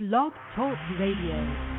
Blog 0.00 0.32
Talk 0.56 0.76
Radio. 0.98 1.73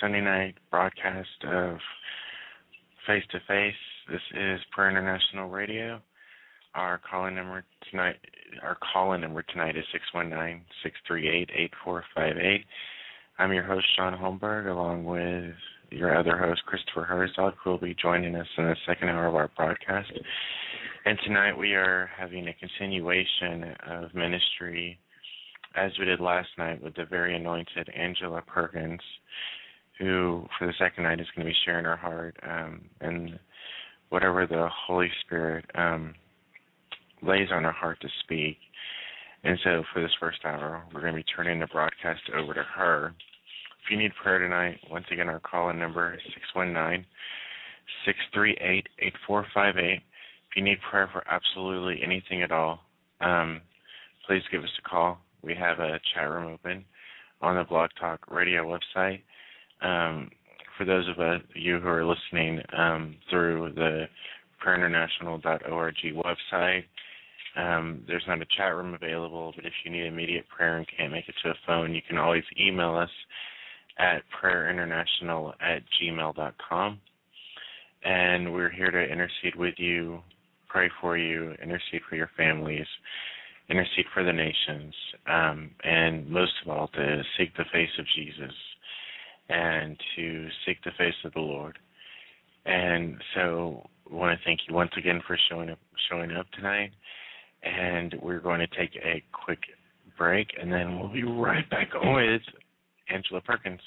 Sunday 0.00 0.20
night 0.20 0.54
broadcast 0.70 1.28
of 1.44 1.78
Face 3.06 3.24
to 3.30 3.38
Face. 3.48 3.74
This 4.10 4.20
is 4.34 4.60
Prayer 4.72 4.90
International 4.90 5.48
Radio. 5.48 6.00
Our 6.74 6.98
call-in 6.98 7.34
number 7.34 7.64
tonight, 7.90 8.16
our 8.62 8.76
call-in 8.92 9.20
number 9.20 9.42
tonight 9.42 9.76
is 9.76 9.84
six 9.92 10.04
one 10.12 10.30
nine 10.30 10.62
six 10.82 10.96
three 11.06 11.28
eight 11.28 11.50
eight 11.56 11.72
four 11.84 12.04
five 12.14 12.36
eight. 12.36 12.64
I'm 13.38 13.52
your 13.52 13.64
host 13.64 13.86
Sean 13.96 14.16
Holmberg, 14.16 14.70
along 14.70 15.04
with 15.04 15.54
your 15.90 16.16
other 16.16 16.36
host 16.36 16.62
Christopher 16.66 17.04
Herzog, 17.04 17.54
who 17.62 17.70
will 17.70 17.78
be 17.78 17.94
joining 18.00 18.34
us 18.36 18.46
in 18.56 18.64
the 18.64 18.76
second 18.86 19.08
hour 19.08 19.26
of 19.26 19.34
our 19.34 19.50
broadcast. 19.56 20.12
And 21.04 21.18
tonight 21.24 21.58
we 21.58 21.74
are 21.74 22.08
having 22.16 22.46
a 22.48 22.54
continuation 22.54 23.74
of 23.90 24.14
ministry 24.14 24.98
as 25.74 25.90
we 25.98 26.04
did 26.04 26.20
last 26.20 26.48
night 26.58 26.82
with 26.82 26.94
the 26.94 27.04
very 27.04 27.34
anointed 27.34 27.88
Angela 27.96 28.42
Perkins, 28.46 29.00
who 29.98 30.46
for 30.58 30.66
the 30.66 30.74
second 30.78 31.04
night 31.04 31.20
is 31.20 31.26
going 31.34 31.46
to 31.46 31.52
be 31.52 31.58
sharing 31.64 31.84
her 31.84 31.96
heart 31.96 32.36
um, 32.48 32.82
and 33.00 33.38
whatever 34.08 34.46
the 34.46 34.68
Holy 34.86 35.10
Spirit 35.24 35.64
um, 35.74 36.14
lays 37.22 37.48
on 37.52 37.64
her 37.64 37.72
heart 37.72 38.00
to 38.00 38.08
speak. 38.24 38.56
And 39.44 39.58
so 39.64 39.82
for 39.92 40.00
this 40.00 40.12
first 40.20 40.44
hour, 40.44 40.82
we're 40.92 41.00
going 41.00 41.14
to 41.14 41.18
be 41.18 41.24
turning 41.24 41.60
the 41.60 41.66
broadcast 41.66 42.20
over 42.36 42.54
to 42.54 42.62
her. 42.62 43.14
If 43.84 43.90
you 43.90 43.96
need 43.96 44.12
prayer 44.22 44.38
tonight, 44.38 44.78
once 44.90 45.06
again, 45.10 45.28
our 45.28 45.40
call-in 45.40 45.78
number 45.78 46.14
is 46.14 46.20
619 46.34 47.04
638 48.06 48.86
8458. 49.00 49.94
If 49.94 50.02
you 50.56 50.62
need 50.62 50.78
prayer 50.88 51.08
for 51.12 51.24
absolutely 51.28 52.00
anything 52.04 52.42
at 52.42 52.52
all, 52.52 52.80
um, 53.20 53.60
please 54.26 54.42
give 54.52 54.62
us 54.62 54.70
a 54.84 54.88
call. 54.88 55.18
We 55.42 55.54
have 55.56 55.80
a 55.80 55.98
chat 56.14 56.28
room 56.30 56.52
open 56.52 56.84
on 57.40 57.56
the 57.56 57.64
Blog 57.64 57.90
Talk 57.98 58.20
Radio 58.30 58.64
website. 58.64 59.22
Um, 59.82 60.30
for 60.76 60.84
those 60.84 61.08
of 61.08 61.16
you 61.54 61.78
who 61.80 61.88
are 61.88 62.04
listening 62.04 62.60
um, 62.76 63.16
through 63.30 63.72
the 63.74 64.06
prayerinternational.org 64.64 65.94
website, 66.14 66.84
um, 67.56 68.02
there's 68.06 68.24
not 68.26 68.40
a 68.40 68.46
chat 68.56 68.74
room 68.74 68.94
available, 68.94 69.52
but 69.54 69.66
if 69.66 69.72
you 69.84 69.90
need 69.90 70.06
immediate 70.06 70.46
prayer 70.48 70.78
and 70.78 70.86
can't 70.96 71.12
make 71.12 71.28
it 71.28 71.34
to 71.42 71.50
a 71.50 71.54
phone, 71.66 71.94
you 71.94 72.00
can 72.08 72.16
always 72.16 72.44
email 72.58 72.94
us 72.96 73.10
at 73.98 74.22
prayerinternational 74.42 75.52
at 75.60 75.82
gmail.com. 76.00 77.00
And 78.04 78.52
we're 78.52 78.70
here 78.70 78.90
to 78.90 79.00
intercede 79.00 79.54
with 79.54 79.74
you, 79.76 80.20
pray 80.68 80.90
for 81.00 81.18
you, 81.18 81.52
intercede 81.62 82.00
for 82.08 82.16
your 82.16 82.30
families, 82.36 82.86
intercede 83.68 84.06
for 84.14 84.24
the 84.24 84.32
nations, 84.32 84.94
um, 85.28 85.70
and 85.84 86.28
most 86.28 86.52
of 86.64 86.70
all, 86.70 86.88
to 86.88 87.22
seek 87.36 87.54
the 87.56 87.64
face 87.72 87.90
of 87.98 88.06
Jesus 88.16 88.54
and 89.52 89.96
to 90.16 90.48
seek 90.64 90.82
the 90.84 90.90
face 90.96 91.14
of 91.24 91.32
the 91.34 91.40
Lord. 91.40 91.78
And 92.64 93.16
so, 93.34 93.88
I 94.10 94.14
want 94.14 94.38
to 94.38 94.44
thank 94.44 94.60
you 94.68 94.74
once 94.74 94.92
again 94.96 95.20
for 95.26 95.38
showing 95.50 95.70
up, 95.70 95.78
showing 96.10 96.32
up 96.32 96.46
tonight. 96.52 96.92
And 97.62 98.14
we're 98.20 98.40
going 98.40 98.60
to 98.60 98.66
take 98.66 98.96
a 98.96 99.22
quick 99.32 99.60
break, 100.18 100.48
and 100.60 100.72
then 100.72 100.98
we'll 100.98 101.12
be 101.12 101.24
right 101.24 101.68
back 101.70 101.88
with 101.94 102.42
Angela 103.08 103.40
Perkins. 103.40 103.80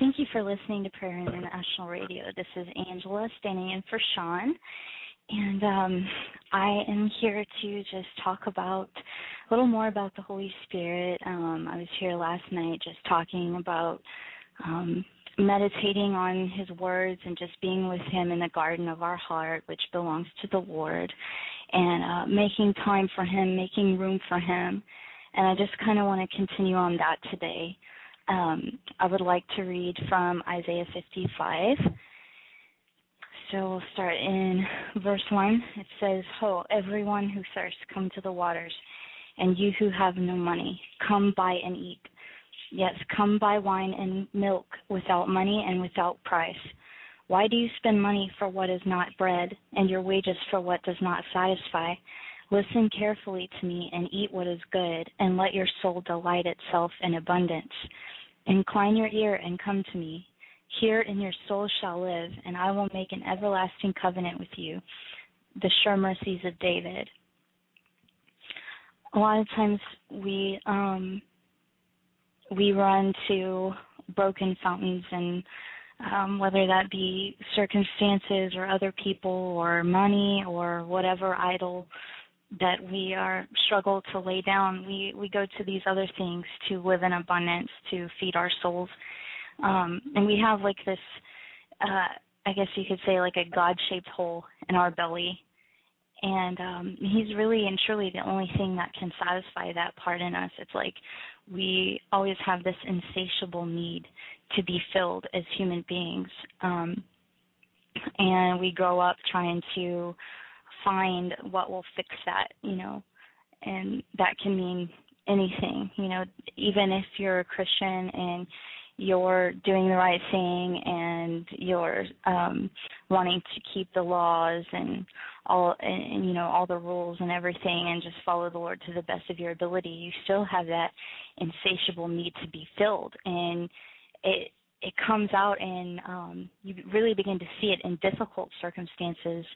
Thank 0.00 0.18
you 0.18 0.24
for 0.32 0.42
listening 0.42 0.82
to 0.84 0.90
Prayer 0.98 1.18
International 1.18 1.86
Radio. 1.86 2.24
This 2.34 2.46
is 2.56 2.66
Angela 2.88 3.28
standing 3.38 3.72
in 3.72 3.84
for 3.90 4.00
Sean. 4.14 4.54
And 5.28 5.62
um, 5.62 6.08
I 6.54 6.84
am 6.88 7.10
here 7.20 7.44
to 7.60 7.82
just 7.82 8.08
talk 8.24 8.46
about 8.46 8.88
a 8.96 9.54
little 9.54 9.66
more 9.66 9.88
about 9.88 10.16
the 10.16 10.22
Holy 10.22 10.50
Spirit. 10.64 11.20
Um, 11.26 11.68
I 11.70 11.76
was 11.76 11.86
here 12.00 12.14
last 12.14 12.42
night 12.50 12.80
just 12.82 12.96
talking 13.10 13.56
about 13.56 14.00
um, 14.64 15.04
meditating 15.36 16.14
on 16.14 16.50
His 16.56 16.70
words 16.78 17.20
and 17.26 17.36
just 17.36 17.60
being 17.60 17.86
with 17.86 18.00
Him 18.10 18.32
in 18.32 18.38
the 18.38 18.48
garden 18.54 18.88
of 18.88 19.02
our 19.02 19.18
heart, 19.18 19.64
which 19.66 19.82
belongs 19.92 20.26
to 20.40 20.48
the 20.50 20.64
Lord, 20.66 21.12
and 21.74 22.04
uh, 22.04 22.26
making 22.26 22.72
time 22.86 23.06
for 23.14 23.26
Him, 23.26 23.54
making 23.54 23.98
room 23.98 24.18
for 24.30 24.40
Him. 24.40 24.82
And 25.34 25.46
I 25.46 25.54
just 25.56 25.76
kind 25.84 25.98
of 25.98 26.06
want 26.06 26.28
to 26.28 26.36
continue 26.38 26.74
on 26.74 26.96
that 26.96 27.16
today. 27.30 27.76
Um, 28.30 28.78
I 29.00 29.06
would 29.06 29.20
like 29.20 29.44
to 29.56 29.62
read 29.62 29.96
from 30.08 30.42
Isaiah 30.48 30.86
55. 30.94 31.76
So 33.50 33.70
we'll 33.70 33.82
start 33.92 34.14
in 34.14 34.64
verse 35.02 35.22
1. 35.30 35.62
It 35.76 35.86
says, 35.98 36.24
Ho, 36.38 36.62
everyone 36.70 37.28
who 37.28 37.42
thirsts, 37.54 37.78
come 37.92 38.08
to 38.14 38.20
the 38.20 38.30
waters, 38.30 38.72
and 39.38 39.58
you 39.58 39.72
who 39.80 39.90
have 39.90 40.16
no 40.16 40.36
money, 40.36 40.80
come 41.08 41.34
buy 41.36 41.58
and 41.64 41.76
eat. 41.76 42.00
Yes, 42.70 42.94
come 43.16 43.38
buy 43.40 43.58
wine 43.58 43.92
and 43.98 44.28
milk 44.32 44.66
without 44.88 45.28
money 45.28 45.66
and 45.68 45.80
without 45.80 46.22
price. 46.22 46.54
Why 47.26 47.48
do 47.48 47.56
you 47.56 47.68
spend 47.78 48.00
money 48.00 48.30
for 48.38 48.48
what 48.48 48.70
is 48.70 48.80
not 48.86 49.08
bread, 49.18 49.56
and 49.72 49.90
your 49.90 50.02
wages 50.02 50.36
for 50.50 50.60
what 50.60 50.82
does 50.84 50.96
not 51.00 51.24
satisfy? 51.32 51.94
Listen 52.52 52.88
carefully 52.96 53.48
to 53.60 53.66
me 53.66 53.90
and 53.92 54.08
eat 54.12 54.32
what 54.32 54.46
is 54.46 54.60
good, 54.72 55.10
and 55.18 55.36
let 55.36 55.54
your 55.54 55.68
soul 55.82 56.02
delight 56.06 56.46
itself 56.46 56.92
in 57.00 57.14
abundance. 57.14 57.72
Incline 58.46 58.96
your 58.96 59.08
ear 59.08 59.36
and 59.36 59.58
come 59.58 59.82
to 59.92 59.98
me. 59.98 60.26
Hear, 60.80 61.00
and 61.02 61.20
your 61.20 61.32
soul 61.48 61.68
shall 61.80 62.00
live, 62.00 62.30
and 62.44 62.56
I 62.56 62.70
will 62.70 62.88
make 62.94 63.10
an 63.10 63.22
everlasting 63.24 63.92
covenant 64.00 64.38
with 64.38 64.48
you. 64.56 64.80
The 65.60 65.70
sure 65.82 65.96
mercies 65.96 66.40
of 66.44 66.56
David. 66.60 67.08
A 69.14 69.18
lot 69.18 69.40
of 69.40 69.48
times 69.56 69.80
we 70.10 70.60
um, 70.66 71.20
we 72.56 72.70
run 72.72 73.12
to 73.28 73.72
broken 74.14 74.56
fountains, 74.62 75.04
and 75.10 75.42
um, 76.12 76.38
whether 76.38 76.66
that 76.66 76.88
be 76.90 77.36
circumstances 77.56 78.52
or 78.56 78.66
other 78.66 78.92
people 79.02 79.30
or 79.30 79.82
money 79.82 80.44
or 80.46 80.84
whatever 80.84 81.34
idol 81.34 81.86
that 82.58 82.76
we 82.90 83.14
are 83.14 83.46
struggle 83.66 84.02
to 84.12 84.18
lay 84.18 84.42
down, 84.42 84.84
we 84.86 85.14
we 85.16 85.28
go 85.28 85.46
to 85.58 85.64
these 85.64 85.82
other 85.86 86.08
things 86.18 86.44
to 86.68 86.82
live 86.82 87.02
in 87.02 87.12
abundance, 87.12 87.68
to 87.90 88.08
feed 88.18 88.34
our 88.34 88.50
souls, 88.62 88.88
um, 89.62 90.00
and 90.14 90.26
we 90.26 90.40
have 90.44 90.60
like 90.60 90.76
this. 90.84 90.98
Uh, 91.80 92.08
I 92.46 92.52
guess 92.52 92.66
you 92.74 92.84
could 92.88 92.98
say 93.06 93.20
like 93.20 93.36
a 93.36 93.48
God-shaped 93.54 94.08
hole 94.08 94.44
in 94.68 94.74
our 94.74 94.90
belly, 94.90 95.38
and 96.22 96.58
um, 96.60 96.96
He's 96.98 97.36
really 97.36 97.66
and 97.66 97.78
truly 97.86 98.10
the 98.12 98.28
only 98.28 98.50
thing 98.56 98.74
that 98.76 98.92
can 98.98 99.12
satisfy 99.24 99.72
that 99.72 99.94
part 99.96 100.20
in 100.20 100.34
us. 100.34 100.50
It's 100.58 100.74
like 100.74 100.94
we 101.50 102.00
always 102.12 102.36
have 102.44 102.64
this 102.64 102.74
insatiable 102.84 103.64
need 103.66 104.06
to 104.56 104.64
be 104.64 104.80
filled 104.92 105.24
as 105.34 105.44
human 105.56 105.84
beings, 105.88 106.28
um, 106.62 107.04
and 108.18 108.58
we 108.58 108.72
grow 108.72 108.98
up 108.98 109.16
trying 109.30 109.62
to 109.76 110.16
find 110.84 111.34
what 111.50 111.70
will 111.70 111.84
fix 111.96 112.08
that, 112.26 112.48
you 112.62 112.76
know, 112.76 113.02
and 113.62 114.02
that 114.18 114.34
can 114.42 114.56
mean 114.56 114.88
anything, 115.28 115.90
you 115.96 116.08
know, 116.08 116.24
even 116.56 116.92
if 116.92 117.04
you're 117.18 117.40
a 117.40 117.44
Christian 117.44 118.10
and 118.10 118.46
you're 119.00 119.52
doing 119.64 119.88
the 119.88 119.94
right 119.94 120.20
thing 120.30 120.82
and 120.84 121.46
you're 121.52 122.04
um 122.26 122.70
wanting 123.08 123.40
to 123.54 123.60
keep 123.72 123.88
the 123.94 124.02
laws 124.02 124.62
and 124.72 125.06
all 125.46 125.74
and 125.80 126.26
you 126.26 126.34
know 126.34 126.44
all 126.44 126.66
the 126.66 126.76
rules 126.76 127.16
and 127.20 127.30
everything 127.30 127.62
and 127.88 128.02
just 128.02 128.16
follow 128.26 128.50
the 128.50 128.58
lord 128.58 128.80
to 128.86 128.92
the 128.92 129.02
best 129.02 129.28
of 129.30 129.38
your 129.38 129.52
ability 129.52 129.88
you 129.88 130.10
still 130.24 130.44
have 130.44 130.66
that 130.66 130.90
insatiable 131.38 132.08
need 132.08 132.32
to 132.42 132.48
be 132.48 132.68
filled. 132.76 133.14
And 133.24 133.70
it 134.22 134.52
it 134.82 134.94
comes 135.06 135.30
out 135.34 135.60
and 135.60 136.00
um 136.06 136.50
you 136.62 136.74
really 136.92 137.14
begin 137.14 137.38
to 137.38 137.46
see 137.60 137.68
it 137.68 137.80
in 137.84 137.98
difficult 138.02 138.50
circumstances 138.60 139.46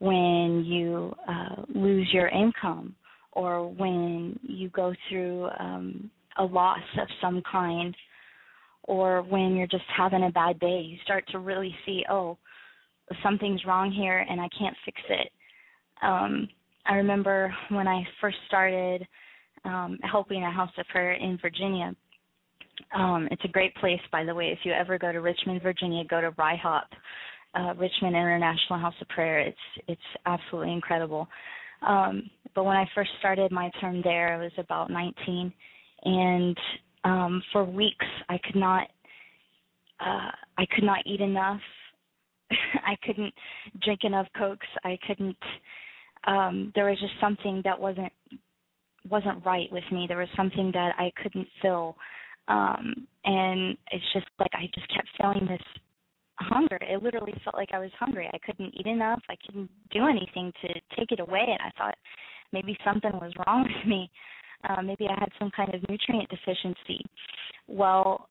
when 0.00 0.64
you 0.64 1.14
uh, 1.28 1.62
lose 1.68 2.08
your 2.12 2.28
income 2.28 2.94
or 3.32 3.68
when 3.68 4.38
you 4.42 4.68
go 4.70 4.94
through 5.08 5.48
um, 5.58 6.10
a 6.38 6.44
loss 6.44 6.78
of 7.00 7.08
some 7.20 7.42
kind 7.50 7.94
or 8.84 9.22
when 9.22 9.54
you're 9.54 9.66
just 9.66 9.84
having 9.96 10.24
a 10.24 10.30
bad 10.30 10.58
day. 10.60 10.80
You 10.80 10.96
start 11.04 11.24
to 11.32 11.38
really 11.38 11.74
see, 11.84 12.04
oh, 12.10 12.38
something's 13.22 13.64
wrong 13.64 13.90
here 13.92 14.24
and 14.28 14.40
I 14.40 14.48
can't 14.58 14.76
fix 14.84 15.00
it. 15.08 15.30
Um, 16.02 16.48
I 16.86 16.94
remember 16.94 17.54
when 17.70 17.86
I 17.86 18.02
first 18.20 18.36
started 18.46 19.06
um, 19.64 19.98
helping 20.02 20.42
a 20.42 20.50
house 20.50 20.70
of 20.78 20.86
prayer 20.88 21.12
in 21.12 21.38
Virginia. 21.42 21.94
Um, 22.94 23.28
it's 23.30 23.44
a 23.44 23.48
great 23.48 23.74
place, 23.76 24.00
by 24.10 24.24
the 24.24 24.34
way. 24.34 24.46
If 24.46 24.60
you 24.62 24.72
ever 24.72 24.98
go 24.98 25.12
to 25.12 25.20
Richmond, 25.20 25.62
Virginia, 25.62 26.04
go 26.08 26.20
to 26.20 26.30
RIHOP 26.32 26.84
uh, 27.54 27.74
Richmond 27.76 28.14
International 28.14 28.78
House 28.78 28.94
of 29.00 29.08
Prayer. 29.08 29.40
It's 29.40 29.56
it's 29.86 30.00
absolutely 30.26 30.72
incredible. 30.72 31.28
Um, 31.86 32.30
but 32.54 32.64
when 32.64 32.76
I 32.76 32.86
first 32.94 33.10
started 33.18 33.52
my 33.52 33.70
term 33.80 34.00
there, 34.02 34.34
I 34.34 34.42
was 34.42 34.52
about 34.58 34.90
19, 34.90 35.52
and 36.04 36.56
um, 37.04 37.42
for 37.52 37.64
weeks 37.64 38.06
I 38.28 38.38
could 38.38 38.56
not 38.56 38.88
uh, 40.00 40.30
I 40.56 40.66
could 40.74 40.84
not 40.84 41.06
eat 41.06 41.20
enough. 41.20 41.60
I 42.50 42.96
couldn't 43.04 43.34
drink 43.82 44.00
enough 44.04 44.26
cokes. 44.36 44.66
I 44.84 44.98
couldn't. 45.06 45.36
Um, 46.26 46.72
there 46.74 46.86
was 46.86 47.00
just 47.00 47.14
something 47.20 47.62
that 47.64 47.78
wasn't 47.78 48.12
wasn't 49.08 49.44
right 49.44 49.70
with 49.72 49.84
me. 49.90 50.06
There 50.06 50.18
was 50.18 50.28
something 50.36 50.70
that 50.74 50.92
I 50.98 51.10
couldn't 51.22 51.48
fill, 51.62 51.96
um, 52.48 53.06
and 53.24 53.76
it's 53.90 54.04
just 54.12 54.26
like 54.38 54.50
I 54.52 54.68
just 54.74 54.92
kept 54.94 55.08
feeling 55.16 55.46
this 55.48 55.62
hunger. 56.38 56.78
It 56.80 57.02
literally 57.02 57.34
felt 57.44 57.56
like 57.56 57.70
I 57.72 57.78
was 57.78 57.90
hungry. 57.98 58.28
I 58.32 58.38
couldn't 58.38 58.74
eat 58.78 58.86
enough. 58.86 59.20
I 59.28 59.36
couldn't 59.44 59.70
do 59.90 60.06
anything 60.06 60.52
to 60.62 60.68
take 60.96 61.12
it 61.12 61.20
away. 61.20 61.44
And 61.46 61.58
I 61.60 61.70
thought 61.76 61.96
maybe 62.52 62.76
something 62.84 63.12
was 63.12 63.32
wrong 63.46 63.62
with 63.64 63.88
me. 63.88 64.10
Uh, 64.68 64.82
maybe 64.82 65.06
I 65.08 65.18
had 65.18 65.30
some 65.38 65.50
kind 65.56 65.72
of 65.74 65.88
nutrient 65.88 66.28
deficiency. 66.30 67.04
Well, 67.68 68.28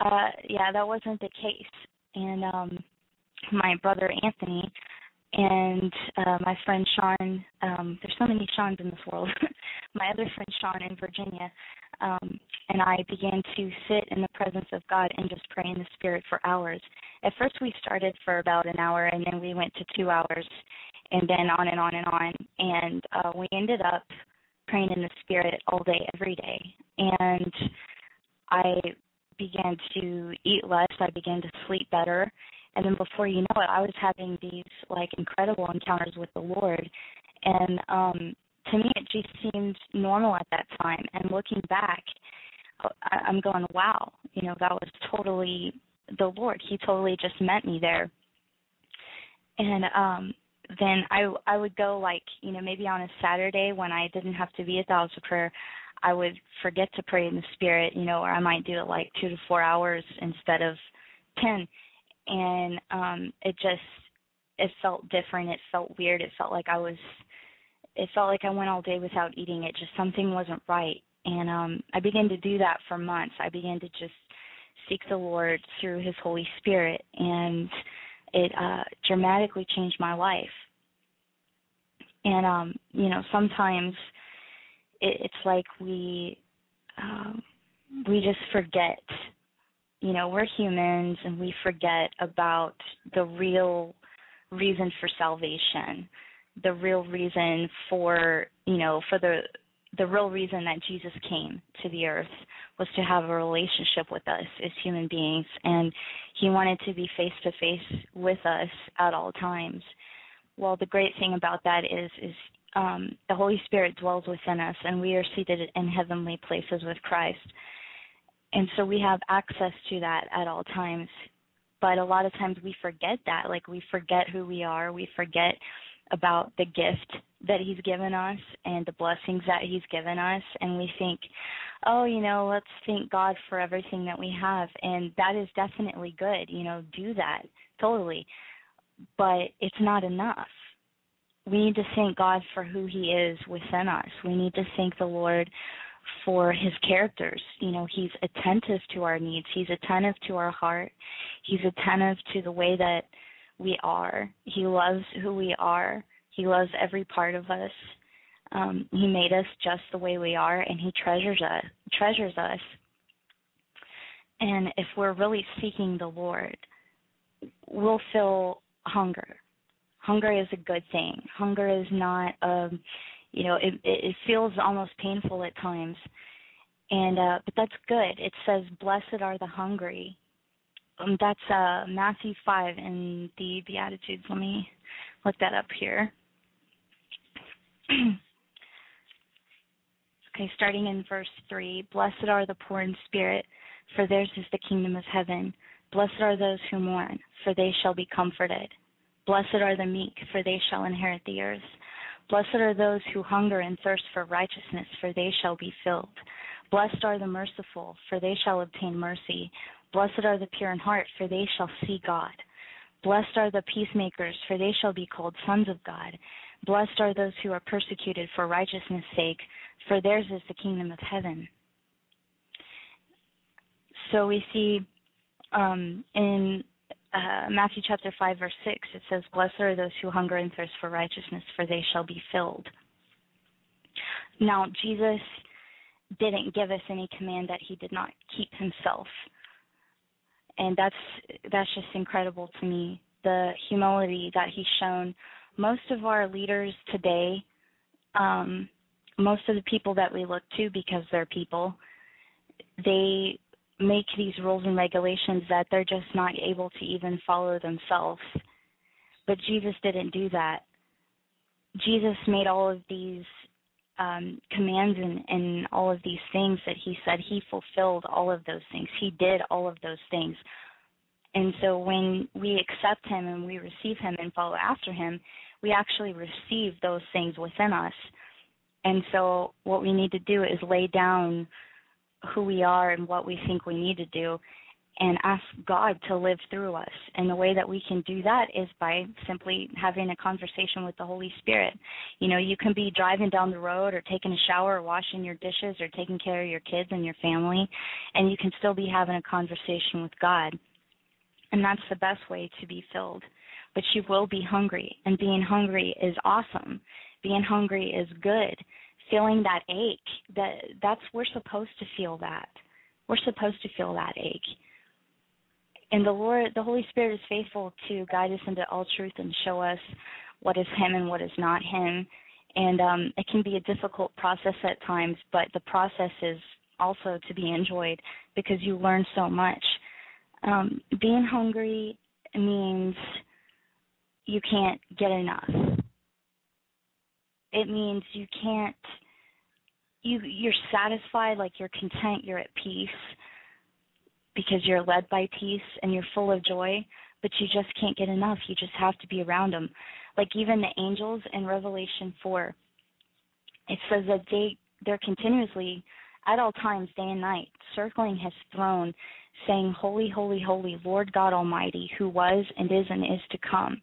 uh, 0.00 0.28
yeah, 0.48 0.72
that 0.72 0.86
wasn't 0.86 1.20
the 1.20 1.30
case. 1.40 1.88
And 2.14 2.44
um, 2.44 2.78
my 3.52 3.76
brother 3.82 4.10
Anthony 4.22 4.70
and 5.32 5.92
uh, 6.16 6.38
my 6.40 6.56
friend 6.64 6.86
Sean, 6.96 7.44
um, 7.62 7.98
there's 8.02 8.14
so 8.18 8.26
many 8.26 8.48
Seans 8.56 8.78
in 8.80 8.90
this 8.90 8.98
world. 9.10 9.28
my 9.94 10.10
other 10.12 10.28
friend 10.34 10.54
Sean 10.60 10.82
in 10.82 10.96
Virginia, 10.96 11.50
um, 12.00 12.40
and 12.68 12.82
I 12.82 12.96
began 13.08 13.42
to 13.56 13.70
sit 13.88 14.04
in 14.10 14.22
the 14.22 14.28
presence 14.34 14.66
of 14.72 14.82
God 14.90 15.10
and 15.16 15.30
just 15.30 15.48
pray 15.50 15.64
in 15.66 15.78
the 15.78 15.86
Spirit 15.94 16.24
for 16.28 16.40
hours. 16.44 16.80
At 17.22 17.32
first, 17.38 17.56
we 17.60 17.72
started 17.80 18.16
for 18.24 18.38
about 18.38 18.66
an 18.66 18.78
hour, 18.78 19.06
and 19.06 19.24
then 19.24 19.40
we 19.40 19.54
went 19.54 19.74
to 19.74 19.84
two 19.96 20.10
hours, 20.10 20.48
and 21.10 21.28
then 21.28 21.50
on 21.50 21.68
and 21.68 21.78
on 21.78 21.94
and 21.94 22.06
on. 22.06 22.32
And 22.58 23.04
uh, 23.12 23.32
we 23.34 23.46
ended 23.52 23.80
up 23.82 24.04
praying 24.68 24.90
in 24.94 25.02
the 25.02 25.10
Spirit 25.20 25.60
all 25.68 25.82
day, 25.84 26.08
every 26.14 26.34
day. 26.36 26.62
And 26.98 27.52
I 28.50 28.74
began 29.38 29.76
to 29.94 30.32
eat 30.44 30.64
less. 30.66 30.88
I 31.00 31.10
began 31.10 31.42
to 31.42 31.50
sleep 31.66 31.88
better. 31.90 32.30
And 32.76 32.84
then 32.84 32.94
before 32.96 33.26
you 33.26 33.40
know 33.40 33.56
it, 33.62 33.68
I 33.68 33.80
was 33.80 33.92
having 34.00 34.38
these 34.40 34.64
like 34.88 35.10
incredible 35.18 35.68
encounters 35.72 36.14
with 36.16 36.28
the 36.34 36.40
Lord. 36.40 36.88
And 37.44 37.80
um 37.88 38.34
to 38.70 38.78
me 38.78 38.90
it 38.96 39.08
just 39.10 39.28
seemed 39.42 39.76
normal 39.92 40.34
at 40.34 40.46
that 40.50 40.66
time 40.82 41.04
and 41.14 41.30
looking 41.30 41.62
back 41.68 42.02
i'm 43.02 43.40
going 43.40 43.64
wow 43.72 44.12
you 44.34 44.46
know 44.46 44.54
that 44.60 44.72
was 44.72 44.88
totally 45.10 45.72
the 46.18 46.32
lord. 46.36 46.62
He 46.68 46.78
totally 46.78 47.16
just 47.20 47.40
met 47.40 47.64
me 47.64 47.78
there. 47.80 48.10
And 49.58 49.84
um 49.94 50.34
then 50.78 51.02
i 51.10 51.28
i 51.48 51.56
would 51.56 51.74
go 51.74 51.98
like 51.98 52.22
you 52.42 52.52
know 52.52 52.60
maybe 52.60 52.86
on 52.86 53.00
a 53.00 53.08
saturday 53.20 53.72
when 53.72 53.90
i 53.90 54.08
didn't 54.14 54.34
have 54.34 54.52
to 54.52 54.62
be 54.62 54.78
at 54.78 54.86
the 54.86 54.92
house 54.92 55.10
of 55.16 55.22
prayer 55.24 55.50
i 56.04 56.12
would 56.12 56.38
forget 56.62 56.88
to 56.94 57.02
pray 57.08 57.26
in 57.26 57.34
the 57.34 57.42
spirit 57.54 57.92
you 57.96 58.04
know 58.04 58.20
or 58.20 58.30
i 58.30 58.38
might 58.38 58.64
do 58.64 58.78
it 58.78 58.86
like 58.86 59.10
two 59.20 59.28
to 59.28 59.36
four 59.48 59.60
hours 59.60 60.04
instead 60.22 60.62
of 60.62 60.76
ten. 61.42 61.66
And 62.28 62.80
um 62.92 63.32
it 63.42 63.56
just 63.60 63.82
it 64.58 64.70
felt 64.82 65.08
different. 65.08 65.48
It 65.48 65.58
felt 65.72 65.96
weird. 65.98 66.20
It 66.20 66.30
felt 66.38 66.52
like 66.52 66.68
i 66.68 66.78
was 66.78 66.96
it 67.96 68.08
felt 68.14 68.28
like 68.28 68.44
I 68.44 68.50
went 68.50 68.70
all 68.70 68.82
day 68.82 68.98
without 68.98 69.36
eating. 69.36 69.64
It 69.64 69.76
just 69.76 69.90
something 69.96 70.32
wasn't 70.32 70.62
right, 70.68 71.02
and 71.24 71.50
um, 71.50 71.82
I 71.92 72.00
began 72.00 72.28
to 72.28 72.36
do 72.36 72.58
that 72.58 72.78
for 72.88 72.98
months. 72.98 73.34
I 73.40 73.48
began 73.48 73.80
to 73.80 73.88
just 73.88 74.12
seek 74.90 75.00
the 75.08 75.16
Lord 75.16 75.58
through 75.80 76.04
His 76.04 76.14
Holy 76.22 76.46
Spirit, 76.58 77.02
and 77.16 77.70
it 78.34 78.52
uh, 78.60 78.84
dramatically 79.08 79.66
changed 79.74 79.96
my 79.98 80.12
life. 80.12 80.44
And 82.26 82.44
um, 82.44 82.74
you 82.92 83.08
know, 83.08 83.22
sometimes 83.32 83.94
it, 85.00 85.22
it's 85.24 85.46
like 85.46 85.64
we 85.80 86.36
um, 87.00 87.42
we 88.06 88.20
just 88.20 88.38
forget 88.52 88.98
you 90.00 90.12
know, 90.12 90.28
we're 90.28 90.46
humans 90.56 91.18
and 91.24 91.38
we 91.38 91.54
forget 91.62 92.10
about 92.20 92.74
the 93.14 93.24
real 93.24 93.94
reason 94.50 94.90
for 94.98 95.08
salvation, 95.18 96.08
the 96.62 96.72
real 96.72 97.04
reason 97.04 97.68
for, 97.88 98.46
you 98.66 98.78
know, 98.78 99.00
for 99.08 99.18
the 99.18 99.40
the 99.98 100.06
real 100.06 100.30
reason 100.30 100.64
that 100.64 100.78
Jesus 100.86 101.12
came 101.28 101.60
to 101.82 101.88
the 101.88 102.06
earth 102.06 102.26
was 102.78 102.88
to 102.96 103.02
have 103.02 103.24
a 103.24 103.34
relationship 103.34 104.10
with 104.10 104.26
us 104.28 104.46
as 104.64 104.70
human 104.82 105.08
beings 105.08 105.46
and 105.64 105.92
he 106.40 106.48
wanted 106.48 106.78
to 106.86 106.94
be 106.94 107.08
face 107.16 107.32
to 107.42 107.50
face 107.60 108.00
with 108.14 108.38
us 108.44 108.68
at 108.98 109.14
all 109.14 109.32
times. 109.32 109.82
Well, 110.56 110.76
the 110.76 110.86
great 110.86 111.12
thing 111.18 111.34
about 111.34 111.62
that 111.64 111.84
is 111.84 112.10
is 112.22 112.34
um, 112.76 113.10
the 113.28 113.34
Holy 113.34 113.60
Spirit 113.64 113.96
dwells 113.96 114.24
within 114.28 114.60
us 114.60 114.76
and 114.84 115.00
we 115.00 115.16
are 115.16 115.24
seated 115.34 115.58
in 115.74 115.88
heavenly 115.88 116.38
places 116.46 116.82
with 116.84 116.96
Christ. 117.02 117.38
And 118.52 118.68
so 118.76 118.84
we 118.84 119.00
have 119.00 119.20
access 119.28 119.72
to 119.90 120.00
that 120.00 120.24
at 120.32 120.46
all 120.46 120.64
times. 120.64 121.08
But 121.80 121.98
a 121.98 122.04
lot 122.04 122.26
of 122.26 122.32
times 122.34 122.58
we 122.62 122.74
forget 122.80 123.18
that. 123.26 123.44
Like 123.48 123.66
we 123.66 123.82
forget 123.90 124.28
who 124.28 124.44
we 124.44 124.62
are. 124.62 124.92
We 124.92 125.08
forget 125.16 125.54
about 126.12 126.52
the 126.58 126.64
gift 126.64 127.16
that 127.46 127.60
he's 127.60 127.80
given 127.82 128.12
us 128.12 128.38
and 128.64 128.84
the 128.86 128.92
blessings 128.92 129.42
that 129.46 129.62
he's 129.62 129.82
given 129.90 130.18
us 130.18 130.42
and 130.60 130.76
we 130.76 130.90
think 130.98 131.20
oh 131.86 132.04
you 132.04 132.20
know 132.20 132.48
let's 132.48 132.66
thank 132.86 133.10
god 133.10 133.34
for 133.48 133.58
everything 133.58 134.04
that 134.04 134.18
we 134.18 134.34
have 134.38 134.68
and 134.82 135.12
that 135.16 135.34
is 135.34 135.48
definitely 135.56 136.14
good 136.18 136.48
you 136.48 136.62
know 136.62 136.82
do 136.94 137.14
that 137.14 137.42
totally 137.80 138.26
but 139.16 139.48
it's 139.60 139.80
not 139.80 140.04
enough 140.04 140.48
we 141.46 141.64
need 141.64 141.74
to 141.74 141.84
thank 141.94 142.16
god 142.16 142.42
for 142.52 142.62
who 142.62 142.86
he 142.86 143.12
is 143.12 143.38
within 143.48 143.88
us 143.88 144.08
we 144.24 144.34
need 144.34 144.52
to 144.52 144.64
thank 144.76 144.96
the 144.98 145.04
lord 145.04 145.48
for 146.24 146.52
his 146.52 146.72
characters. 146.86 147.40
You 147.60 147.70
know, 147.70 147.86
he's 147.94 148.10
attentive 148.22 148.80
to 148.94 149.02
our 149.04 149.18
needs. 149.18 149.46
He's 149.54 149.68
attentive 149.70 150.14
to 150.26 150.36
our 150.36 150.50
heart. 150.50 150.92
He's 151.44 151.60
attentive 151.60 152.16
to 152.32 152.42
the 152.42 152.52
way 152.52 152.76
that 152.76 153.04
we 153.60 153.78
are. 153.82 154.30
He 154.44 154.66
loves 154.66 155.04
who 155.22 155.34
we 155.34 155.54
are. 155.58 156.04
He 156.30 156.46
loves 156.46 156.70
every 156.80 157.04
part 157.04 157.34
of 157.34 157.50
us. 157.50 157.70
Um, 158.52 158.88
he 158.90 159.06
made 159.06 159.32
us 159.32 159.44
just 159.62 159.82
the 159.92 159.98
way 159.98 160.18
we 160.18 160.34
are, 160.34 160.60
and 160.60 160.80
he 160.80 160.92
treasures 161.02 161.40
us. 161.42 161.64
Treasures 161.92 162.36
us. 162.36 162.58
And 164.40 164.68
if 164.76 164.86
we're 164.96 165.12
really 165.12 165.44
seeking 165.60 165.98
the 165.98 166.06
Lord, 166.08 166.56
we'll 167.68 168.00
feel 168.12 168.62
hunger. 168.86 169.36
Hunger 169.98 170.32
is 170.32 170.48
a 170.52 170.56
good 170.56 170.82
thing. 170.90 171.20
Hunger 171.36 171.68
is 171.68 171.86
not 171.92 172.34
um, 172.42 172.80
you 173.32 173.44
know 173.44 173.56
it 173.56 173.74
it 173.84 174.16
feels 174.26 174.52
almost 174.62 174.90
painful 174.98 175.44
at 175.44 175.56
times 175.58 175.96
and 176.90 177.18
uh 177.18 177.38
but 177.44 177.54
that's 177.56 177.72
good 177.88 178.18
it 178.18 178.32
says 178.46 178.62
blessed 178.80 179.22
are 179.22 179.38
the 179.38 179.46
hungry 179.46 180.16
um 181.00 181.16
that's 181.20 181.40
uh 181.50 181.84
matthew 181.88 182.34
5 182.44 182.78
in 182.78 183.30
the 183.38 183.62
beatitudes 183.66 184.24
let 184.28 184.38
me 184.38 184.68
look 185.24 185.34
that 185.40 185.54
up 185.54 185.66
here 185.78 186.12
okay 187.90 188.18
starting 190.54 190.86
in 190.86 191.04
verse 191.08 191.28
3 191.48 191.88
blessed 191.92 192.28
are 192.28 192.46
the 192.46 192.56
poor 192.68 192.82
in 192.82 192.94
spirit 193.06 193.44
for 193.96 194.06
theirs 194.06 194.30
is 194.36 194.44
the 194.52 194.58
kingdom 194.68 194.96
of 194.96 195.04
heaven 195.12 195.52
blessed 195.92 196.20
are 196.20 196.36
those 196.36 196.58
who 196.70 196.78
mourn 196.78 197.18
for 197.44 197.54
they 197.54 197.72
shall 197.82 197.94
be 197.94 198.06
comforted 198.14 198.68
blessed 199.26 199.54
are 199.54 199.76
the 199.76 199.86
meek 199.86 200.14
for 200.32 200.42
they 200.42 200.60
shall 200.70 200.84
inherit 200.84 201.22
the 201.26 201.40
earth 201.40 201.60
Blessed 202.30 202.54
are 202.54 202.74
those 202.74 203.00
who 203.12 203.24
hunger 203.24 203.58
and 203.58 203.76
thirst 203.82 204.04
for 204.14 204.24
righteousness, 204.24 204.86
for 205.00 205.12
they 205.12 205.32
shall 205.42 205.56
be 205.56 205.74
filled. 205.82 206.08
Blessed 206.70 207.04
are 207.04 207.18
the 207.18 207.26
merciful, 207.26 207.96
for 208.08 208.20
they 208.20 208.36
shall 208.44 208.60
obtain 208.60 208.96
mercy. 208.96 209.50
Blessed 209.92 210.24
are 210.24 210.38
the 210.38 210.48
pure 210.58 210.72
in 210.72 210.78
heart, 210.78 211.06
for 211.18 211.26
they 211.26 211.46
shall 211.56 211.70
see 211.86 212.00
God. 212.06 212.30
Blessed 213.02 213.36
are 213.36 213.50
the 213.50 213.62
peacemakers, 213.74 214.36
for 214.46 214.58
they 214.58 214.72
shall 214.80 214.92
be 214.92 215.06
called 215.06 215.34
sons 215.46 215.68
of 215.68 215.82
God. 215.84 216.16
Blessed 216.66 217.00
are 217.00 217.14
those 217.14 217.32
who 217.42 217.52
are 217.52 217.62
persecuted 217.66 218.28
for 218.36 218.46
righteousness' 218.46 219.04
sake, 219.16 219.38
for 219.88 220.00
theirs 220.00 220.26
is 220.32 220.42
the 220.48 220.54
kingdom 220.54 220.92
of 220.92 220.98
heaven. 220.98 221.48
So 224.12 224.26
we 224.26 224.44
see 224.52 224.80
um, 225.52 226.04
in 226.14 226.62
uh, 227.12 227.48
Matthew 227.50 227.82
chapter 227.86 228.12
5, 228.18 228.38
verse 228.38 228.52
6, 228.64 228.76
it 228.94 229.02
says, 229.08 229.22
Blessed 229.32 229.58
are 229.60 229.74
those 229.74 229.90
who 230.02 230.10
hunger 230.10 230.36
and 230.36 230.52
thirst 230.54 230.72
for 230.80 230.90
righteousness, 230.90 231.42
for 231.56 231.66
they 231.66 231.84
shall 231.92 232.04
be 232.04 232.22
filled. 232.30 232.66
Now, 234.40 234.66
Jesus 234.82 235.20
didn't 236.18 236.54
give 236.54 236.70
us 236.70 236.80
any 236.88 237.08
command 237.16 237.48
that 237.48 237.60
he 237.66 237.76
did 237.76 237.92
not 237.92 238.10
keep 238.36 238.48
himself. 238.52 239.06
And 240.60 240.76
that's 240.76 240.94
that's 241.50 241.74
just 241.74 241.86
incredible 241.94 242.50
to 242.60 242.66
me. 242.66 243.00
The 243.24 243.52
humility 243.68 244.30
that 244.34 244.48
he's 244.54 244.66
shown. 244.78 245.14
Most 245.56 245.80
of 245.90 246.04
our 246.04 246.28
leaders 246.28 246.72
today, 246.92 247.42
um, 248.14 248.68
most 249.18 249.42
of 249.48 249.56
the 249.56 249.62
people 249.62 249.94
that 249.94 250.12
we 250.12 250.24
look 250.26 250.42
to 250.58 250.68
because 250.70 251.02
they're 251.10 251.26
people, 251.26 251.74
they 252.84 253.38
make 253.78 254.04
these 254.18 254.34
rules 254.42 254.62
and 254.66 254.76
regulations 254.76 255.42
that 255.48 255.66
they're 255.70 255.84
just 255.84 256.14
not 256.14 256.32
able 256.38 256.68
to 256.70 256.84
even 256.84 257.18
follow 257.26 257.58
themselves. 257.58 258.20
But 259.26 259.38
Jesus 259.46 259.74
didn't 259.82 260.12
do 260.12 260.28
that. 260.30 260.60
Jesus 261.86 262.16
made 262.28 262.46
all 262.46 262.68
of 262.68 262.82
these 262.90 263.24
um, 264.00 264.40
commands 264.50 264.98
and, 264.98 265.20
and 265.28 265.68
all 265.70 265.92
of 265.92 266.00
these 266.02 266.18
things 266.32 266.58
that 266.66 266.76
he 266.84 266.96
said. 267.04 267.20
He 267.28 267.42
fulfilled 267.50 268.04
all 268.08 268.30
of 268.32 268.44
those 268.46 268.62
things. 268.72 268.88
He 268.98 269.10
did 269.18 269.42
all 269.50 269.68
of 269.68 269.76
those 269.82 269.98
things. 270.10 270.34
And 271.34 271.54
so 271.60 271.78
when 271.78 272.26
we 272.34 272.54
accept 272.54 273.06
him 273.06 273.26
and 273.28 273.46
we 273.46 273.58
receive 273.58 273.98
him 273.98 274.16
and 274.18 274.32
follow 274.32 274.56
after 274.56 274.92
him, 274.92 275.20
we 275.62 275.70
actually 275.70 276.14
receive 276.14 276.72
those 276.82 277.02
things 277.12 277.36
within 277.36 277.72
us. 277.72 277.92
And 278.84 279.02
so 279.12 279.52
what 279.64 279.82
we 279.82 279.92
need 279.92 280.10
to 280.12 280.18
do 280.20 280.42
is 280.42 280.58
lay 280.68 280.86
down 280.86 281.46
who 282.34 282.42
we 282.42 282.62
are 282.62 282.90
and 282.90 283.06
what 283.06 283.26
we 283.26 283.38
think 283.46 283.66
we 283.66 283.74
need 283.74 283.98
to 283.98 284.06
do 284.06 284.40
and 284.98 285.16
ask 285.22 285.42
God 285.66 285.98
to 286.08 286.16
live 286.16 286.38
through 286.50 286.74
us. 286.74 286.88
And 287.14 287.28
the 287.28 287.34
way 287.34 287.54
that 287.54 287.68
we 287.68 287.82
can 287.88 288.02
do 288.02 288.22
that 288.22 288.46
is 288.54 288.68
by 288.78 289.04
simply 289.26 289.70
having 289.80 290.10
a 290.10 290.16
conversation 290.16 290.84
with 290.84 290.96
the 290.98 291.06
Holy 291.06 291.32
Spirit. 291.38 291.74
You 292.18 292.28
know, 292.28 292.36
you 292.36 292.56
can 292.56 292.74
be 292.74 292.92
driving 292.94 293.30
down 293.30 293.50
the 293.50 293.58
road 293.58 293.94
or 293.94 294.02
taking 294.02 294.32
a 294.32 294.46
shower 294.46 294.76
or 294.76 294.82
washing 294.82 295.24
your 295.24 295.36
dishes 295.36 295.80
or 295.80 295.88
taking 295.88 296.18
care 296.18 296.42
of 296.42 296.48
your 296.48 296.60
kids 296.60 296.88
and 296.92 297.04
your 297.04 297.14
family, 297.22 297.68
and 298.14 298.30
you 298.30 298.36
can 298.36 298.50
still 298.58 298.74
be 298.74 298.88
having 298.92 299.16
a 299.16 299.22
conversation 299.22 300.02
with 300.02 300.12
God. 300.20 300.58
And 301.52 301.64
that's 301.64 301.80
the 301.88 301.96
best 301.96 302.20
way 302.28 302.50
to 302.60 302.66
be 302.66 302.84
filled. 302.92 303.22
But 303.74 303.84
you 303.94 304.02
will 304.08 304.26
be 304.26 304.42
hungry, 304.48 304.96
and 305.06 305.16
being 305.18 305.42
hungry 305.42 305.94
is 306.02 306.14
awesome. 306.24 306.80
Being 307.22 307.42
hungry 307.42 307.90
is 307.90 308.08
good 308.20 308.56
feeling 309.10 309.42
that 309.42 309.60
ache 309.68 309.98
that 310.36 310.54
that's 310.80 311.00
we're 311.12 311.24
supposed 311.32 311.70
to 311.80 311.84
feel 311.96 312.16
that 312.18 312.48
we're 313.08 313.16
supposed 313.24 313.60
to 313.60 313.68
feel 313.76 313.92
that 313.92 314.12
ache 314.16 314.40
and 315.92 316.06
the 316.06 316.12
lord 316.12 316.52
the 316.54 316.62
holy 316.62 316.86
spirit 316.90 317.14
is 317.14 317.20
faithful 317.28 317.72
to 317.88 318.06
guide 318.10 318.32
us 318.32 318.40
into 318.46 318.68
all 318.70 318.86
truth 318.96 319.12
and 319.18 319.34
show 319.44 319.60
us 319.60 319.78
what 320.40 320.56
is 320.56 320.66
him 320.76 320.94
and 320.94 321.08
what 321.08 321.22
is 321.22 321.30
not 321.38 321.62
him. 321.62 322.06
And 322.56 322.80
um 322.80 323.12
it 323.16 323.26
can 323.30 323.42
be 323.42 323.56
a 323.56 323.60
difficult 323.60 324.14
process 324.16 324.54
at 324.64 324.82
times 324.86 325.16
but 325.32 325.48
the 325.54 325.60
process 325.60 326.10
is 326.22 326.38
also 326.78 327.18
to 327.28 327.34
be 327.34 327.50
enjoyed 327.50 328.00
because 328.34 328.56
you 328.60 328.76
learn 328.76 329.04
so 329.14 329.28
much. 329.28 329.64
Um 330.42 330.80
being 331.00 331.26
hungry 331.30 331.96
means 332.34 332.94
you 334.26 334.40
can't 334.48 334.80
get 334.98 335.10
enough. 335.10 335.50
It 337.52 337.68
means 337.68 338.02
you 338.12 338.26
can't 338.42 338.76
you 340.02 340.20
you're 340.22 340.52
satisfied 340.72 341.36
like 341.36 341.52
you're 341.58 341.70
content 341.78 342.24
you're 342.24 342.38
at 342.38 342.50
peace 342.62 342.88
because 344.34 344.64
you're 344.64 344.82
led 344.82 345.08
by 345.08 345.28
peace 345.38 345.60
and 345.82 345.92
you're 345.92 346.04
full 346.14 346.32
of 346.32 346.44
joy 346.44 346.84
but 347.22 347.30
you 347.38 347.46
just 347.48 347.68
can't 347.78 347.96
get 347.98 348.08
enough. 348.08 348.38
You 348.48 348.54
just 348.54 348.72
have 348.78 348.96
to 348.98 349.06
be 349.06 349.22
around 349.22 349.52
them 349.52 349.68
like 350.16 350.28
even 350.34 350.60
the 350.60 350.82
angels 350.82 351.22
in 351.32 351.46
revelation 351.46 352.14
4 352.22 352.54
it 353.68 353.78
says 353.88 354.04
that 354.08 354.24
they 354.30 354.56
they're 354.84 354.98
continuously 355.04 355.84
at 356.26 356.38
all 356.38 356.52
times 356.52 356.88
day 356.96 357.02
and 357.02 357.20
night 357.20 357.48
circling 357.74 358.16
his 358.16 358.32
throne 358.54 358.92
saying 359.46 359.74
holy 359.78 360.10
holy 360.10 360.42
holy 360.44 360.80
lord 360.84 361.12
god 361.12 361.32
almighty 361.32 361.90
who 361.98 362.08
was 362.08 362.44
and 362.58 362.70
is 362.70 362.86
and 362.90 363.04
is 363.04 363.20
to 363.30 363.38
come. 363.48 363.80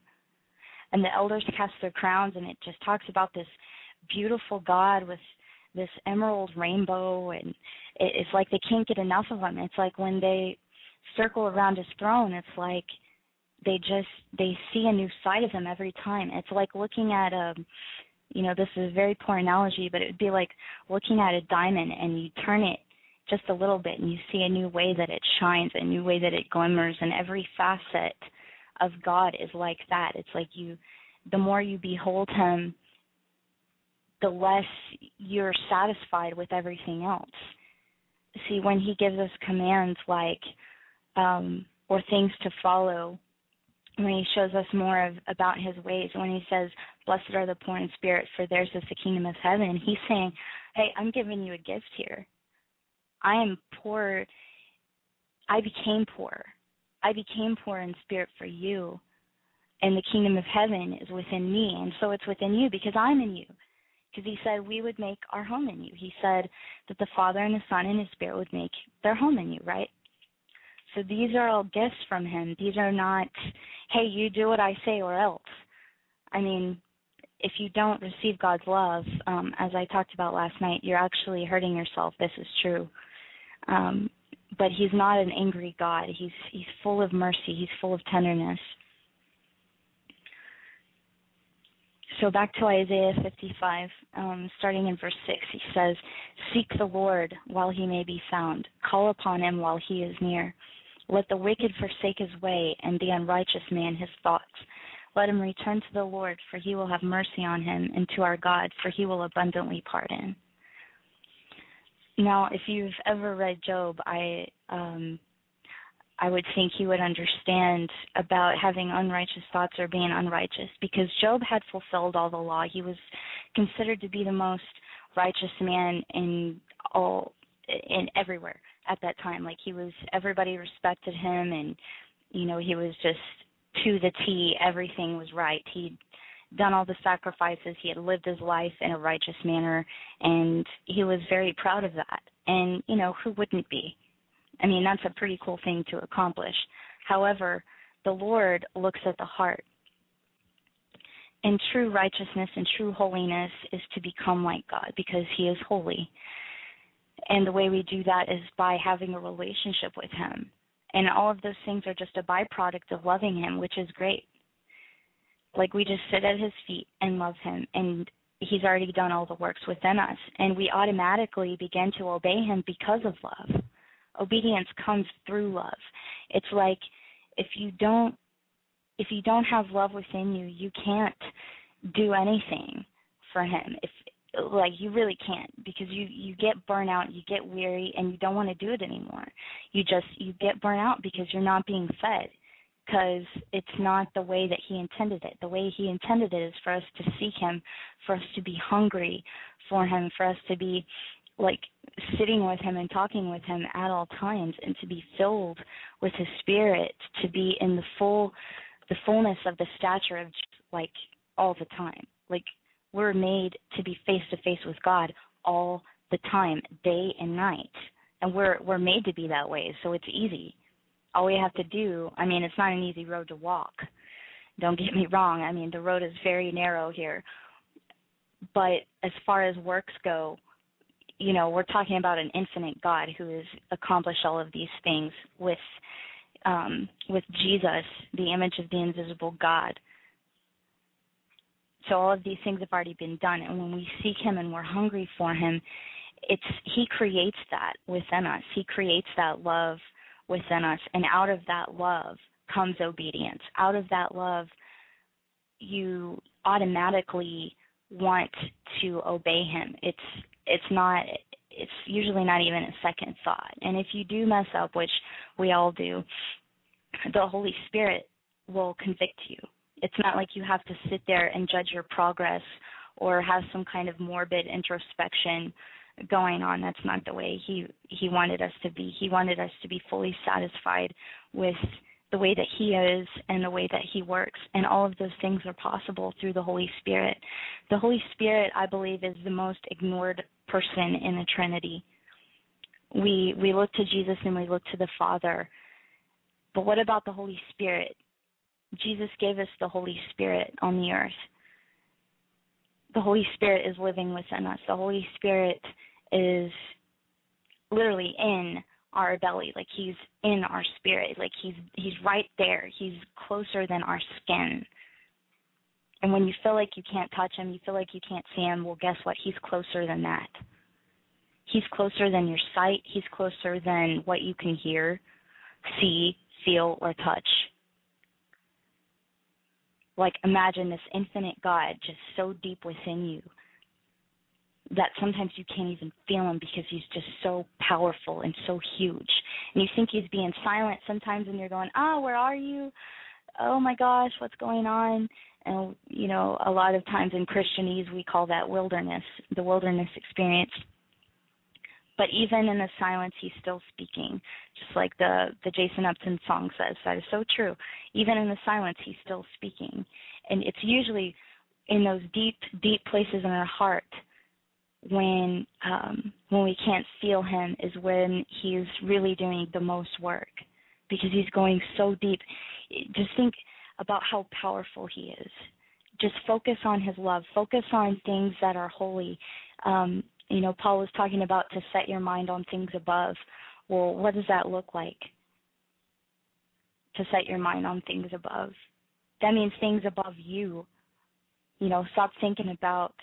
And 0.94 1.04
the 1.04 1.14
elders 1.14 1.46
cast 1.56 1.74
their 1.82 1.92
crowns 1.92 2.34
and 2.36 2.46
it 2.46 2.58
just 2.64 2.84
talks 2.84 3.06
about 3.10 3.34
this 3.34 3.48
beautiful 4.14 4.60
god 4.62 5.08
with 5.08 5.20
this 5.76 5.90
emerald 6.06 6.52
rainbow 6.56 7.32
and 7.32 7.54
it, 8.00 8.12
it's 8.16 8.30
like 8.34 8.50
they 8.50 8.60
can't 8.70 8.88
get 8.88 8.98
enough 8.98 9.26
of 9.32 9.40
him 9.40 9.58
it's 9.58 9.78
like 9.78 9.98
when 9.98 10.20
they 10.20 10.58
circle 11.16 11.48
around 11.48 11.78
his 11.78 11.86
throne 12.00 12.34
it's 12.34 12.48
like 12.58 12.86
they 13.66 13.78
just 13.80 14.08
they 14.38 14.58
see 14.74 14.86
a 14.88 14.94
new 14.94 15.10
side 15.24 15.44
of 15.44 15.52
him 15.52 15.66
every 15.68 15.94
time 16.04 16.30
it's 16.34 16.52
like 16.52 16.76
looking 16.76 17.12
at 17.12 17.34
a 17.34 17.54
you 18.30 18.44
know 18.44 18.54
this 18.56 18.68
is 18.76 18.92
a 18.92 18.94
very 18.94 19.16
poor 19.26 19.38
analogy 19.38 19.90
but 19.92 20.02
it 20.02 20.08
would 20.08 20.18
be 20.18 20.30
like 20.30 20.50
looking 20.90 21.20
at 21.20 21.34
a 21.34 21.42
diamond 21.42 21.92
and 21.92 22.22
you 22.22 22.30
turn 22.46 22.62
it 22.62 22.80
just 23.30 23.44
a 23.50 23.54
little 23.54 23.80
bit 23.80 24.00
and 24.00 24.12
you 24.12 24.18
see 24.32 24.42
a 24.44 24.50
new 24.50 24.68
way 24.70 24.94
that 24.98 25.10
it 25.10 25.22
shines, 25.40 25.72
a 25.76 25.84
new 25.84 26.04
way 26.04 26.20
that 26.20 26.34
it 26.34 26.50
glimmers 26.50 26.96
and 27.00 27.12
every 27.14 27.48
facet 27.58 28.16
of 28.82 28.92
God 29.04 29.36
is 29.40 29.50
like 29.54 29.80
that. 29.90 30.14
It's 30.16 30.30
like 30.34 30.50
you 30.54 30.78
the 31.32 31.38
more 31.38 31.62
you 31.62 31.78
behold 31.78 32.30
him, 32.30 32.74
the 34.22 34.30
less 34.30 34.64
you're 35.18 35.54
satisfied 35.70 36.34
with 36.36 36.52
everything 36.54 37.04
else. 37.04 37.30
See, 38.48 38.60
when 38.60 38.80
he 38.80 38.96
gives 38.96 39.18
us 39.18 39.30
commands 39.46 40.00
like 40.08 40.42
um 41.16 41.66
or 41.90 42.02
things 42.10 42.32
to 42.44 42.50
follow, 42.62 43.18
when 43.98 44.14
he 44.14 44.26
shows 44.36 44.54
us 44.54 44.66
more 44.74 45.06
of 45.06 45.16
about 45.28 45.58
his 45.58 45.76
ways, 45.84 46.10
when 46.14 46.30
he 46.30 46.44
says, 46.50 46.70
Blessed 47.06 47.34
are 47.34 47.46
the 47.46 47.56
poor 47.56 47.78
in 47.78 47.90
spirit, 47.96 48.28
for 48.36 48.46
theirs 48.48 48.70
is 48.76 48.84
the 48.90 48.96
kingdom 49.04 49.26
of 49.26 49.36
heaven, 49.42 49.80
he's 49.84 49.98
saying, 50.08 50.32
Hey, 50.76 50.90
I'm 50.98 51.12
giving 51.12 51.42
you 51.44 51.54
a 51.54 51.58
gift 51.58 51.86
here. 51.96 52.26
I 53.24 53.36
am 53.42 53.58
poor. 53.82 54.26
I 55.50 55.62
became 55.62 56.06
poor. 56.16 56.44
I 57.04 57.14
became 57.14 57.56
poor 57.64 57.80
in 57.80 57.96
spirit 58.04 58.30
for 58.38 58.46
you. 58.46 59.00
And 59.82 59.96
the 59.96 60.04
kingdom 60.12 60.38
of 60.38 60.44
heaven 60.44 60.98
is 61.02 61.10
within 61.10 61.52
me. 61.52 61.76
And 61.80 61.92
so 62.00 62.12
it's 62.12 62.28
within 62.28 62.54
you 62.54 62.70
because 62.70 62.94
I'm 62.96 63.22
in 63.22 63.36
you. 63.36 63.46
Because 64.12 64.30
he 64.30 64.38
said 64.44 64.68
we 64.68 64.82
would 64.82 64.98
make 64.98 65.20
our 65.32 65.44
home 65.44 65.70
in 65.70 65.84
you. 65.84 65.92
He 65.96 66.12
said 66.22 66.50
that 66.88 66.98
the 66.98 67.08
Father 67.16 67.40
and 67.40 67.54
the 67.54 67.64
Son 67.70 67.86
and 67.86 68.00
His 68.00 68.10
Spirit 68.12 68.38
would 68.38 68.54
make 68.54 68.72
their 69.04 69.16
home 69.16 69.38
in 69.38 69.52
you, 69.52 69.60
right? 69.66 69.90
So 70.96 71.04
these 71.04 71.36
are 71.36 71.48
all 71.48 71.64
gifts 71.66 71.96
from 72.08 72.26
Him. 72.26 72.56
These 72.58 72.78
are 72.78 72.92
not, 72.92 73.28
hey, 73.92 74.06
you 74.06 74.30
do 74.30 74.48
what 74.48 74.60
I 74.60 74.76
say 74.86 75.02
or 75.02 75.18
else. 75.20 75.42
I 76.32 76.42
mean, 76.42 76.82
if 77.40 77.52
you 77.60 77.70
don't 77.70 78.02
receive 78.02 78.40
God's 78.40 78.64
love, 78.66 79.06
um, 79.28 79.54
as 79.60 79.72
I 79.76 79.86
talked 79.86 80.14
about 80.14 80.34
last 80.34 80.56
night, 80.60 80.80
you're 80.84 80.98
actually 80.98 81.46
hurting 81.46 81.76
yourself. 81.76 82.14
This 82.20 82.32
is 82.38 82.48
true. 82.62 82.90
Um, 83.68 84.10
but 84.58 84.72
he's 84.76 84.94
not 84.94 85.20
an 85.20 85.32
angry 85.32 85.76
God. 85.78 86.06
He's 86.18 86.32
he's 86.52 86.66
full 86.82 87.02
of 87.02 87.14
mercy. 87.14 87.40
He's 87.46 87.70
full 87.80 87.94
of 87.94 88.04
tenderness. 88.06 88.60
So 92.22 92.32
back 92.32 92.54
to 92.56 92.66
Isaiah 92.66 93.14
55, 93.22 93.90
um, 94.16 94.50
starting 94.58 94.88
in 94.88 94.98
verse 94.98 95.16
6, 95.28 95.38
he 95.52 95.60
says, 95.74 95.96
Seek 96.54 96.68
the 96.78 96.86
Lord 96.86 97.34
while 97.48 97.70
he 97.70 97.86
may 97.86 98.04
be 98.04 98.22
found, 98.32 98.68
call 98.90 99.12
upon 99.12 99.42
him 99.42 99.60
while 99.60 99.80
he 99.88 100.02
is 100.02 100.16
near. 100.20 100.54
Let 101.10 101.30
the 101.30 101.38
wicked 101.38 101.72
forsake 101.80 102.18
his 102.18 102.42
way, 102.42 102.76
and 102.82 103.00
the 103.00 103.12
unrighteous 103.12 103.62
man 103.72 103.96
his 103.96 104.10
thoughts. 104.24 104.44
Let 105.16 105.30
him 105.30 105.40
return 105.40 105.80
to 105.80 105.94
the 105.94 106.04
Lord, 106.04 106.40
for 106.50 106.58
he 106.58 106.76
will 106.76 106.88
have 106.88 107.04
mercy 107.04 107.44
on 107.46 107.62
him, 107.62 107.90
and 107.96 108.10
to 108.16 108.24
our 108.24 108.38
God, 108.38 108.72
for 108.82 108.90
he 108.90 109.06
will 109.06 109.24
abundantly 109.24 109.84
pardon. 109.90 110.36
Now, 112.18 112.50
if 112.52 112.62
you've 112.66 112.94
ever 113.06 113.36
read 113.36 113.60
Job, 113.64 113.98
I 114.08 114.48
um, 114.70 115.20
I 116.20 116.30
would 116.30 116.46
think 116.56 116.74
you 116.80 116.88
would 116.88 117.00
understand 117.00 117.90
about 118.16 118.56
having 118.62 118.90
unrighteous 118.92 119.44
thoughts 119.54 119.78
or 119.78 119.88
being 119.88 120.12
unrighteous, 120.12 120.70
because 120.82 121.08
Job 121.22 121.42
had 121.48 121.62
fulfilled 121.72 122.16
all 122.16 122.30
the 122.30 122.38
law. 122.38 122.64
He 122.72 122.82
was 122.82 122.96
considered 123.56 124.02
to 124.02 124.10
be 124.10 124.24
the 124.24 124.32
most 124.32 124.64
righteous 125.16 125.52
man 125.62 126.04
in 126.14 126.60
all 126.94 127.34
in 127.68 128.08
everywhere 128.16 128.60
at 128.90 128.98
that 129.02 129.18
time. 129.20 129.44
Like 129.44 129.58
he 129.64 129.74
was, 129.74 129.92
everybody 130.14 130.58
respected 130.58 131.14
him, 131.14 131.52
and 131.52 131.76
you 132.32 132.46
know 132.46 132.58
he 132.58 132.76
was 132.76 132.94
just 133.02 133.20
to 133.84 134.00
the 134.00 134.12
T. 134.26 134.56
Everything 134.66 135.18
was 135.18 135.32
right. 135.34 135.64
He'd 135.74 135.98
done 136.56 136.74
all 136.74 136.86
the 136.86 136.96
sacrifices. 137.04 137.76
He 137.82 137.90
had 137.90 137.98
lived 137.98 138.26
his 138.26 138.40
life 138.40 138.72
in 138.82 138.92
a 138.92 138.98
righteous 138.98 139.36
manner, 139.44 139.86
and 140.22 140.66
he 140.86 141.04
was 141.04 141.20
very 141.30 141.54
proud 141.58 141.84
of 141.84 141.94
that. 141.94 142.22
And, 142.48 142.82
you 142.88 142.96
know, 142.96 143.14
who 143.22 143.32
wouldn't 143.32 143.68
be? 143.70 143.96
I 144.62 144.68
mean, 144.68 144.84
that's 144.84 145.02
a 145.06 145.20
pretty 145.20 145.40
cool 145.44 145.60
thing 145.64 145.84
to 145.90 146.00
accomplish. 146.00 146.56
However, 147.08 147.64
the 148.06 148.12
Lord 148.12 148.66
looks 148.76 149.00
at 149.06 149.18
the 149.18 149.26
heart. 149.26 149.64
And 151.44 151.60
true 151.72 151.92
righteousness 151.92 152.50
and 152.56 152.68
true 152.78 152.92
holiness 152.92 153.52
is 153.72 153.82
to 153.94 154.02
become 154.02 154.44
like 154.44 154.66
God 154.70 154.92
because 154.98 155.24
He 155.38 155.48
is 155.48 155.58
holy. 155.68 156.10
And 157.30 157.46
the 157.46 157.52
way 157.52 157.70
we 157.70 157.84
do 157.84 158.04
that 158.04 158.26
is 158.30 158.42
by 158.58 158.78
having 158.84 159.14
a 159.14 159.20
relationship 159.20 159.94
with 159.96 160.12
Him. 160.12 160.50
And 160.94 161.10
all 161.10 161.30
of 161.30 161.42
those 161.42 161.54
things 161.66 161.84
are 161.86 161.94
just 161.94 162.18
a 162.18 162.24
byproduct 162.24 162.92
of 162.92 163.06
loving 163.06 163.38
Him, 163.38 163.60
which 163.60 163.78
is 163.78 163.90
great. 163.92 164.24
Like 165.58 165.74
we 165.74 165.84
just 165.84 166.02
sit 166.12 166.24
at 166.24 166.40
his 166.40 166.52
feet 166.68 166.88
and 167.02 167.18
love 167.18 167.36
him 167.44 167.66
and 167.74 168.10
he's 168.40 168.64
already 168.64 168.92
done 168.92 169.12
all 169.12 169.26
the 169.26 169.34
works 169.36 169.62
within 169.68 169.98
us 169.98 170.18
and 170.38 170.56
we 170.56 170.70
automatically 170.74 171.58
begin 171.60 171.92
to 171.98 172.10
obey 172.10 172.44
him 172.44 172.64
because 172.68 173.02
of 173.04 173.16
love. 173.24 173.62
Obedience 174.20 174.68
comes 174.84 175.06
through 175.26 175.54
love. 175.54 175.78
It's 176.30 176.48
like 176.52 176.80
if 177.38 177.48
you 177.56 177.72
don't 177.72 178.16
if 178.98 179.08
you 179.12 179.22
don't 179.22 179.44
have 179.44 179.70
love 179.70 179.94
within 179.94 180.36
you, 180.36 180.48
you 180.48 180.72
can't 180.84 181.16
do 181.94 182.14
anything 182.14 182.84
for 183.32 183.44
him. 183.44 183.76
If 183.84 183.90
like 184.52 184.74
you 184.78 184.92
really 184.92 185.18
can't 185.26 185.52
because 185.64 185.88
you 185.90 186.08
you 186.10 186.36
get 186.36 186.56
burnout, 186.70 187.14
you 187.14 187.22
get 187.28 187.46
weary 187.46 187.94
and 187.98 188.12
you 188.12 188.18
don't 188.18 188.36
want 188.36 188.50
to 188.50 188.66
do 188.66 188.72
it 188.74 188.82
anymore. 188.82 189.28
You 189.72 189.84
just 189.84 190.08
you 190.18 190.34
get 190.40 190.62
burnt 190.62 190.80
out 190.80 191.02
because 191.02 191.28
you're 191.32 191.42
not 191.42 191.66
being 191.66 191.88
fed 192.02 192.30
because 192.86 193.24
it's 193.52 193.68
not 193.80 194.08
the 194.16 194.22
way 194.22 194.48
that 194.48 194.60
he 194.68 194.80
intended 194.80 195.24
it. 195.24 195.38
The 195.42 195.48
way 195.48 195.74
he 195.76 195.90
intended 195.90 196.34
it 196.34 196.42
is 196.42 196.54
for 196.64 196.74
us 196.74 196.84
to 196.98 197.04
seek 197.20 197.34
him, 197.40 197.62
for 198.06 198.16
us 198.16 198.22
to 198.36 198.42
be 198.42 198.58
hungry 198.64 199.24
for 199.70 199.86
him, 199.86 200.10
for 200.16 200.26
us 200.26 200.38
to 200.48 200.56
be 200.56 200.86
like 201.38 201.60
sitting 202.20 202.46
with 202.46 202.60
him 202.60 202.78
and 202.78 202.90
talking 202.92 203.30
with 203.30 203.44
him 203.44 203.64
at 203.74 203.92
all 203.92 204.08
times 204.20 204.56
and 204.64 204.76
to 204.82 204.88
be 204.88 205.04
filled 205.18 205.58
with 206.02 206.14
his 206.14 206.28
spirit, 206.40 206.94
to 207.22 207.30
be 207.30 207.56
in 207.62 207.76
the 207.76 207.84
full 207.98 208.32
the 208.90 208.96
fullness 209.06 209.38
of 209.46 209.58
the 209.58 209.66
stature 209.78 210.18
of 210.18 210.28
like 210.72 210.92
all 211.38 211.56
the 211.60 211.66
time. 211.78 212.06
Like 212.30 212.46
we're 212.94 213.14
made 213.14 213.54
to 213.76 213.84
be 213.84 213.98
face 214.06 214.22
to 214.32 214.38
face 214.38 214.60
with 214.66 214.78
God 214.84 215.14
all 215.46 215.82
the 216.12 216.20
time, 216.32 216.62
day 216.84 217.14
and 217.20 217.36
night. 217.36 217.70
And 218.22 218.34
we're 218.34 218.58
we're 218.64 218.80
made 218.80 219.06
to 219.06 219.14
be 219.14 219.28
that 219.28 219.48
way, 219.48 219.76
so 219.84 219.94
it's 219.94 220.08
easy 220.08 220.56
all 221.18 221.26
we 221.26 221.36
have 221.36 221.54
to 221.54 221.64
do 221.64 222.12
i 222.18 222.26
mean 222.26 222.44
it's 222.44 222.58
not 222.58 222.72
an 222.72 222.84
easy 222.84 223.06
road 223.06 223.28
to 223.28 223.36
walk 223.36 223.74
don't 224.60 224.78
get 224.78 224.94
me 224.94 225.08
wrong 225.12 225.42
i 225.42 225.52
mean 225.52 225.70
the 225.72 225.82
road 225.82 226.04
is 226.04 226.12
very 226.24 226.52
narrow 226.52 226.92
here 226.92 227.24
but 228.54 228.82
as 229.04 229.12
far 229.26 229.44
as 229.44 229.56
works 229.58 229.94
go 230.04 230.38
you 231.20 231.34
know 231.34 231.50
we're 231.50 231.64
talking 231.64 231.98
about 231.98 232.18
an 232.18 232.30
infinite 232.34 232.80
god 232.82 233.10
who 233.18 233.30
has 233.30 233.46
accomplished 233.72 234.26
all 234.26 234.40
of 234.40 234.48
these 234.54 234.70
things 234.84 235.12
with 235.40 235.58
um 236.46 236.88
with 237.10 237.24
jesus 237.44 237.84
the 238.16 238.32
image 238.34 238.54
of 238.60 238.70
the 238.70 238.82
invisible 238.82 239.36
god 239.40 239.80
so 241.90 241.96
all 241.96 242.12
of 242.12 242.24
these 242.24 242.38
things 242.44 242.60
have 242.60 242.72
already 242.72 242.96
been 243.00 243.18
done 243.18 243.42
and 243.42 243.58
when 243.58 243.74
we 243.74 243.88
seek 244.04 244.18
him 244.24 244.38
and 244.38 244.52
we're 244.52 244.62
hungry 244.62 245.10
for 245.18 245.34
him 245.34 245.62
it's 246.24 246.44
he 246.76 246.86
creates 246.98 247.38
that 247.52 247.74
within 247.88 248.26
us 248.26 248.44
he 248.56 248.64
creates 248.64 249.08
that 249.16 249.42
love 249.42 249.78
within 250.28 250.64
us. 250.64 250.80
And 250.94 251.06
out 251.12 251.30
of 251.30 251.40
that 251.48 251.74
love 251.76 252.18
comes 252.54 252.76
obedience. 252.82 253.42
Out 253.58 253.76
of 253.76 253.88
that 253.90 254.14
love, 254.14 254.48
you 255.60 256.22
automatically 256.46 257.56
want 257.90 258.32
to 258.82 259.02
obey 259.06 259.44
him. 259.44 259.76
It's 259.82 259.98
it's 260.48 260.64
not 260.72 261.06
it's 261.58 261.72
usually 261.86 262.24
not 262.24 262.42
even 262.42 262.64
a 262.64 262.76
second 262.84 263.16
thought. 263.24 263.54
And 263.62 263.78
if 263.78 263.88
you 263.92 264.04
do 264.04 264.28
mess 264.28 264.46
up, 264.56 264.76
which 264.76 264.92
we 265.40 265.52
all 265.52 265.72
do, 265.72 266.04
the 267.14 267.26
Holy 267.26 267.54
Spirit 267.68 268.08
will 268.48 268.76
convict 268.80 269.20
you. 269.28 269.38
It's 269.82 269.94
not 270.00 270.16
like 270.16 270.30
you 270.34 270.44
have 270.44 270.64
to 270.66 270.74
sit 270.90 271.02
there 271.08 271.28
and 271.28 271.50
judge 271.52 271.70
your 271.74 271.84
progress 271.90 272.42
or 272.98 273.22
have 273.22 273.44
some 273.52 273.66
kind 273.72 273.90
of 273.90 274.00
morbid 274.00 274.46
introspection 274.48 275.54
going 276.10 276.44
on. 276.44 276.62
That's 276.62 276.78
not 276.86 277.04
the 277.06 277.14
way 277.14 277.40
he 277.46 277.66
he 277.90 278.10
wanted 278.10 278.42
us 278.42 278.52
to 278.64 278.72
be. 278.72 278.94
He 279.00 279.10
wanted 279.10 279.40
us 279.40 279.52
to 279.62 279.68
be 279.68 279.82
fully 279.90 280.16
satisfied 280.26 280.94
with 281.34 281.56
the 282.12 282.18
way 282.18 282.34
that 282.34 282.48
he 282.58 282.70
is 282.70 283.08
and 283.30 283.44
the 283.44 283.50
way 283.50 283.68
that 283.72 283.82
he 283.92 284.02
works 284.02 284.40
and 284.54 284.66
all 284.66 284.86
of 284.86 284.98
those 284.98 285.10
things 285.22 285.42
are 285.46 285.54
possible 285.54 286.14
through 286.20 286.34
the 286.34 286.42
Holy 286.42 286.70
Spirit. 286.80 287.18
The 287.70 287.78
Holy 287.78 288.02
Spirit, 288.14 288.52
I 288.56 288.66
believe, 288.66 289.04
is 289.04 289.16
the 289.24 289.30
most 289.30 289.60
ignored 289.72 290.24
person 290.48 290.96
in 291.04 291.18
the 291.18 291.26
Trinity. 291.36 291.84
We 292.96 293.36
we 293.42 293.54
look 293.54 293.72
to 293.74 293.86
Jesus 293.86 294.18
and 294.24 294.36
we 294.36 294.48
look 294.48 294.64
to 294.72 294.78
the 294.78 294.88
Father. 294.98 295.50
But 296.56 296.66
what 296.66 296.80
about 296.80 297.04
the 297.06 297.12
Holy 297.12 297.40
Spirit? 297.52 297.96
Jesus 298.82 299.10
gave 299.20 299.40
us 299.40 299.48
the 299.60 299.68
Holy 299.68 300.00
Spirit 300.12 300.54
on 300.62 300.78
the 300.78 300.92
earth 300.92 301.12
the 302.98 303.02
Holy 303.02 303.28
Spirit 303.36 303.64
is 303.70 303.78
living 303.78 304.12
within 304.12 304.48
us. 304.48 304.58
The 304.68 304.76
Holy 304.76 305.08
Spirit 305.16 305.62
is 306.12 306.52
literally 307.72 308.16
in 308.18 308.64
our 308.94 309.18
belly 309.20 309.52
like 309.56 309.68
he's 309.76 309.96
in 310.24 310.44
our 310.50 310.64
spirit 310.78 311.18
like 311.18 311.32
he's 311.42 311.56
he's 311.74 311.94
right 312.04 312.30
there 312.38 312.70
he's 312.78 312.94
closer 313.28 313.68
than 313.68 313.84
our 313.84 314.00
skin 314.22 314.66
and 316.02 316.14
when 316.14 316.28
you 316.28 316.34
feel 316.44 316.54
like 316.54 316.70
you 316.76 316.84
can't 316.92 317.12
touch 317.16 317.34
him 317.36 317.52
you 317.52 317.60
feel 317.66 317.74
like 317.74 317.94
you 317.94 318.02
can't 318.08 318.26
see 318.36 318.42
him 318.42 318.64
well 318.64 318.78
guess 318.82 318.98
what 319.04 319.16
he's 319.24 319.36
closer 319.44 319.86
than 319.86 320.02
that 320.02 320.28
He's 321.48 321.64
closer 321.72 322.12
than 322.12 322.28
your 322.28 322.40
sight. 322.54 322.82
He's 322.84 323.04
closer 323.12 323.60
than 323.60 324.02
what 324.06 324.22
you 324.22 324.34
can 324.36 324.56
hear, 324.56 325.00
see, 325.80 326.16
feel, 326.44 326.78
or 326.82 326.94
touch. 326.94 327.28
Like 329.96 330.14
imagine 330.24 330.70
this 330.70 330.80
infinite 330.94 331.42
God 331.42 331.76
just 331.86 331.98
so 332.16 332.34
deep 332.44 332.64
within 332.66 333.06
you 333.06 333.22
that 334.76 334.90
sometimes 335.00 335.32
you 335.36 335.46
can't 335.56 335.70
even 335.70 335.92
feel 336.08 336.24
him 336.24 336.40
because 336.40 336.66
he's 336.70 336.84
just 336.94 337.06
so 337.24 337.46
powerful 337.60 338.22
and 338.22 338.36
so 338.46 338.60
huge. 338.78 339.10
And 339.54 339.64
you 339.64 339.70
think 339.76 339.90
he's 339.92 340.08
being 340.12 340.34
silent 340.44 340.80
sometimes 340.86 341.28
and 341.28 341.40
you're 341.40 341.50
going, 341.50 341.70
Ah, 341.76 342.00
where 342.00 342.16
are 342.16 342.36
you? 342.36 342.72
Oh 343.40 343.60
my 343.60 343.76
gosh, 343.76 344.12
what's 344.20 344.36
going 344.36 344.66
on? 344.66 345.08
And 345.46 345.76
you 345.88 346.08
know, 346.08 346.38
a 346.46 346.52
lot 346.52 346.76
of 346.76 346.86
times 346.86 347.14
in 347.14 347.26
Christianese 347.26 347.94
we 347.94 348.04
call 348.04 348.28
that 348.28 348.48
wilderness, 348.48 349.04
the 349.36 349.44
wilderness 349.44 349.90
experience. 349.96 350.52
But 351.98 352.08
even 352.14 352.48
in 352.48 352.58
the 352.58 352.70
silence 352.78 353.14
he's 353.22 353.32
still 353.42 353.62
speaking. 353.74 354.20
Just 354.60 354.76
like 354.76 354.96
the 354.98 355.28
the 355.46 355.52
Jason 355.52 355.86
Upton 355.86 356.20
song 356.28 356.50
says. 356.58 356.76
That 356.84 356.98
is 356.98 357.04
so 357.10 357.24
true. 357.36 357.56
Even 357.94 358.18
in 358.18 358.28
the 358.28 358.38
silence 358.44 358.78
he's 358.84 358.96
still 359.06 359.26
speaking. 359.36 359.86
And 360.30 360.44
it's 360.44 360.58
usually 360.62 361.16
in 361.70 361.84
those 361.84 362.02
deep, 362.14 362.36
deep 362.62 362.84
places 362.86 363.24
in 363.24 363.30
our 363.30 363.46
heart 363.46 363.84
when 364.90 365.46
um, 365.66 366.14
when 366.30 366.44
we 366.44 366.56
can't 366.66 366.86
feel 367.02 367.22
him 367.22 367.56
is 367.60 367.72
when 367.82 368.26
he's 368.42 368.66
really 368.84 369.16
doing 369.16 369.48
the 369.54 369.60
most 369.60 369.90
work 370.02 370.28
because 370.90 371.10
he's 371.12 371.30
going 371.32 371.62
so 371.78 371.96
deep. 372.02 372.20
Just 372.96 373.10
think 373.18 373.34
about 373.80 374.02
how 374.10 374.26
powerful 374.42 374.88
he 374.94 375.16
is. 375.20 375.32
Just 376.00 376.14
focus 376.26 376.58
on 376.64 376.82
his 376.82 376.96
love. 376.98 377.24
Focus 377.34 377.64
on 377.72 378.00
things 378.06 378.34
that 378.42 378.56
are 378.56 378.70
holy. 378.70 379.18
Um, 379.66 380.04
you 380.30 380.42
know, 380.42 380.56
Paul 380.62 380.80
was 380.80 380.90
talking 380.96 381.24
about 381.24 381.46
to 381.52 381.62
set 381.74 381.90
your 381.90 382.00
mind 382.00 382.30
on 382.30 382.46
things 382.52 382.70
above. 382.74 383.16
Well, 383.68 383.96
what 383.96 384.14
does 384.14 384.26
that 384.28 384.48
look 384.48 384.74
like? 384.74 384.98
To 386.98 387.04
set 387.12 387.26
your 387.26 387.38
mind 387.38 387.66
on 387.66 387.82
things 387.88 388.08
above. 388.14 388.52
That 389.22 389.34
means 389.34 389.52
things 389.60 389.82
above 389.86 390.14
you. 390.18 390.66
You 391.60 391.70
know, 391.70 391.86
stop 391.94 392.12
thinking 392.22 392.50
about 392.50 392.94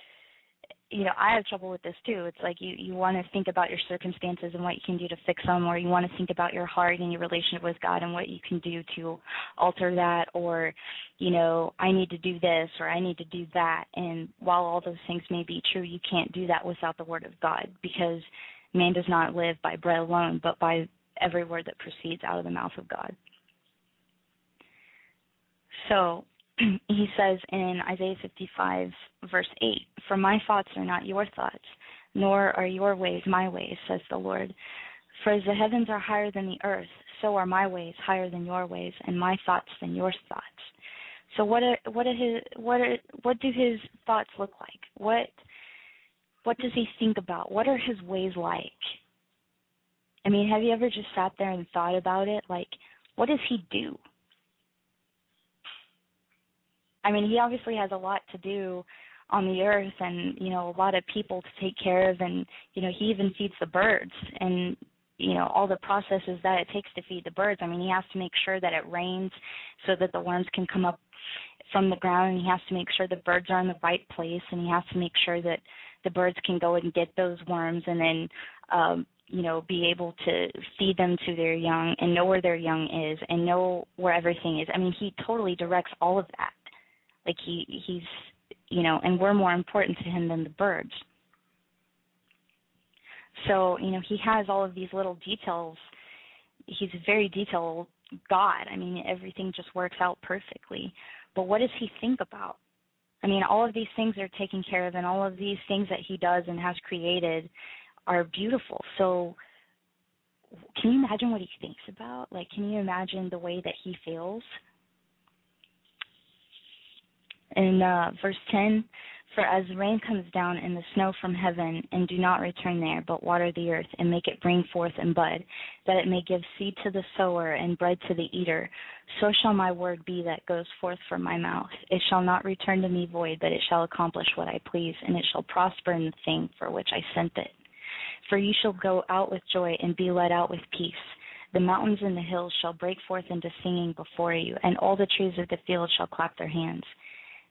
you 0.90 1.05
know, 1.05 1.12
I 1.18 1.35
have 1.35 1.44
trouble 1.47 1.70
with 1.70 1.83
this 1.83 1.94
too. 2.07 2.25
It's 2.27 2.38
like 2.42 2.57
you 2.61 2.75
you 2.79 2.94
want 2.94 3.16
to 3.16 3.31
think 3.33 3.49
about 3.49 3.70
your 3.70 3.79
circumstances 3.88 4.53
and 4.55 4.62
what 4.62 4.75
you 4.75 4.81
can 4.85 4.97
do 4.97 5.09
to 5.09 5.16
fix 5.27 5.42
them, 5.44 5.66
or 5.66 5.79
you 5.79 5.88
want 5.88 6.09
to 6.11 6.16
think 6.16 6.31
about 6.31 6.53
your 6.53 6.66
heart 6.66 7.01
and 7.01 7.11
your 7.11 7.20
relationship 7.20 7.62
with 7.62 7.77
God 7.81 8.03
and 8.03 8.12
what 8.12 8.29
you 8.29 8.38
can 8.49 8.59
do 8.61 8.83
to 8.97 9.18
alter 9.59 9.94
that, 9.94 10.27
or 10.35 10.75
you 11.18 11.31
know, 11.31 11.73
I 11.79 11.90
need 11.90 12.11
to 12.11 12.18
do 12.18 12.38
this 12.40 12.68
or 12.79 12.88
I 12.88 13.01
need 13.01 13.18
to 13.18 13.25
do 13.25 13.47
that. 13.55 13.85
And 13.97 14.29
while 14.38 14.62
all 14.64 14.81
those 14.85 14.94
things 15.07 15.23
may 15.31 15.44
be 15.47 15.62
true, 15.73 15.83
you 15.83 15.99
can't 16.09 16.31
do 16.33 16.47
that 16.47 16.64
without 16.64 16.97
the 16.97 17.05
Word 17.05 17.25
of 17.25 17.33
God 17.40 17.68
because 17.83 18.20
man 18.75 18.92
does 18.92 19.09
not 19.09 19.35
live 19.35 19.57
by 19.62 19.77
bread 19.77 19.99
alone, 19.99 20.40
but 20.42 20.59
by 20.59 20.88
every 21.20 21.44
word 21.44 21.64
that 21.66 21.79
proceeds 21.79 22.23
out 22.25 22.38
of 22.38 22.44
the 22.44 22.51
mouth 22.51 22.73
of 22.77 22.88
God. 22.88 23.14
So 25.88 26.25
he 26.88 27.06
says 27.16 27.38
in 27.50 27.80
Isaiah 27.90 28.16
55, 28.22 28.90
verse 29.30 29.48
8, 29.60 29.72
For 30.08 30.16
my 30.16 30.38
thoughts 30.46 30.68
are 30.76 30.84
not 30.84 31.06
your 31.06 31.26
thoughts, 31.34 31.64
nor 32.14 32.56
are 32.56 32.66
your 32.66 32.96
ways 32.96 33.22
my 33.26 33.48
ways, 33.48 33.76
says 33.88 34.00
the 34.10 34.16
Lord. 34.16 34.54
For 35.22 35.32
as 35.32 35.42
the 35.46 35.54
heavens 35.54 35.88
are 35.88 35.98
higher 35.98 36.30
than 36.30 36.46
the 36.46 36.58
earth, 36.64 36.86
so 37.22 37.36
are 37.36 37.46
my 37.46 37.66
ways 37.66 37.94
higher 38.04 38.28
than 38.28 38.44
your 38.44 38.66
ways, 38.66 38.92
and 39.06 39.18
my 39.18 39.36
thoughts 39.46 39.68
than 39.80 39.94
your 39.94 40.12
thoughts. 40.28 40.44
So 41.36 41.44
what 41.44 41.62
are 41.62 41.78
what 41.90 42.06
are 42.06 42.14
his 42.14 42.42
what 42.56 42.80
are 42.80 42.96
what 43.22 43.40
do 43.40 43.48
his 43.48 43.80
thoughts 44.06 44.30
look 44.38 44.52
like? 44.60 44.80
What 44.96 45.28
what 46.44 46.58
does 46.58 46.72
he 46.74 46.86
think 46.98 47.18
about? 47.18 47.50
What 47.50 47.66
are 47.66 47.78
his 47.78 48.00
ways 48.02 48.32
like? 48.36 48.62
I 50.24 50.28
mean, 50.28 50.48
have 50.48 50.62
you 50.62 50.72
ever 50.72 50.88
just 50.88 51.08
sat 51.14 51.32
there 51.38 51.50
and 51.50 51.66
thought 51.72 51.96
about 51.96 52.28
it? 52.28 52.44
Like, 52.48 52.68
what 53.16 53.28
does 53.28 53.40
he 53.48 53.64
do? 53.70 53.98
I 57.04 57.12
mean, 57.12 57.28
he 57.28 57.38
obviously 57.38 57.76
has 57.76 57.90
a 57.92 57.96
lot 57.96 58.22
to 58.32 58.38
do 58.38 58.84
on 59.30 59.46
the 59.46 59.62
earth 59.62 59.92
and, 60.00 60.36
you 60.38 60.50
know, 60.50 60.74
a 60.74 60.78
lot 60.78 60.94
of 60.94 61.04
people 61.12 61.42
to 61.42 61.64
take 61.64 61.74
care 61.82 62.10
of 62.10 62.20
and, 62.20 62.46
you 62.74 62.82
know, 62.82 62.90
he 62.98 63.06
even 63.06 63.32
feeds 63.36 63.54
the 63.60 63.66
birds 63.66 64.12
and 64.40 64.76
you 65.16 65.34
know 65.34 65.46
all 65.54 65.68
the 65.68 65.76
processes 65.76 66.40
that 66.42 66.58
it 66.60 66.68
takes 66.72 66.92
to 66.94 67.02
feed 67.08 67.22
the 67.24 67.30
birds. 67.30 67.60
I 67.62 67.68
mean, 67.68 67.80
he 67.80 67.88
has 67.88 68.04
to 68.12 68.18
make 68.18 68.32
sure 68.44 68.60
that 68.60 68.72
it 68.72 68.90
rains 68.90 69.30
so 69.86 69.92
that 70.00 70.10
the 70.12 70.20
worms 70.20 70.46
can 70.52 70.66
come 70.66 70.84
up 70.84 70.98
from 71.72 71.90
the 71.90 71.96
ground 71.96 72.32
and 72.32 72.40
he 72.40 72.48
has 72.48 72.60
to 72.68 72.74
make 72.74 72.88
sure 72.96 73.08
the 73.08 73.16
birds 73.16 73.46
are 73.50 73.60
in 73.60 73.68
the 73.68 73.76
right 73.82 74.06
place 74.10 74.42
and 74.50 74.60
he 74.60 74.68
has 74.68 74.82
to 74.92 74.98
make 74.98 75.12
sure 75.24 75.40
that 75.42 75.60
the 76.04 76.10
birds 76.10 76.36
can 76.44 76.58
go 76.58 76.74
and 76.74 76.92
get 76.94 77.08
those 77.16 77.38
worms 77.48 77.82
and 77.86 78.00
then 78.00 78.28
um 78.72 79.06
you 79.28 79.42
know 79.42 79.64
be 79.68 79.90
able 79.90 80.14
to 80.24 80.48
feed 80.78 80.96
them 80.98 81.16
to 81.26 81.34
their 81.34 81.54
young 81.54 81.94
and 81.98 82.14
know 82.14 82.26
where 82.26 82.42
their 82.42 82.56
young 82.56 82.84
is 82.84 83.18
and 83.28 83.44
know 83.44 83.86
where 83.96 84.12
everything 84.12 84.60
is 84.60 84.68
i 84.74 84.78
mean 84.78 84.94
he 85.00 85.14
totally 85.26 85.56
directs 85.56 85.90
all 86.00 86.18
of 86.18 86.26
that 86.36 86.52
like 87.26 87.37
he 87.44 87.82
he's 87.87 88.02
you 88.68 88.82
know, 88.82 89.00
and 89.04 89.20
we're 89.20 89.34
more 89.34 89.52
important 89.52 89.96
to 89.98 90.04
him 90.04 90.28
than 90.28 90.44
the 90.44 90.50
birds. 90.50 90.90
So, 93.46 93.78
you 93.78 93.90
know, 93.90 94.00
he 94.08 94.16
has 94.24 94.46
all 94.48 94.64
of 94.64 94.74
these 94.74 94.88
little 94.92 95.18
details. 95.24 95.76
He's 96.66 96.90
a 96.94 97.02
very 97.04 97.28
detailed 97.28 97.87
God. 98.28 98.66
I 98.70 98.76
mean, 98.76 99.04
everything 99.06 99.52
just 99.54 99.74
works 99.74 99.96
out 100.00 100.18
perfectly. 100.22 100.92
But 101.34 101.42
what 101.42 101.58
does 101.58 101.70
he 101.78 101.90
think 102.00 102.20
about? 102.20 102.56
I 103.22 103.26
mean, 103.26 103.42
all 103.42 103.66
of 103.66 103.74
these 103.74 103.88
things 103.96 104.16
are 104.18 104.28
taken 104.38 104.62
care 104.68 104.87
of, 104.87 104.94
and 104.94 105.06
all 105.06 105.26
of 105.26 105.37
these 105.37 105.56
things 105.66 105.88
that 105.88 106.00
he 106.06 106.16
does 106.18 106.44
and 106.46 106.60
has 106.60 106.76
created 106.87 107.48
are 108.06 108.24
beautiful. 108.24 108.82
So, 108.98 109.34
can 110.80 110.92
you 110.92 111.04
imagine 111.04 111.30
what 111.30 111.40
he 111.40 111.48
thinks 111.60 111.80
about? 111.88 112.26
Like, 112.30 112.48
can 112.50 112.70
you 112.70 112.78
imagine 112.78 113.28
the 113.30 113.38
way 113.38 113.60
that 113.64 113.74
he 113.82 113.96
feels? 114.04 114.42
In 117.57 117.83
uh, 117.83 118.11
verse 118.22 118.37
10 118.50 118.85
For 119.35 119.44
as 119.44 119.64
rain 119.76 120.00
comes 120.07 120.30
down 120.33 120.57
and 120.57 120.76
the 120.76 120.83
snow 120.94 121.12
from 121.20 121.35
heaven, 121.35 121.83
and 121.92 122.09
do 122.09 122.18
not 122.18 122.40
return 122.40 122.80
there, 122.80 123.02
but 123.07 123.22
water 123.22 123.52
the 123.54 123.70
earth, 123.70 123.87
and 123.98 124.11
make 124.11 124.26
it 124.26 124.40
bring 124.40 124.64
forth 124.72 124.92
and 124.98 125.14
bud, 125.14 125.44
that 125.87 125.96
it 125.96 126.09
may 126.09 126.22
give 126.26 126.40
seed 126.59 126.74
to 126.85 126.90
the 126.90 127.02
sower 127.16 127.52
and 127.52 127.78
bread 127.78 127.98
to 128.09 128.14
the 128.14 128.28
eater, 128.33 128.70
so 129.20 129.30
shall 129.42 129.54
my 129.54 129.70
word 129.70 130.04
be 130.04 130.22
that 130.22 130.46
goes 130.46 130.66
forth 130.80 130.98
from 131.09 131.22
my 131.22 131.38
mouth. 131.38 131.70
It 131.90 132.02
shall 132.09 132.22
not 132.22 132.44
return 132.44 132.83
to 132.83 132.88
me 132.88 133.07
void, 133.07 133.38
but 133.40 133.52
it 133.52 133.62
shall 133.68 133.85
accomplish 133.85 134.26
what 134.35 134.48
I 134.48 134.61
please, 134.70 134.94
and 135.07 135.16
it 135.16 135.24
shall 135.33 135.42
prosper 135.42 135.92
in 135.92 136.07
the 136.07 136.12
thing 136.24 136.48
for 136.59 136.70
which 136.70 136.88
I 136.92 137.00
sent 137.14 137.33
it. 137.37 137.50
For 138.28 138.38
you 138.38 138.52
shall 138.62 138.72
go 138.72 139.04
out 139.09 139.30
with 139.30 139.42
joy 139.52 139.76
and 139.80 139.96
be 139.96 140.11
led 140.11 140.33
out 140.33 140.50
with 140.50 140.61
peace. 140.76 140.94
The 141.52 141.61
mountains 141.61 142.00
and 142.02 142.16
the 142.16 142.22
hills 142.22 142.52
shall 142.61 142.72
break 142.72 142.98
forth 143.07 143.26
into 143.30 143.48
singing 143.62 143.92
before 143.96 144.35
you, 144.35 144.57
and 144.62 144.76
all 144.78 144.96
the 144.96 145.07
trees 145.16 145.38
of 145.38 145.48
the 145.48 145.59
field 145.66 145.90
shall 145.96 146.09
clap 146.09 146.37
their 146.37 146.48
hands. 146.48 146.83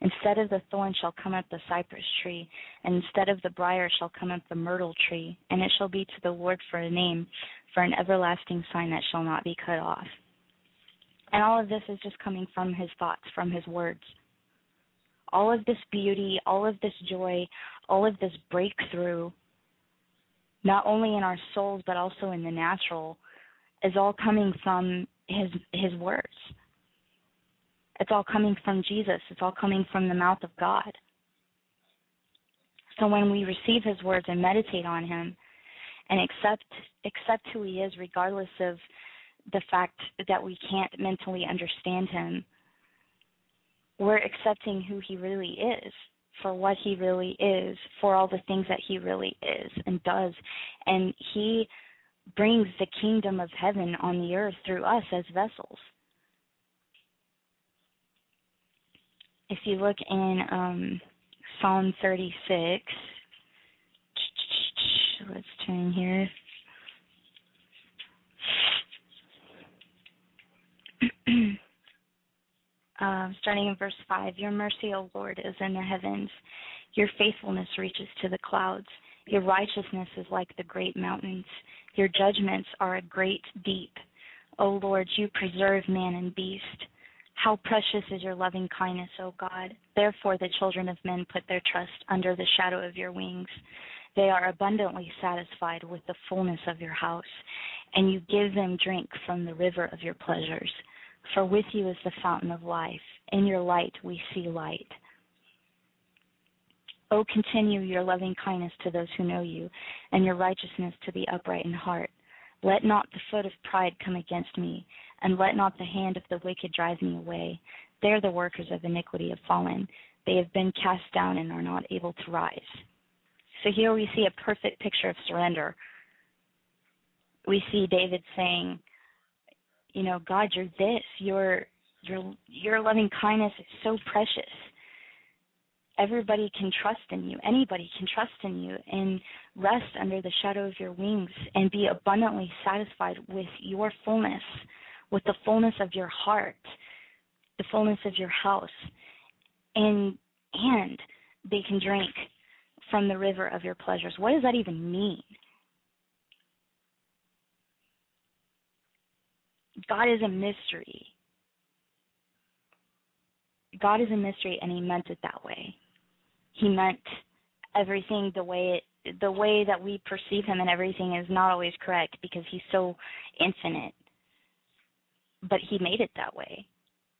Instead 0.03 0.37
of 0.37 0.49
the 0.49 0.61
thorn 0.69 0.93
shall 0.99 1.15
come 1.23 1.33
up 1.33 1.45
the 1.49 1.59
cypress 1.69 2.03
tree, 2.21 2.47
and 2.83 2.95
instead 2.95 3.29
of 3.29 3.41
the 3.41 3.49
brier 3.51 3.89
shall 3.97 4.11
come 4.19 4.31
up 4.31 4.41
the 4.49 4.55
myrtle 4.55 4.93
tree, 5.07 5.37
and 5.49 5.61
it 5.61 5.71
shall 5.77 5.87
be 5.87 6.03
to 6.03 6.21
the 6.23 6.31
Lord 6.31 6.59
for 6.69 6.77
a 6.79 6.89
name, 6.89 7.25
for 7.73 7.83
an 7.83 7.93
everlasting 7.93 8.63
sign 8.73 8.89
that 8.89 9.01
shall 9.11 9.23
not 9.23 9.45
be 9.45 9.55
cut 9.65 9.79
off. 9.79 10.05
And 11.31 11.41
all 11.41 11.59
of 11.59 11.69
this 11.69 11.81
is 11.87 11.97
just 12.03 12.19
coming 12.19 12.45
from 12.53 12.73
his 12.73 12.89
thoughts, 12.99 13.21
from 13.33 13.49
his 13.49 13.65
words. 13.65 14.01
All 15.31 15.51
of 15.51 15.63
this 15.65 15.77
beauty, 15.89 16.37
all 16.45 16.65
of 16.65 16.79
this 16.81 16.93
joy, 17.09 17.47
all 17.87 18.05
of 18.05 18.19
this 18.19 18.33
breakthrough, 18.51 19.31
not 20.65 20.85
only 20.85 21.15
in 21.15 21.23
our 21.23 21.37
souls 21.55 21.81
but 21.87 21.97
also 21.97 22.31
in 22.31 22.43
the 22.43 22.51
natural, 22.51 23.17
is 23.83 23.93
all 23.97 24.13
coming 24.13 24.53
from 24.63 25.07
his 25.27 25.49
his 25.71 25.93
words. 25.95 26.27
It's 27.99 28.11
all 28.11 28.23
coming 28.23 28.55
from 28.63 28.83
Jesus. 28.87 29.21
It's 29.29 29.41
all 29.41 29.53
coming 29.59 29.85
from 29.91 30.07
the 30.07 30.15
mouth 30.15 30.39
of 30.43 30.49
God. 30.59 30.91
So 32.99 33.07
when 33.07 33.31
we 33.31 33.43
receive 33.43 33.83
his 33.83 34.01
words 34.03 34.25
and 34.27 34.41
meditate 34.41 34.85
on 34.85 35.05
him 35.05 35.35
and 36.09 36.19
accept 36.19 36.65
accept 37.05 37.47
who 37.51 37.63
he 37.63 37.81
is 37.81 37.93
regardless 37.97 38.49
of 38.59 38.77
the 39.51 39.61
fact 39.69 39.99
that 40.27 40.41
we 40.41 40.57
can't 40.69 40.91
mentally 40.99 41.45
understand 41.49 42.07
him, 42.09 42.45
we're 43.99 44.17
accepting 44.17 44.81
who 44.81 44.99
he 45.05 45.17
really 45.17 45.57
is 45.59 45.93
for 46.41 46.53
what 46.53 46.77
he 46.83 46.95
really 46.95 47.35
is, 47.39 47.77
for 48.01 48.15
all 48.15 48.27
the 48.27 48.41
things 48.47 48.65
that 48.69 48.79
he 48.87 48.97
really 48.97 49.35
is 49.41 49.71
and 49.85 50.03
does. 50.03 50.33
And 50.85 51.13
he 51.33 51.67
brings 52.35 52.67
the 52.79 52.87
kingdom 53.01 53.39
of 53.39 53.49
heaven 53.59 53.95
on 54.01 54.21
the 54.21 54.35
earth 54.35 54.55
through 54.65 54.83
us 54.83 55.03
as 55.11 55.25
vessels. 55.33 55.77
If 59.49 59.59
you 59.65 59.75
look 59.75 59.97
in 60.09 60.41
um, 60.51 61.01
Psalm 61.61 61.93
36, 62.01 62.83
let's 65.33 65.45
turn 65.65 65.91
here. 65.93 66.29
uh, 72.99 73.29
starting 73.41 73.67
in 73.67 73.75
verse 73.77 73.93
5 74.07 74.37
Your 74.37 74.51
mercy, 74.51 74.93
O 74.93 75.09
Lord, 75.13 75.39
is 75.43 75.55
in 75.59 75.73
the 75.73 75.81
heavens, 75.81 76.29
your 76.93 77.09
faithfulness 77.17 77.67
reaches 77.77 78.07
to 78.21 78.29
the 78.29 78.37
clouds. 78.43 78.87
Your 79.25 79.41
righteousness 79.41 80.07
is 80.17 80.25
like 80.29 80.49
the 80.57 80.63
great 80.63 80.95
mountains. 80.95 81.45
Your 81.95 82.07
judgments 82.09 82.67
are 82.79 82.97
a 82.97 83.01
great 83.01 83.41
deep. 83.63 83.91
O 84.59 84.79
Lord, 84.83 85.07
you 85.15 85.29
preserve 85.33 85.87
man 85.87 86.15
and 86.15 86.35
beast. 86.35 86.63
How 87.35 87.57
precious 87.63 88.03
is 88.11 88.23
your 88.23 88.35
loving 88.35 88.69
kindness, 88.77 89.09
O 89.19 89.33
God. 89.39 89.75
Therefore, 89.95 90.37
the 90.37 90.49
children 90.59 90.87
of 90.87 90.97
men 91.03 91.25
put 91.31 91.43
their 91.47 91.61
trust 91.71 91.91
under 92.09 92.35
the 92.35 92.47
shadow 92.57 92.85
of 92.87 92.95
your 92.95 93.11
wings. 93.11 93.47
They 94.15 94.29
are 94.29 94.49
abundantly 94.49 95.11
satisfied 95.21 95.83
with 95.83 96.01
the 96.07 96.15
fullness 96.29 96.59
of 96.67 96.79
your 96.79 96.93
house, 96.93 97.23
and 97.95 98.11
you 98.11 98.21
give 98.21 98.53
them 98.53 98.77
drink 98.83 99.09
from 99.25 99.43
the 99.43 99.55
river 99.55 99.85
of 99.85 100.01
your 100.01 100.13
pleasures. 100.13 100.71
For 101.33 101.45
with 101.45 101.65
you 101.73 101.89
is 101.89 101.97
the 102.03 102.11
fountain 102.21 102.51
of 102.51 102.63
life. 102.63 103.01
In 103.31 103.45
your 103.45 103.61
light 103.61 103.93
we 104.03 104.21
see 104.33 104.47
light. 104.47 104.87
O 107.11 107.23
continue 107.31 107.81
your 107.81 108.03
loving 108.03 108.35
kindness 108.43 108.73
to 108.83 108.91
those 108.91 109.07
who 109.17 109.23
know 109.23 109.41
you, 109.41 109.69
and 110.11 110.23
your 110.25 110.35
righteousness 110.35 110.93
to 111.05 111.11
the 111.11 111.27
upright 111.31 111.65
in 111.65 111.73
heart. 111.73 112.09
Let 112.63 112.83
not 112.83 113.07
the 113.13 113.19
foot 113.29 113.45
of 113.45 113.51
pride 113.69 113.95
come 114.03 114.15
against 114.15 114.57
me, 114.57 114.85
and 115.21 115.37
let 115.37 115.55
not 115.55 115.77
the 115.77 115.85
hand 115.85 116.17
of 116.17 116.23
the 116.29 116.39
wicked 116.43 116.71
drive 116.73 117.01
me 117.01 117.17
away. 117.17 117.59
There 118.01 118.21
the 118.21 118.31
workers 118.31 118.67
of 118.71 118.83
iniquity 118.83 119.29
have 119.29 119.39
fallen. 119.47 119.87
They 120.25 120.35
have 120.35 120.51
been 120.53 120.71
cast 120.81 121.03
down 121.13 121.37
and 121.37 121.51
are 121.51 121.61
not 121.61 121.83
able 121.91 122.13
to 122.13 122.31
rise. 122.31 122.59
So 123.63 123.69
here 123.75 123.93
we 123.93 124.09
see 124.15 124.25
a 124.25 124.41
perfect 124.41 124.79
picture 124.79 125.09
of 125.09 125.15
surrender. 125.27 125.75
We 127.47 127.61
see 127.71 127.87
David 127.87 128.23
saying, 128.35 128.79
you 129.93 130.03
know, 130.03 130.19
God, 130.25 130.49
you're 130.53 130.65
this. 130.79 131.03
Your 131.19 131.65
your 132.01 132.33
your 132.47 132.81
loving 132.81 133.09
kindness 133.21 133.53
is 133.59 133.65
so 133.83 133.97
precious 134.11 134.51
everybody 135.99 136.51
can 136.57 136.71
trust 136.81 137.01
in 137.11 137.29
you. 137.29 137.37
Anybody 137.45 137.89
can 137.97 138.07
trust 138.13 138.31
in 138.43 138.61
you 138.61 138.77
and 138.91 139.19
rest 139.55 139.85
under 139.99 140.21
the 140.21 140.31
shadow 140.41 140.67
of 140.67 140.79
your 140.79 140.91
wings 140.91 141.29
and 141.55 141.69
be 141.71 141.87
abundantly 141.87 142.51
satisfied 142.65 143.17
with 143.29 143.47
your 143.59 143.91
fullness, 144.03 144.41
with 145.11 145.23
the 145.25 145.35
fullness 145.45 145.75
of 145.79 145.93
your 145.93 146.07
heart, 146.07 146.55
the 147.57 147.63
fullness 147.71 147.99
of 148.05 148.17
your 148.17 148.29
house. 148.29 148.69
And 149.75 150.17
and 150.53 150.99
they 151.49 151.61
can 151.67 151.79
drink 151.83 152.11
from 152.91 153.07
the 153.07 153.17
river 153.17 153.47
of 153.47 153.63
your 153.63 153.75
pleasures. 153.75 154.13
What 154.17 154.33
does 154.33 154.43
that 154.43 154.55
even 154.55 154.91
mean? 154.91 155.23
God 159.89 160.07
is 160.07 160.21
a 160.21 160.27
mystery. 160.27 161.07
God 163.81 163.99
is 163.99 164.07
a 164.11 164.15
mystery 164.15 164.59
and 164.61 164.71
he 164.71 164.79
meant 164.79 165.07
it 165.09 165.17
that 165.23 165.43
way 165.43 165.75
he 166.53 166.69
meant 166.69 166.99
everything 167.75 168.31
the 168.35 168.43
way 168.43 168.75
it, 168.77 168.83
the 169.21 169.31
way 169.31 169.63
that 169.65 169.81
we 169.81 170.01
perceive 170.05 170.45
him 170.45 170.59
and 170.59 170.69
everything 170.69 171.15
is 171.15 171.27
not 171.29 171.51
always 171.51 171.73
correct 171.83 172.17
because 172.21 172.43
he's 172.49 172.61
so 172.71 172.95
infinite. 173.39 173.93
But 175.49 175.59
he 175.69 175.77
made 175.79 175.99
it 175.99 176.11
that 176.15 176.35
way. 176.35 176.65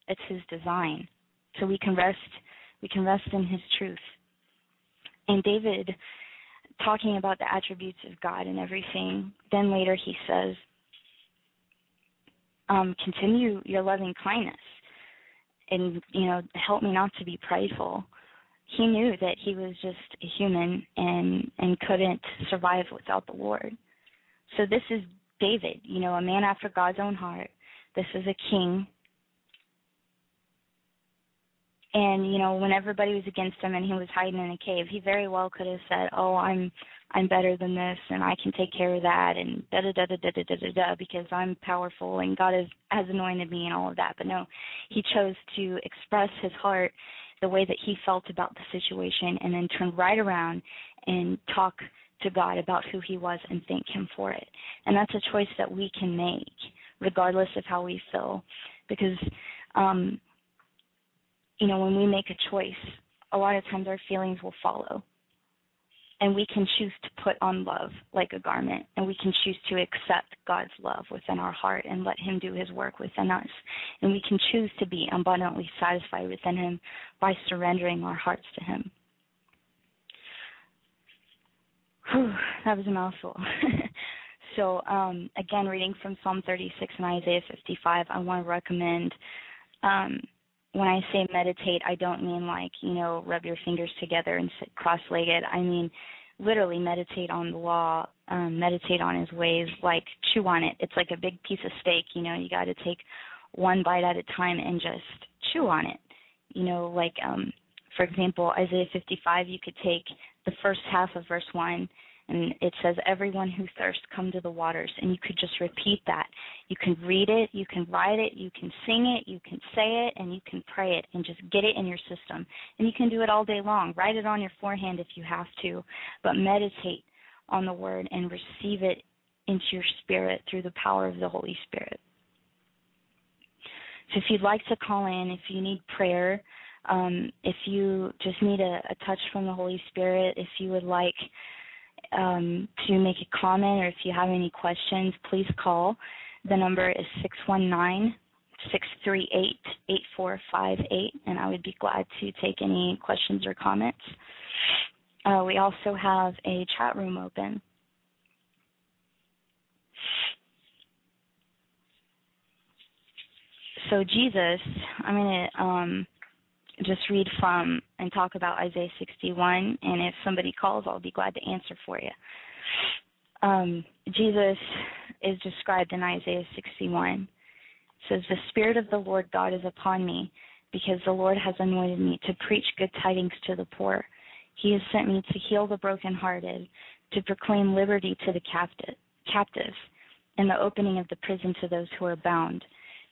It's 0.08 0.22
his 0.28 0.42
design. 0.50 1.08
So 1.60 1.66
we 1.66 1.78
can 1.78 1.96
rest 1.96 2.18
we 2.82 2.90
can 2.90 3.06
rest 3.06 3.24
in 3.32 3.46
his 3.46 3.62
truth. 3.78 3.98
And 5.28 5.42
David 5.44 5.90
talking 6.84 7.18
about 7.18 7.40
the 7.40 7.54
attributes 7.54 8.00
of 8.10 8.20
God 8.20 8.46
and 8.46 8.60
everything, 8.60 9.32
then 9.52 9.72
later 9.72 9.96
he 10.04 10.16
says, 10.28 10.56
um, 12.68 12.96
continue 13.04 13.62
your 13.66 13.84
loving 13.84 14.14
kindness 14.22 14.56
and 15.70 16.02
you 16.12 16.26
know 16.26 16.42
help 16.68 16.84
me 16.84 16.92
not 16.92 17.12
to 17.20 17.26
be 17.26 17.40
prideful 17.48 18.04
he 18.78 18.88
knew 18.88 19.16
that 19.22 19.36
he 19.44 19.56
was 19.56 19.74
just 19.82 19.98
a 20.22 20.28
human 20.38 20.86
and 20.98 21.52
and 21.60 21.80
couldn't 21.82 22.22
survive 22.50 22.86
without 22.92 23.26
the 23.28 23.34
Lord. 23.34 23.76
So 24.58 24.64
this 24.70 24.82
is 24.90 25.02
David, 25.40 25.82
you 25.84 26.00
know, 26.00 26.14
a 26.14 26.22
man 26.22 26.44
after 26.44 26.70
God's 26.70 27.00
own 27.02 27.16
heart. 27.16 27.50
This 27.96 28.06
is 28.14 28.24
a 28.28 28.36
king. 28.50 28.88
And 31.96 32.32
you 32.32 32.40
know, 32.40 32.56
when 32.56 32.72
everybody 32.72 33.14
was 33.14 33.24
against 33.28 33.58
him 33.60 33.76
and 33.76 33.86
he 33.86 33.94
was 33.94 34.08
hiding 34.14 34.40
in 34.40 34.52
a 34.52 34.66
cave, 34.66 34.88
he 34.90 35.00
very 35.00 35.28
well 35.28 35.50
could 35.50 35.68
have 35.68 35.80
said, 35.88 36.10
"Oh, 36.16 36.36
I'm 36.36 36.72
I'm 37.12 37.28
better 37.28 37.56
than 37.56 37.76
this 37.76 38.00
and 38.10 38.24
I 38.24 38.36
can 38.42 38.52
take 38.54 38.74
care 38.76 38.96
of 38.96 39.04
that 39.04 39.36
and 39.38 39.62
da 39.70 39.82
da 39.82 39.92
da 39.92 40.06
da 40.08 40.16
da 40.18 40.32
da 40.32 40.56
da 40.56 40.72
da 40.74 40.96
because 40.98 41.28
I'm 41.32 41.56
powerful 41.62 42.20
and 42.20 42.36
God 42.36 42.56
has 42.56 42.66
has 42.90 43.06
anointed 43.10 43.52
me 43.52 43.66
and 43.66 43.74
all 43.74 43.90
of 43.90 43.96
that." 43.98 44.14
But 44.18 44.28
no, 44.28 44.46
he 44.90 45.04
chose 45.14 45.36
to 45.58 45.80
express 45.84 46.30
his 46.42 46.52
heart 46.54 46.92
the 47.44 47.50
way 47.50 47.66
that 47.66 47.78
he 47.86 47.98
felt 48.06 48.24
about 48.30 48.56
the 48.56 48.80
situation 48.80 49.38
and 49.42 49.54
then 49.54 49.68
turn 49.78 49.94
right 49.98 50.18
around 50.18 50.62
and 51.08 51.38
talk 51.54 51.74
to 52.22 52.30
God 52.30 52.58
about 52.58 52.86
who 52.90 53.02
he 53.06 53.18
was 53.18 53.38
and 53.50 53.62
thank 53.68 53.84
him 53.90 54.08
for 54.16 54.32
it. 54.32 54.48
And 54.86 54.96
that's 54.96 55.14
a 55.14 55.32
choice 55.34 55.50
that 55.58 55.70
we 55.70 55.92
can 56.00 56.16
make 56.16 56.48
regardless 57.02 57.50
of 57.58 57.66
how 57.66 57.84
we 57.84 58.02
feel 58.14 58.46
because 58.88 59.18
um 59.76 60.22
you 61.60 61.68
know 61.68 61.80
when 61.80 61.98
we 61.98 62.06
make 62.06 62.30
a 62.30 62.50
choice 62.50 62.72
a 63.34 63.38
lot 63.38 63.58
of 63.58 63.64
times 63.66 63.90
our 63.90 64.00
feelings 64.08 64.42
will 64.42 64.54
follow 64.62 65.04
and 66.24 66.34
we 66.34 66.46
can 66.54 66.66
choose 66.80 66.94
to 67.04 67.10
put 67.22 67.36
on 67.42 67.66
love 67.66 67.92
like 68.14 68.32
a 68.32 68.40
garment 68.40 68.86
and 68.96 69.06
we 69.06 69.14
can 69.22 69.34
choose 69.44 69.58
to 69.68 69.76
accept 69.76 70.34
God's 70.48 70.72
love 70.82 71.04
within 71.12 71.38
our 71.38 71.52
heart 71.52 71.84
and 71.88 72.06
let 72.06 72.18
him 72.18 72.40
do 72.40 72.54
his 72.54 72.72
work 72.72 72.98
within 72.98 73.30
us. 73.30 73.46
And 74.02 74.10
we 74.10 74.24
can 74.30 74.40
choose 74.54 74.72
to 74.80 74.88
be 74.88 75.06
abundantly 75.12 75.70
satisfied 75.82 76.30
within 76.30 76.56
him 76.56 76.80
by 77.20 77.34
surrendering 77.50 78.06
our 78.06 78.16
hearts 78.16 78.46
to 78.58 78.64
him. 78.64 78.90
Whew, 82.14 82.34
that 82.64 82.78
was 82.78 82.88
a 82.88 82.92
mouthful. 82.92 83.36
So 84.56 84.82
um, 84.88 85.32
again 85.36 85.66
reading 85.66 85.96
from 86.00 86.16
psalm 86.24 86.44
36 86.46 86.94
and 86.98 87.06
isaiah 87.08 87.42
55 87.50 88.06
i 88.12 88.20
want 88.20 88.46
to 88.46 88.48
recommend 88.48 89.12
um, 89.82 90.20
when 90.74 90.88
I 90.88 91.00
say 91.12 91.26
meditate, 91.32 91.82
I 91.88 91.96
don't 91.96 92.24
mean 92.24 92.48
like, 92.48 92.72
you 92.82 92.94
know, 92.94 93.24
rub 93.26 93.46
your 93.46 93.58
fingers 93.64 93.92
together 94.00 94.38
and 94.38 94.50
sit 94.60 94.74
cross 94.76 95.00
legged. 95.10 95.44
I 95.52 95.60
mean 95.60 95.90
literally 96.40 96.80
meditate 96.80 97.30
on 97.30 97.52
the 97.52 97.58
law, 97.58 98.08
um, 98.28 98.60
meditate 98.60 99.00
on 99.00 99.20
his 99.20 99.32
ways, 99.32 99.68
like 99.84 100.04
chew 100.34 100.46
on 100.48 100.64
it. 100.64 100.76
It's 100.80 100.94
like 100.98 101.10
a 101.14 101.18
big 101.18 101.42
piece 101.44 101.60
of 101.64 101.72
steak, 101.82 102.06
you 102.16 102.24
know, 102.24 102.34
you 102.34 102.50
gotta 102.50 102.74
take 102.84 102.98
one 103.54 103.84
bite 103.84 104.04
at 104.04 104.18
a 104.18 104.24
time 104.36 104.58
and 104.60 104.82
just 104.82 105.30
chew 105.54 105.68
on 105.68 105.86
it. 105.86 106.00
You 106.50 106.64
know, 106.64 106.92
like 106.96 107.16
um 107.26 107.52
for 107.96 108.04
example, 108.04 108.52
Isaiah 108.58 108.86
fifty 108.92 109.20
five 109.24 109.48
you 109.48 109.60
could 109.64 109.76
take 109.84 110.06
the 110.46 110.54
first 110.64 110.82
half 110.92 111.10
of 111.16 111.28
verse 111.28 111.46
one 111.54 111.88
and 112.30 112.54
it 112.62 112.74
says 112.82 112.96
everyone 113.06 113.52
who 113.52 113.66
thirsts 113.78 114.02
come 114.16 114.32
to 114.32 114.40
the 114.40 114.50
waters. 114.50 114.92
And 115.02 115.12
you 115.12 115.18
could 115.22 115.38
just 115.38 115.60
repeat 115.60 116.02
that. 116.08 116.28
You 116.70 116.76
can 116.82 116.98
read 117.06 117.30
it 117.30 117.50
you 117.52 117.66
can 117.66 117.86
write 117.90 118.20
it 118.20 118.34
you 118.34 118.50
can 118.58 118.72
sing 118.86 119.06
it 119.06 119.30
you 119.30 119.40
can 119.48 119.60
say 119.76 120.08
it 120.08 120.14
and 120.16 120.34
you 120.34 120.40
can 120.50 120.64
pray 120.74 120.98
it 120.98 121.06
and 121.14 121.26
just 121.26 121.40
get 121.52 121.64
it 121.64 121.76
in 121.76 121.86
your 121.86 121.98
system. 122.10 122.46
And 122.80 122.88
you 122.88 122.94
can 122.96 123.10
do 123.10 123.22
it 123.22 123.30
all 123.30 123.44
day 123.44 123.62
long. 123.64 123.94
Write 123.98 124.16
it 124.16 124.26
on 124.26 124.42
your 124.42 124.52
forehand 124.62 125.00
if 125.00 125.08
you 125.16 125.24
have 125.24 125.48
to 125.64 125.84
but 126.24 126.34
meditate 126.34 127.04
on 127.50 127.66
the 127.66 127.74
word 127.74 128.08
and 128.12 128.32
receive 128.32 128.84
it 128.84 129.04
into 129.48 129.66
your 129.72 129.84
spirit 130.02 130.42
through 130.50 130.62
the 130.62 130.74
power 130.82 131.08
of 131.08 131.20
the 131.20 131.28
holy 131.28 131.58
spirit. 131.68 132.00
So 134.14 134.20
if 134.20 134.24
you'd 134.30 134.42
like 134.42 134.66
to 134.68 134.78
call 134.78 135.08
in 135.08 135.32
if 135.32 135.42
you 135.50 135.62
need 135.62 135.82
prayer 135.98 136.42
um, 136.86 137.32
if 137.44 137.56
you 137.66 138.12
just 138.22 138.42
need 138.42 138.60
a, 138.60 138.82
a 138.90 138.96
touch 139.06 139.20
from 139.32 139.46
the 139.46 139.54
holy 139.54 139.82
spirit 139.90 140.36
if 140.38 140.48
you 140.60 140.70
would 140.70 140.84
like 140.84 141.16
um, 142.18 142.68
to 142.88 142.98
make 143.00 143.18
a 143.22 143.38
comment 143.38 143.82
or 143.84 143.88
if 143.88 143.96
you 144.04 144.14
have 144.14 144.30
any 144.30 144.50
questions, 144.50 145.14
please 145.30 145.48
call. 145.58 145.96
The 146.50 146.58
number 146.58 146.92
is 146.92 147.06
619 147.22 148.16
638 148.72 149.58
8458, 149.90 151.14
and 151.26 151.40
I 151.40 151.50
would 151.50 151.64
be 151.64 151.76
glad 151.80 152.06
to 152.20 152.32
take 152.42 152.62
any 152.62 152.98
questions 153.04 153.46
or 153.46 153.54
comments. 153.54 154.00
Uh, 155.26 155.44
we 155.46 155.58
also 155.58 155.94
have 156.02 156.34
a 156.46 156.66
chat 156.78 156.96
room 156.96 157.18
open. 157.18 157.62
So, 163.90 164.04
Jesus, 164.04 164.60
I'm 165.06 165.16
going 165.16 165.48
to 165.56 165.64
um, 165.64 166.08
just 166.80 167.02
read 167.10 167.28
from 167.40 167.82
and 168.00 168.12
talk 168.12 168.36
about 168.36 168.60
Isaiah 168.60 168.90
61, 169.00 169.78
and 169.82 170.02
if 170.02 170.14
somebody 170.24 170.52
calls, 170.60 170.86
I'll 170.88 171.00
be 171.00 171.12
glad 171.12 171.36
to 171.36 171.50
answer 171.50 171.76
for 171.86 172.00
you. 172.00 172.10
Um, 173.42 173.86
Jesus 174.08 174.58
is 175.22 175.38
described 175.40 175.94
in 175.94 176.02
Isaiah 176.02 176.46
61. 176.56 177.22
It 177.22 177.28
says, 178.10 178.22
The 178.30 178.36
Spirit 178.50 178.78
of 178.78 178.90
the 178.90 178.98
Lord 178.98 179.30
God 179.32 179.54
is 179.54 179.62
upon 179.66 180.06
me, 180.06 180.32
because 180.72 181.00
the 181.06 181.12
Lord 181.12 181.38
has 181.38 181.54
anointed 181.60 182.00
me 182.00 182.20
to 182.26 182.34
preach 182.48 182.66
good 182.78 182.90
tidings 183.04 183.32
to 183.48 183.56
the 183.56 183.66
poor. 183.66 184.04
He 184.56 184.72
has 184.74 184.82
sent 184.92 185.08
me 185.08 185.22
to 185.32 185.40
heal 185.50 185.68
the 185.68 185.78
brokenhearted, 185.78 186.68
to 187.14 187.22
proclaim 187.24 187.76
liberty 187.76 188.18
to 188.26 188.34
the 188.34 188.42
captive, 188.52 188.96
captives, 189.32 189.76
and 190.38 190.50
the 190.50 190.60
opening 190.60 190.98
of 190.98 191.08
the 191.10 191.16
prison 191.18 191.54
to 191.62 191.68
those 191.68 191.88
who 192.00 192.06
are 192.06 192.16
bound 192.16 192.66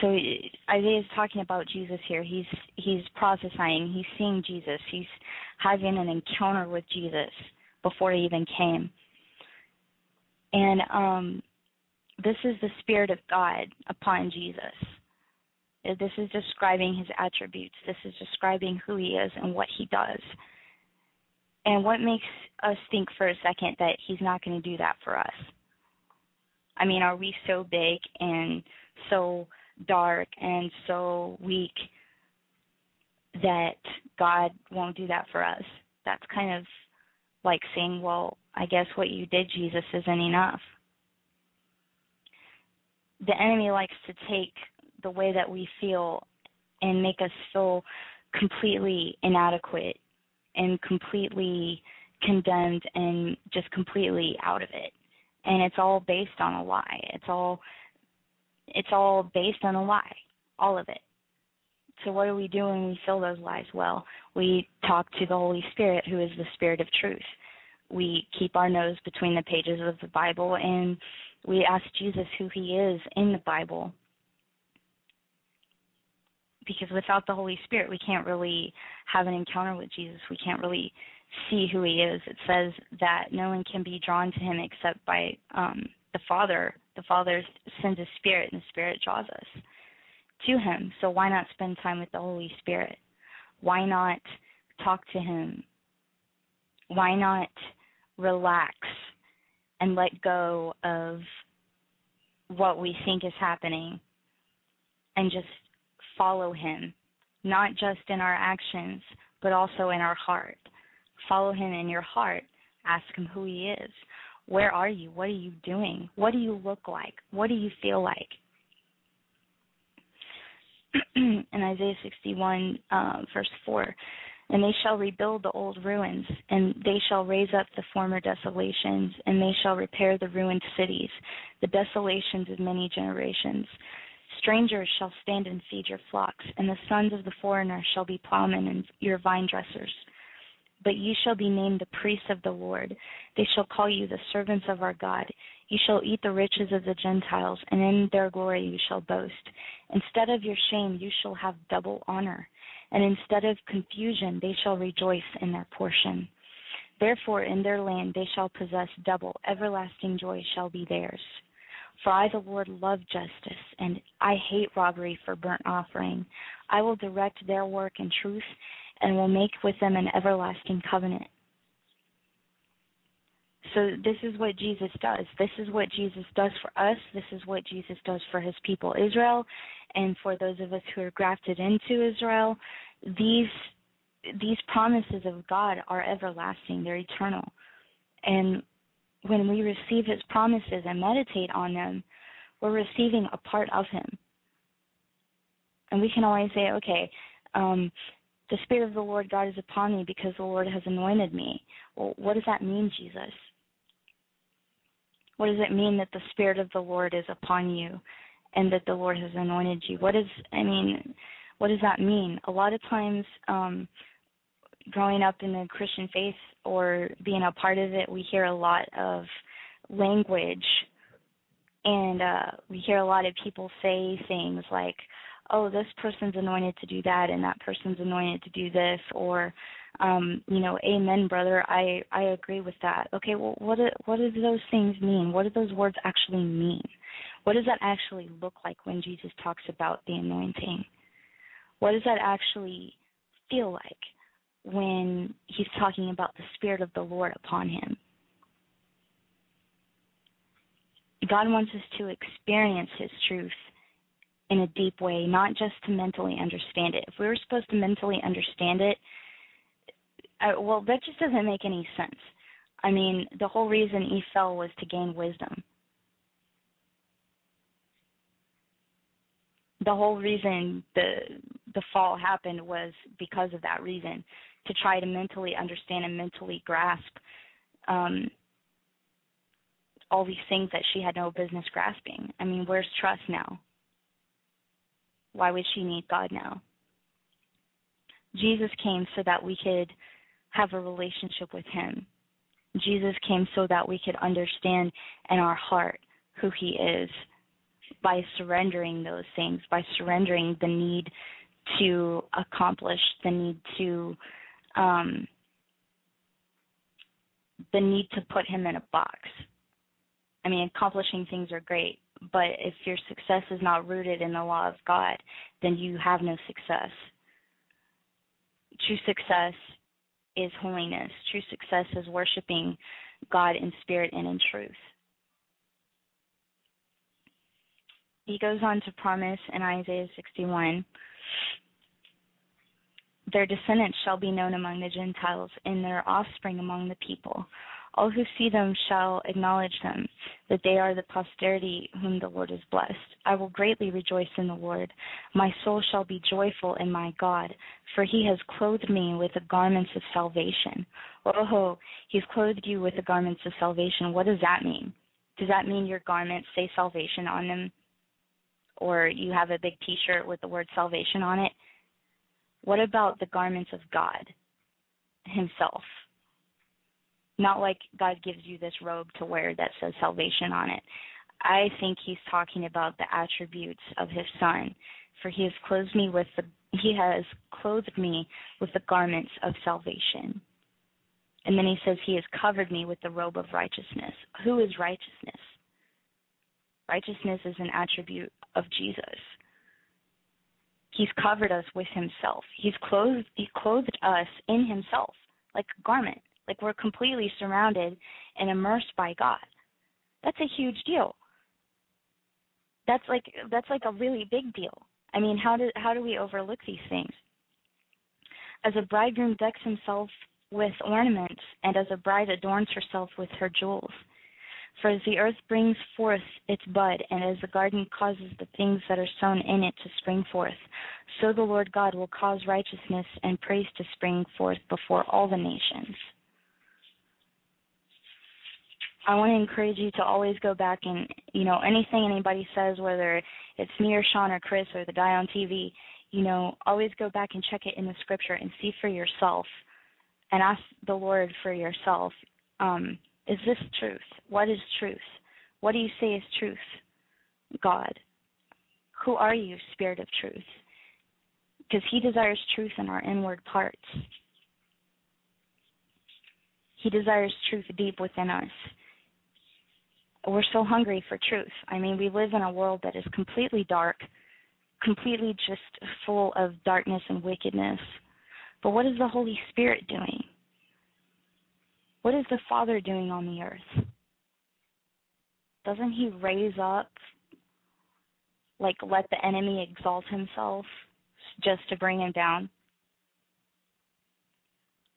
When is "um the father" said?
85.54-86.74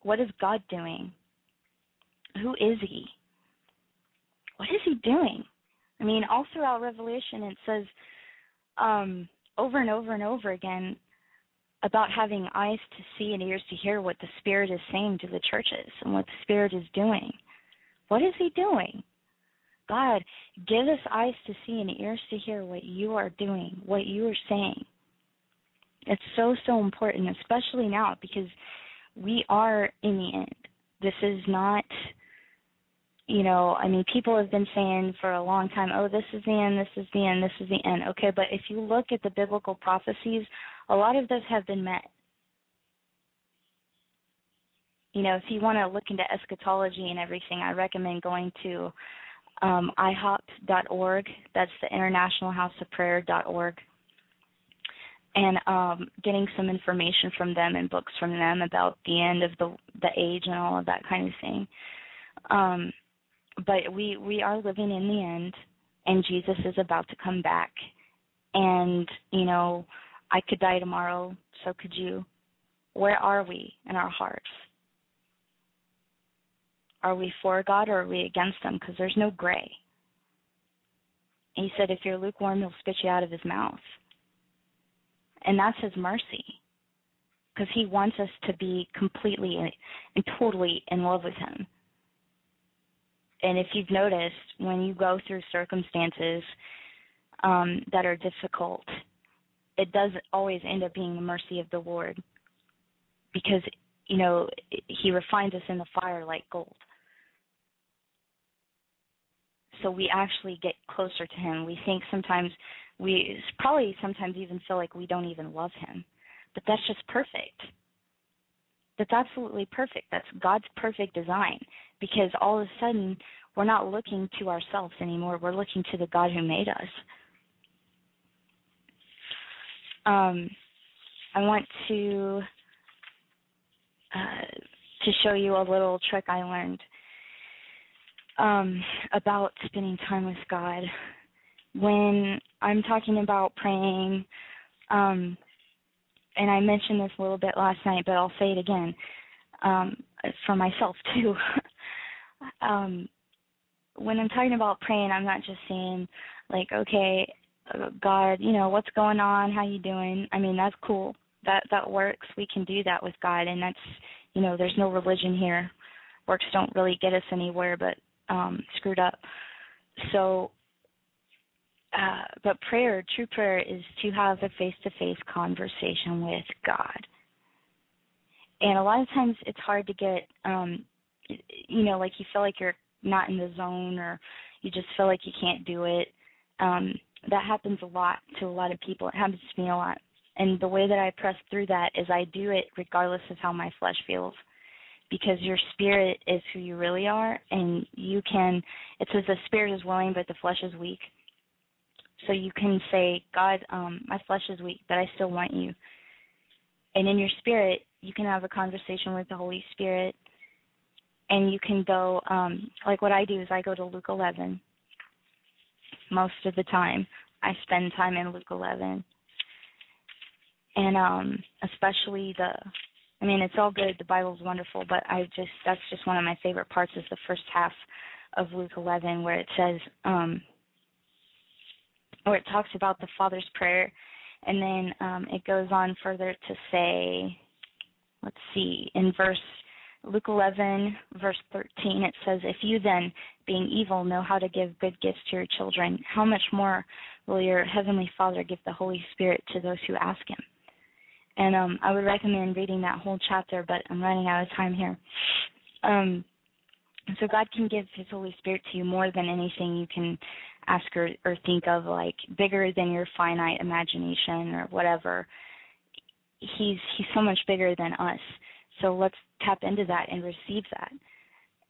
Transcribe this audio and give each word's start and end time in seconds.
What 0.04 0.20
is 0.20 0.30
God 0.40 0.62
doing? 0.70 1.12
Who 2.42 2.54
is 2.54 2.80
he? 2.82 3.06
What 4.60 4.68
is 4.70 4.82
he 4.84 4.96
doing? 4.96 5.44
I 6.02 6.04
mean, 6.04 6.24
all 6.30 6.46
throughout 6.52 6.82
Revelation 6.82 7.44
it 7.44 7.58
says 7.66 7.86
um, 8.78 9.30
over 9.58 9.80
and 9.80 9.90
over 9.90 10.14
and 10.14 10.22
over 10.22 10.52
again 10.52 10.98
about 11.84 12.12
having 12.12 12.46
eyes 12.54 12.80
to 12.98 13.04
see 13.18 13.34
and 13.34 13.42
ears 13.42 13.64
to 13.70 13.76
hear 13.78 14.02
what 14.02 14.18
the 14.20 14.28
Spirit 14.40 14.70
is 14.70 14.80
saying 14.92 15.20
to 15.22 15.28
the 15.28 15.40
churches 15.50 15.90
and 16.04 16.14
what 16.14 16.26
the 16.26 16.42
Spirit 16.42 16.74
is 16.74 16.84
doing. 16.94 17.32
What 18.10 18.22
is 18.22 18.34
He 18.38 18.50
doing? 18.54 19.02
God, 19.88 20.24
give 20.68 20.88
us 20.88 21.00
eyes 21.10 21.34
to 21.48 21.54
see 21.66 21.80
and 21.80 21.90
ears 21.98 22.20
to 22.30 22.38
hear 22.38 22.66
what 22.66 22.84
you 22.84 23.16
are 23.16 23.30
doing, 23.32 23.82
what 23.86 24.06
you 24.06 24.28
are 24.28 24.38
saying. 24.50 24.84
It's 26.06 26.22
so, 26.36 26.54
so 26.66 26.82
important, 26.82 27.36
especially 27.40 27.88
now 27.88 28.18
because 28.22 28.50
we 29.16 29.46
are 29.48 29.90
in 30.04 30.18
the 30.18 30.32
end. 30.34 30.56
This 31.02 31.14
is 31.24 31.40
not, 31.48 31.86
you 33.30 33.44
know, 33.44 33.76
I 33.76 33.88
mean, 33.88 34.04
people 34.12 34.36
have 34.38 34.50
been 34.50 34.68
saying 34.74 35.14
for 35.22 35.34
a 35.34 35.44
long 35.44 35.70
time, 35.70 35.90
oh, 35.94 36.08
this 36.08 36.24
is 36.34 36.44
the 36.46 36.52
end, 36.52 36.80
this 36.80 37.04
is 37.04 37.08
the 37.14 37.26
end, 37.26 37.44
this 37.44 37.52
is 37.60 37.70
the 37.70 37.88
end. 37.88 38.04
Okay, 38.10 38.32
but 38.36 38.46
if 38.52 38.62
you 38.70 38.82
look 38.82 39.08
at 39.12 39.22
the 39.22 39.30
biblical 39.30 39.76
prophecies 39.76 40.46
a 40.90 40.96
lot 40.96 41.16
of 41.16 41.28
those 41.28 41.42
have 41.50 41.66
been 41.68 41.84
met. 41.84 42.04
You 45.14 45.24
know, 45.24 45.36
if 45.36 45.44
you 45.50 45.62
want 45.62 45.78
to 45.78 45.88
look 45.88 46.04
into 46.10 46.24
eschatology 46.32 47.10
and 47.10 47.20
everything, 47.20 47.60
I 47.60 47.72
recommend 47.72 48.22
going 48.22 48.52
to 48.64 48.92
um, 49.62 49.92
ihop.org. 49.98 51.26
That's 51.56 51.72
the 51.82 51.94
International 51.94 52.52
House 52.52 52.74
of 52.82 52.90
Prayer.org. 52.92 53.76
And 55.36 55.60
um, 55.68 56.08
getting 56.24 56.48
some 56.58 56.70
information 56.70 57.32
from 57.38 57.54
them 57.54 57.76
and 57.76 57.90
books 57.90 58.12
from 58.20 58.32
them 58.32 58.62
about 58.64 58.98
the 59.06 59.22
end 59.22 59.44
of 59.44 59.52
the 59.60 59.76
the 60.02 60.10
age 60.18 60.44
and 60.46 60.56
all 60.56 60.80
of 60.80 60.86
that 60.88 61.04
kind 61.08 61.28
of 61.28 61.34
thing. 61.40 61.68
Um, 62.50 62.92
but 63.66 63.92
we 63.94 64.18
we 64.18 64.42
are 64.42 64.58
living 64.58 64.92
in 64.92 65.08
the 65.08 65.22
end, 65.22 65.54
and 66.06 66.26
Jesus 66.28 66.58
is 66.66 66.76
about 66.78 67.08
to 67.10 67.16
come 67.24 67.42
back. 67.42 67.72
And 68.54 69.08
you 69.32 69.46
know, 69.46 69.86
I 70.32 70.42
could 70.48 70.60
die 70.60 70.80
tomorrow, 70.80 71.36
so 71.64 71.74
could 71.80 71.94
you. 71.94 72.26
Where 72.94 73.18
are 73.18 73.44
we 73.44 73.74
in 73.90 73.96
our 73.96 74.10
hearts? 74.10 74.50
Are 77.04 77.16
we 77.16 77.32
for 77.42 77.64
God 77.64 77.88
or 77.88 78.02
are 78.02 78.08
we 78.08 78.24
against 78.24 78.58
Him? 78.62 78.78
Because 78.80 78.96
there's 78.98 79.16
no 79.16 79.32
gray. 79.32 79.72
he 81.56 81.72
said, 81.78 81.90
if 81.90 82.00
you're 82.04 82.18
lukewarm, 82.18 82.60
he'll 82.60 82.74
spit 82.80 82.98
you 83.04 83.10
out 83.10 83.24
of 83.24 83.32
his 83.32 83.44
mouth. 83.46 83.80
And 85.46 85.58
that's 85.58 85.80
his 85.82 85.94
mercy. 85.96 86.44
Because 87.54 87.70
he 87.74 87.86
wants 87.86 88.18
us 88.20 88.30
to 88.48 88.58
be 88.58 88.88
completely 88.96 89.58
and 90.16 90.26
totally 90.38 90.84
in 90.90 91.04
love 91.04 91.24
with 91.24 91.34
him. 91.36 91.66
And 93.42 93.58
if 93.58 93.68
you've 93.74 93.90
noticed, 93.90 94.36
when 94.58 94.82
you 94.82 94.94
go 94.94 95.20
through 95.28 95.42
circumstances 95.52 96.44
um, 97.44 97.82
that 97.92 98.06
are 98.06 98.18
difficult, 98.18 98.84
it 99.78 99.92
does 99.92 100.12
always 100.34 100.62
end 100.68 100.84
up 100.84 100.94
being 100.94 101.16
the 101.16 101.22
mercy 101.22 101.60
of 101.60 101.70
the 101.72 101.80
Lord. 101.80 102.22
Because 103.34 103.62
you 104.08 104.18
know 104.18 104.50
he 104.88 105.12
refines 105.12 105.54
us 105.54 105.62
in 105.70 105.78
the 105.78 105.86
fire 106.00 106.26
like 106.26 106.44
gold. 106.52 106.74
So 109.82 109.90
we 109.90 110.10
actually 110.14 110.60
get 110.62 110.74
closer 110.90 111.26
to 111.26 111.36
him. 111.36 111.66
We 111.66 111.80
think 111.86 112.04
sometimes 112.12 112.52
we 112.98 113.42
probably 113.60 113.96
sometimes 114.02 114.36
even 114.36 114.60
feel 114.68 114.76
like 114.76 114.94
we 114.96 115.06
don't 115.06 115.26
even 115.26 115.54
love 115.54 115.72
him. 115.88 116.04
But 116.54 116.64
that's 116.68 116.86
just 116.88 117.08
perfect 117.08 117.62
that's 119.00 119.12
absolutely 119.12 119.68
perfect. 119.72 120.06
That's 120.12 120.28
god's 120.40 120.66
perfect 120.78 121.16
design 121.16 121.58
because 122.00 122.30
all 122.40 122.60
of 122.60 122.68
a 122.68 122.70
sudden 122.80 123.18
we're 123.56 123.64
not 123.64 123.90
looking 123.90 124.30
to 124.40 124.50
ourselves 124.50 124.94
anymore. 125.02 125.40
We're 125.42 125.56
looking 125.56 125.84
to 125.92 125.98
the 125.98 126.08
god 126.08 126.32
who 126.32 126.44
made 126.44 126.68
us. 126.70 126.88
Um, 130.06 130.50
I 131.36 131.42
want 131.42 131.66
to 131.88 132.42
uh, 134.14 135.06
to 135.06 135.12
show 135.24 135.34
you 135.34 135.56
a 135.56 135.64
little 135.64 136.00
trick 136.10 136.26
I 136.28 136.44
learned 136.44 136.80
um, 138.38 138.84
about 139.14 139.54
spending 139.66 139.98
time 140.08 140.26
with 140.26 140.38
God. 140.50 140.84
When 141.76 142.40
I'm 142.62 142.82
talking 142.84 143.20
about 143.20 143.56
praying, 143.56 144.26
um, 144.90 145.38
and 146.40 146.50
I 146.50 146.60
mentioned 146.60 147.02
this 147.02 147.12
a 147.20 147.22
little 147.22 147.38
bit 147.38 147.54
last 147.58 147.80
night, 147.86 148.04
but 148.06 148.14
I'll 148.14 148.32
say 148.40 148.52
it 148.52 148.58
again 148.58 148.96
um, 149.62 149.96
for 150.46 150.56
myself 150.56 150.96
too. 151.14 151.36
um, 152.62 153.08
when 153.98 154.20
I'm 154.20 154.30
talking 154.30 154.54
about 154.54 154.80
praying, 154.80 155.12
I'm 155.12 155.26
not 155.26 155.42
just 155.44 155.60
saying 155.68 156.08
like, 156.50 156.68
okay, 156.74 157.32
God, 158.02 158.38
you 158.40 158.54
know, 158.54 158.70
what's 158.70 158.90
going 158.96 159.20
on? 159.20 159.52
How 159.52 159.68
you 159.68 159.80
doing? 159.80 160.28
I 160.32 160.40
mean, 160.40 160.58
that's 160.58 160.76
cool. 160.84 161.16
That 161.46 161.64
that 161.72 161.90
works. 161.90 162.28
We 162.38 162.48
can 162.52 162.64
do 162.64 162.84
that 162.84 163.04
with 163.04 163.14
God, 163.22 163.48
and 163.48 163.62
that's, 163.62 163.78
you 164.34 164.42
know, 164.42 164.58
there's 164.58 164.74
no 164.78 164.92
religion 164.92 165.38
here. 165.38 165.70
Works 166.28 166.46
don't 166.52 166.74
really 166.76 166.98
get 167.02 167.14
us 167.14 167.24
anywhere, 167.32 167.78
but 167.78 167.96
um, 168.34 168.64
screwed 168.78 169.00
up. 169.00 169.20
So, 170.12 170.52
uh, 171.98 172.24
but 172.44 172.60
prayer, 172.62 173.04
true 173.16 173.28
prayer, 173.28 173.60
is 173.60 173.82
to 174.02 174.12
have 174.12 174.38
a 174.44 174.50
face-to-face 174.58 175.18
conversation 175.34 176.26
with 176.26 176.46
God. 176.66 177.08
And 178.62 178.78
a 178.78 178.84
lot 178.84 179.02
of 179.02 179.08
times 179.10 179.36
it's 179.46 179.60
hard 179.60 179.88
to 179.88 179.94
get, 179.94 180.28
um, 180.46 180.86
you 181.68 181.84
know, 181.84 181.98
like 181.98 182.14
you 182.18 182.26
feel 182.32 182.42
like 182.42 182.60
you're 182.60 182.76
not 183.04 183.30
in 183.30 183.38
the 183.38 183.52
zone, 183.56 183.98
or 183.98 184.20
you 184.62 184.70
just 184.72 184.88
feel 184.98 185.08
like 185.08 185.22
you 185.24 185.32
can't 185.40 185.66
do 185.66 185.86
it. 185.86 186.10
Um, 186.60 186.94
that 187.30 187.46
happens 187.46 187.80
a 187.82 187.86
lot 187.86 188.18
to 188.40 188.46
a 188.46 188.48
lot 188.48 188.72
of 188.72 188.80
people. 188.82 189.08
It 189.08 189.16
happens 189.16 189.40
to 189.56 189.62
me 189.62 189.70
a 189.70 189.76
lot. 189.76 189.98
And 190.38 190.60
the 190.60 190.68
way 190.68 190.88
that 190.88 191.00
I 191.00 191.12
press 191.18 191.36
through 191.50 191.68
that 191.68 191.90
is 191.96 192.08
I 192.10 192.26
do 192.34 192.52
it 192.52 192.66
regardless 192.78 193.22
of 193.30 193.38
how 193.38 193.52
my 193.52 193.72
flesh 193.80 193.98
feels. 194.08 194.34
Because 195.10 195.40
your 195.42 195.58
spirit 195.74 196.20
is 196.28 196.42
who 196.54 196.60
you 196.60 196.78
really 196.78 197.08
are 197.08 197.40
and 197.50 197.86
you 197.94 198.22
can 198.32 198.62
it 199.00 199.08
says 199.12 199.24
the 199.28 199.36
spirit 199.48 199.74
is 199.74 199.84
willing 199.84 200.14
but 200.14 200.28
the 200.28 200.36
flesh 200.40 200.60
is 200.62 200.74
weak. 200.76 201.00
So 202.28 202.34
you 202.34 202.52
can 202.56 202.82
say, 202.92 203.24
God, 203.34 203.66
um, 203.70 204.02
my 204.08 204.20
flesh 204.28 204.42
is 204.50 204.60
weak, 204.62 204.82
but 204.88 204.98
I 204.98 205.10
still 205.16 205.32
want 205.32 205.54
you. 205.54 205.74
And 206.96 207.08
in 207.08 207.18
your 207.18 207.30
spirit, 207.40 207.82
you 208.02 208.14
can 208.14 208.26
have 208.26 208.44
a 208.44 208.50
conversation 208.50 209.14
with 209.14 209.28
the 209.30 209.38
Holy 209.38 209.64
Spirit 209.72 210.16
and 211.30 211.52
you 211.52 211.60
can 211.60 211.84
go 211.86 212.22
um 212.30 212.70
like 212.86 213.02
what 213.02 213.12
I 213.12 213.26
do 213.26 213.42
is 213.42 213.48
I 213.52 213.62
go 213.62 213.76
to 213.76 213.86
Luke 213.86 214.08
eleven 214.10 214.60
most 216.12 216.34
of 216.46 216.56
the 216.56 216.64
time. 216.64 217.06
I 217.44 217.52
spend 217.64 217.94
time 217.96 218.18
in 218.18 218.34
Luke 218.34 218.44
11. 218.50 219.04
And 220.76 220.98
um 220.98 221.38
especially 221.64 222.34
the 222.38 222.52
I 223.22 223.26
mean 223.26 223.42
it's 223.42 223.56
all 223.58 223.72
good, 223.72 223.96
the 223.98 224.06
Bible's 224.06 224.42
wonderful, 224.42 224.84
but 224.90 225.04
I 225.08 225.24
just 225.36 225.50
that's 225.66 225.82
just 225.90 226.08
one 226.08 226.18
of 226.18 226.24
my 226.24 226.38
favorite 226.42 226.70
parts 226.70 226.92
is 226.96 227.04
the 227.10 227.18
first 227.28 227.44
half 227.54 227.74
of 228.38 228.48
Luke 228.54 228.72
11 228.78 229.24
where 229.24 229.40
it 229.40 229.48
says 229.58 229.80
um 230.06 230.42
where 232.30 232.38
it 232.38 232.46
talks 232.52 232.70
about 232.76 233.00
the 233.00 233.08
Father's 233.18 233.50
prayer 233.56 233.92
and 234.44 234.62
then 234.62 234.94
um 235.00 235.28
it 235.32 235.44
goes 235.46 235.68
on 235.72 235.96
further 236.02 236.36
to 236.48 236.56
say 236.72 237.38
let's 238.24 238.38
see 238.54 238.90
in 238.96 239.14
verse 239.18 239.38
Luke 240.06 240.30
11, 240.30 240.96
verse 241.22 241.38
13, 241.52 242.04
it 242.04 242.16
says, 242.26 242.40
If 242.44 242.56
you 242.62 242.80
then, 242.80 243.12
being 243.46 243.68
evil, 243.68 244.06
know 244.06 244.22
how 244.22 244.40
to 244.40 244.48
give 244.48 244.80
good 244.80 245.00
gifts 245.02 245.20
to 245.30 245.36
your 245.36 245.46
children, 245.58 246.00
how 246.08 246.24
much 246.24 246.42
more 246.54 246.86
will 247.28 247.42
your 247.42 247.66
heavenly 247.66 248.10
Father 248.18 248.44
give 248.44 248.60
the 248.66 248.72
Holy 248.72 249.04
Spirit 249.12 249.44
to 249.52 249.60
those 249.60 249.78
who 249.88 249.96
ask 249.96 250.22
him? 250.28 250.38
And 251.38 251.56
um, 251.56 251.80
I 251.84 251.92
would 251.92 252.06
recommend 252.06 252.56
reading 252.56 252.82
that 252.82 253.00
whole 253.00 253.20
chapter, 253.28 253.64
but 253.68 253.82
I'm 253.90 254.02
running 254.02 254.28
out 254.28 254.44
of 254.44 254.50
time 254.56 254.74
here. 254.74 254.98
Um, 255.84 256.24
so 257.20 257.28
God 257.28 257.50
can 257.52 257.68
give 257.68 257.86
His 257.96 258.06
Holy 258.12 258.36
Spirit 258.40 258.62
to 258.72 258.78
you 258.78 258.86
more 258.86 259.12
than 259.14 259.30
anything 259.30 259.78
you 259.78 259.88
can 259.94 260.18
ask 260.68 260.86
or, 260.96 261.10
or 261.26 261.38
think 261.46 261.68
of, 261.68 261.86
like 261.86 262.16
bigger 262.38 262.72
than 262.76 262.92
your 262.92 263.08
finite 263.18 263.62
imagination 263.62 264.54
or 264.54 264.68
whatever. 264.70 265.28
He's 266.40 266.78
He's 266.98 267.08
so 267.14 267.22
much 267.22 267.40
bigger 267.48 267.76
than 267.76 267.94
us. 267.94 268.20
So 268.82 268.96
let's 268.96 269.16
tap 269.42 269.60
into 269.62 269.86
that 269.86 270.08
and 270.12 270.24
receive 270.24 270.64
that. 270.72 270.92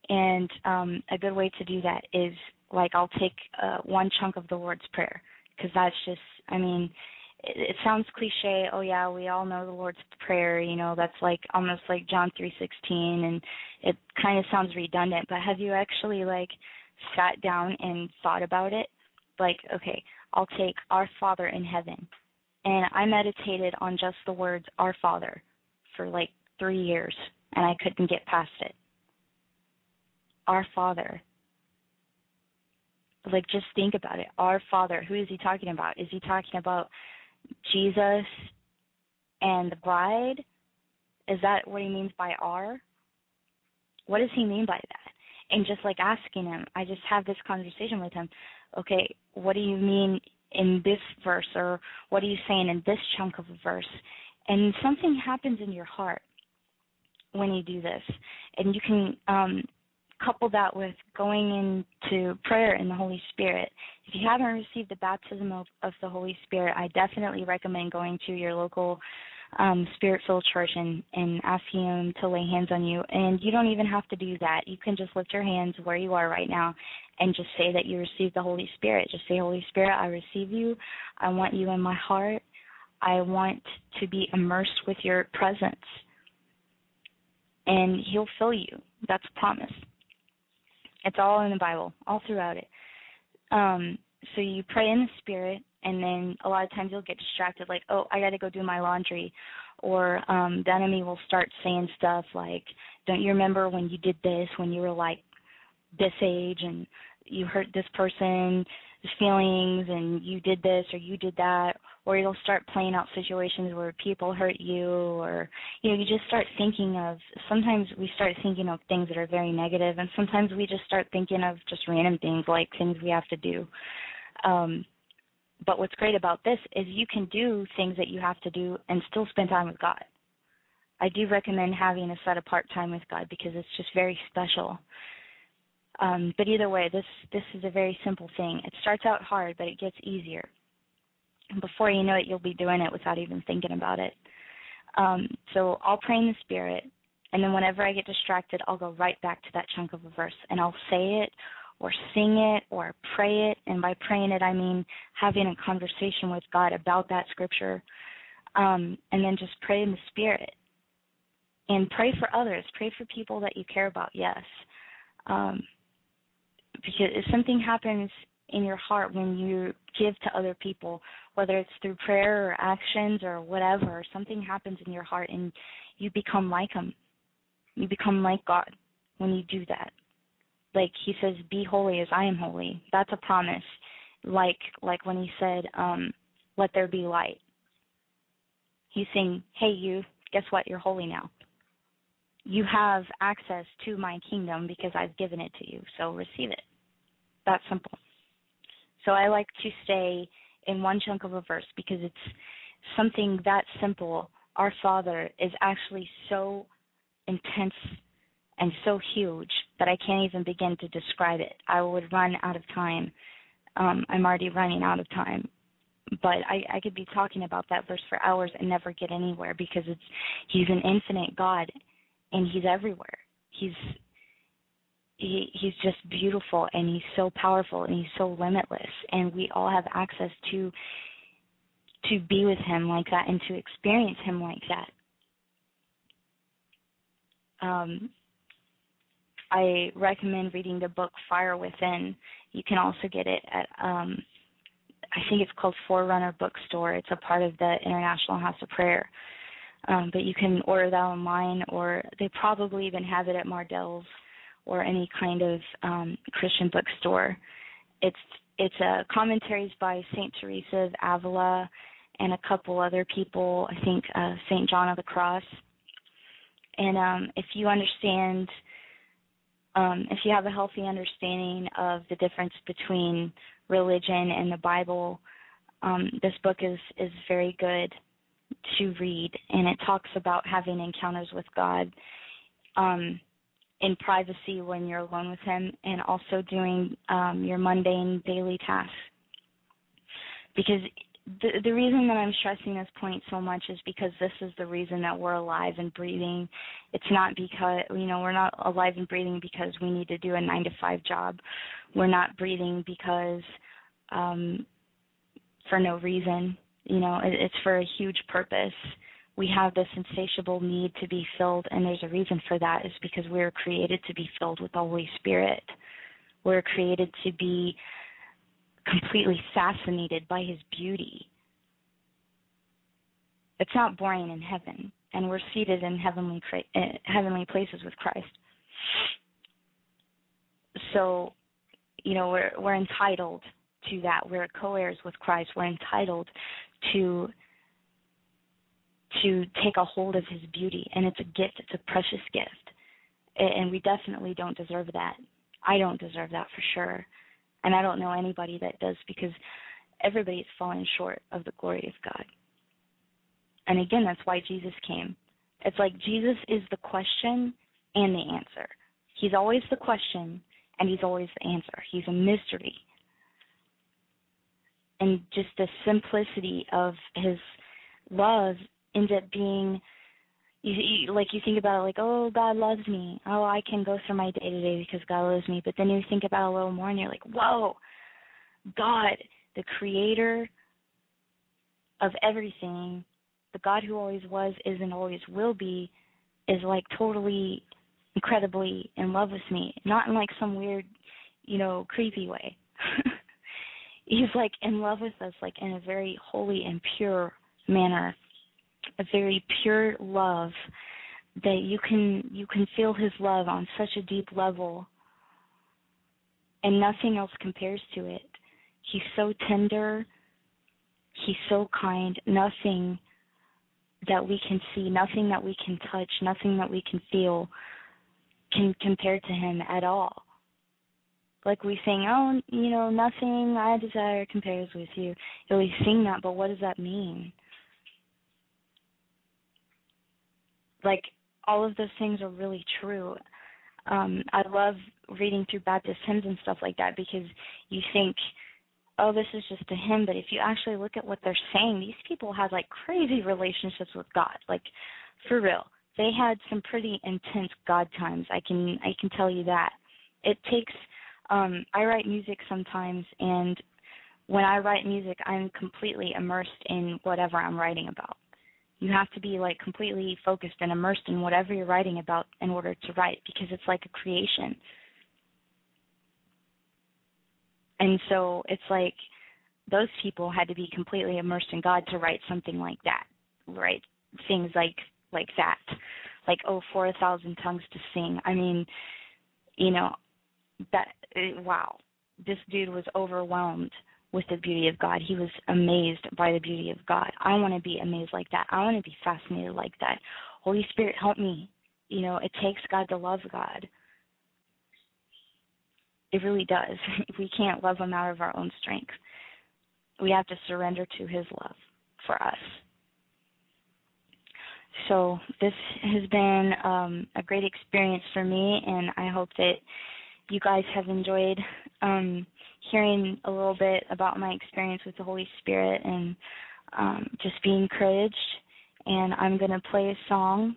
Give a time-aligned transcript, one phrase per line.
[0.08, 2.32] And um, a good way to do that is
[2.72, 5.22] like I'll take uh, one chunk of the Lord's Prayer
[5.56, 6.90] because that's just, I mean,
[7.42, 8.66] it, it sounds cliche.
[8.72, 10.60] Oh yeah, we all know the Lord's Prayer.
[10.60, 13.42] You know, that's like almost like John three sixteen, and
[13.82, 15.26] it kind of sounds redundant.
[15.28, 16.50] But have you actually like
[17.16, 18.86] sat down and thought about it?
[19.38, 20.02] Like, okay,
[20.34, 22.06] I'll take Our Father in heaven,
[22.64, 25.42] and I meditated on just the words Our Father
[25.96, 27.14] for like three years
[27.54, 28.74] and I couldn't get past it.
[30.46, 31.20] Our Father.
[33.30, 34.26] Like, just think about it.
[34.38, 35.04] Our Father.
[35.06, 35.98] Who is he talking about?
[35.98, 36.88] Is he talking about
[37.72, 38.24] Jesus
[39.42, 40.42] and the bride?
[41.28, 42.80] Is that what he means by our?
[44.06, 45.12] What does he mean by that?
[45.50, 48.28] And just like asking him, I just have this conversation with him.
[48.78, 50.20] Okay, what do you mean
[50.52, 53.86] in this verse, or what are you saying in this chunk of a verse?
[54.48, 56.22] And something happens in your heart
[57.32, 58.02] when you do this.
[58.56, 59.62] And you can um,
[60.24, 63.70] couple that with going into prayer in the Holy Spirit.
[64.06, 68.18] If you haven't received the baptism of, of the Holy Spirit, I definitely recommend going
[68.26, 68.98] to your local
[69.58, 73.02] um, spirit filled church and, and asking them to lay hands on you.
[73.08, 74.62] And you don't even have to do that.
[74.66, 76.74] You can just lift your hands where you are right now
[77.18, 79.08] and just say that you received the Holy Spirit.
[79.10, 80.76] Just say, Holy Spirit, I receive you.
[81.18, 82.42] I want you in my heart.
[83.02, 83.62] I want
[84.00, 85.74] to be immersed with your presence
[87.66, 88.80] and he'll fill you.
[89.08, 89.72] That's a promise.
[91.04, 92.68] It's all in the Bible, all throughout it.
[93.50, 93.98] Um,
[94.34, 97.68] so you pray in the spirit, and then a lot of times you'll get distracted,
[97.68, 99.32] like, oh, I got to go do my laundry,
[99.82, 102.64] or um, the enemy will start saying stuff like,
[103.06, 105.20] don't you remember when you did this when you were like
[105.98, 106.86] this age, and
[107.24, 108.66] you hurt this person's
[109.18, 111.74] feelings, and you did this or you did that,
[112.04, 115.48] or you'll start playing out situations where people hurt you or
[115.82, 117.18] you know you just start thinking of
[117.48, 121.06] sometimes we start thinking of things that are very negative and sometimes we just start
[121.12, 123.66] thinking of just random things like things we have to do.
[124.44, 124.84] Um
[125.66, 128.78] but what's great about this is you can do things that you have to do
[128.88, 130.02] and still spend time with God.
[131.00, 134.78] I do recommend having a set apart time with God because it's just very special.
[135.98, 138.60] Um, but either way, this this is a very simple thing.
[138.64, 140.48] It starts out hard, but it gets easier.
[141.50, 144.14] And before you know it, you'll be doing it without even thinking about it.
[144.96, 146.84] Um, so I'll pray in the Spirit,
[147.32, 150.10] and then whenever I get distracted, I'll go right back to that chunk of a
[150.10, 151.30] verse, and I'll say it
[151.80, 153.58] or sing it or pray it.
[153.66, 154.84] And by praying it, I mean
[155.18, 157.82] having a conversation with God about that scripture,
[158.54, 160.50] um, and then just pray in the Spirit
[161.68, 162.64] and pray for others.
[162.76, 164.10] Pray for people that you care about.
[164.12, 164.42] Yes,
[165.26, 165.62] um,
[166.74, 168.10] because if something happens
[168.50, 171.00] in your heart when you give to other people,
[171.34, 175.52] whether it's through prayer or actions or whatever, something happens in your heart and
[175.98, 176.92] you become like Him.
[177.76, 178.68] You become like God
[179.18, 179.92] when you do that.
[180.74, 183.64] Like He says, "Be holy as I am holy." That's a promise.
[184.24, 186.12] Like like when He said, um,
[186.56, 187.40] "Let there be light."
[188.90, 190.66] He's saying, "Hey, you, guess what?
[190.66, 191.30] You're holy now."
[192.44, 195.82] you have access to my kingdom because I've given it to you.
[195.98, 196.62] So receive it.
[197.46, 197.98] That simple.
[199.04, 200.28] So I like to stay
[200.66, 202.34] in one chunk of a verse because it's
[202.96, 204.30] something that simple.
[204.56, 206.66] Our Father is actually so
[207.28, 207.74] intense
[208.60, 211.54] and so huge that I can't even begin to describe it.
[211.66, 213.10] I would run out of time.
[213.76, 215.48] Um, I'm already running out of time.
[216.22, 219.54] But I, I could be talking about that verse for hours and never get anywhere
[219.54, 220.00] because it's
[220.48, 221.70] he's an infinite God
[222.32, 223.18] and he's everywhere.
[223.50, 223.72] He's
[225.16, 229.70] he he's just beautiful and he's so powerful and he's so limitless and we all
[229.70, 230.72] have access to
[232.08, 234.90] to be with him like that and to experience him like that.
[237.66, 238.10] Um
[239.50, 242.16] I recommend reading the book Fire Within.
[242.52, 244.22] You can also get it at um
[245.12, 246.94] I think it's called Forerunner Bookstore.
[246.94, 249.08] It's a part of the International House of Prayer.
[249.88, 254.04] Um, but you can order that online, or they probably even have it at Mardel's
[254.66, 257.36] or any kind of um, Christian bookstore.
[258.02, 258.16] It's
[258.58, 258.74] it's
[259.12, 261.68] commentaries by Saint Teresa of Avila
[262.18, 263.68] and a couple other people.
[263.70, 265.42] I think uh, Saint John of the Cross.
[266.76, 268.48] And um, if you understand,
[269.74, 273.32] um, if you have a healthy understanding of the difference between
[273.68, 275.20] religion and the Bible,
[275.82, 277.92] um, this book is is very good
[278.78, 281.90] to read, and it talks about having encounters with God
[282.76, 283.20] um,
[283.80, 288.92] in privacy when you're alone with Him, and also doing um, your mundane daily tasks.
[290.56, 290.80] Because
[291.42, 294.66] the the reason that I'm stressing this point so much is because this is the
[294.66, 296.48] reason that we're alive and breathing.
[296.92, 300.34] It's not because you know we're not alive and breathing because we need to do
[300.34, 301.38] a nine to five job.
[301.94, 303.42] We're not breathing because
[304.10, 304.66] um,
[305.68, 308.72] for no reason you know it, it's for a huge purpose
[309.36, 312.92] we have this insatiable need to be filled and there's a reason for that is
[313.00, 315.62] because we're created to be filled with the holy spirit
[316.44, 317.74] we're created to be
[318.86, 321.26] completely fascinated by his beauty.
[323.58, 326.40] It's not boring in heaven and we're seated in heavenly
[326.74, 328.26] uh, heavenly places with Christ.
[330.92, 331.32] So
[332.04, 333.42] you know we're we're entitled
[333.90, 334.28] to that.
[334.28, 335.50] We're co-heirs with Christ.
[335.56, 336.28] We're entitled
[336.92, 337.28] to
[339.22, 341.58] to take a hold of his beauty and it's a gift.
[341.58, 342.48] It's a precious gift.
[343.36, 345.16] And we definitely don't deserve that.
[345.66, 347.06] I don't deserve that for sure
[347.64, 349.32] and i don't know anybody that does because
[350.02, 352.24] everybody's falling short of the glory of god.
[353.66, 355.16] And again that's why jesus came.
[355.64, 357.54] It's like jesus is the question
[357.94, 358.68] and the answer.
[359.14, 360.40] He's always the question
[360.78, 361.82] and he's always the answer.
[361.92, 362.74] He's a mystery.
[365.00, 367.38] And just the simplicity of his
[368.10, 368.56] love
[368.94, 369.80] ends up being
[370.62, 373.20] you, you like you think about it like oh god loves me.
[373.26, 375.62] Oh i can go through my day to day because god loves me.
[375.64, 377.76] But then you think about it a little more and you're like whoa
[378.76, 379.16] god
[379.56, 380.48] the creator
[382.00, 383.04] of everything
[383.52, 385.90] the god who always was is and always will be
[386.48, 387.62] is like totally
[388.16, 389.74] incredibly in love with me.
[389.84, 390.84] Not in like some weird
[391.44, 392.56] you know creepy way.
[394.04, 397.32] He's like in love with us like in a very holy and pure
[397.68, 398.14] manner
[399.00, 400.52] a very pure love
[401.44, 404.86] that you can you can feel his love on such a deep level
[406.64, 408.22] and nothing else compares to it
[408.92, 410.06] he's so tender
[411.26, 412.98] he's so kind nothing
[414.08, 417.48] that we can see nothing that we can touch nothing that we can feel
[418.52, 420.12] can compare to him at all
[421.46, 425.14] Like we sing, oh, you know, nothing I desire compares with you.
[425.48, 427.32] You we sing that, but what does that mean?
[430.84, 431.02] Like
[431.46, 433.16] all of those things are really true.
[433.86, 434.74] Um, I love
[435.18, 437.26] reading through Baptist hymns and stuff like that because
[437.70, 438.14] you think,
[438.98, 441.80] oh, this is just a hymn, but if you actually look at what they're saying,
[441.80, 444.62] these people had like crazy relationships with God, like
[445.28, 445.64] for real.
[445.96, 448.26] They had some pretty intense God times.
[448.30, 449.70] I can I can tell you that.
[450.24, 450.72] It takes
[451.30, 453.56] um I write music sometimes and
[454.26, 458.16] when I write music I'm completely immersed in whatever I'm writing about.
[458.80, 462.50] You have to be like completely focused and immersed in whatever you're writing about in
[462.50, 464.56] order to write because it's like a creation.
[467.78, 468.94] And so it's like
[469.70, 473.04] those people had to be completely immersed in God to write something like that,
[473.46, 473.82] right?
[474.28, 474.76] Things like
[475.12, 475.58] like that,
[476.26, 478.18] like oh, tongues to sing.
[478.24, 478.64] I mean,
[479.56, 479.94] you know,
[480.72, 481.76] that eh, wow,
[482.26, 483.70] this dude was overwhelmed
[484.12, 485.00] with the beauty of God.
[485.06, 487.10] He was amazed by the beauty of God.
[487.20, 488.46] I want to be amazed like that.
[488.50, 489.98] I want to be fascinated like that.
[490.42, 491.50] Holy Spirit, help me.
[491.88, 493.68] You know, it takes God to love God.
[496.12, 496.76] It really does.
[497.18, 498.90] we can't love Him out of our own strength.
[500.02, 501.56] We have to surrender to His love
[502.06, 502.38] for us.
[504.88, 505.52] So this
[505.82, 509.54] has been um, a great experience for me, and I hope that
[510.30, 511.38] you guys have enjoyed
[511.82, 512.26] um,
[512.70, 516.16] hearing a little bit about my experience with the Holy Spirit and
[516.76, 518.14] um, just be encouraged.
[518.86, 520.56] And I'm going to play a song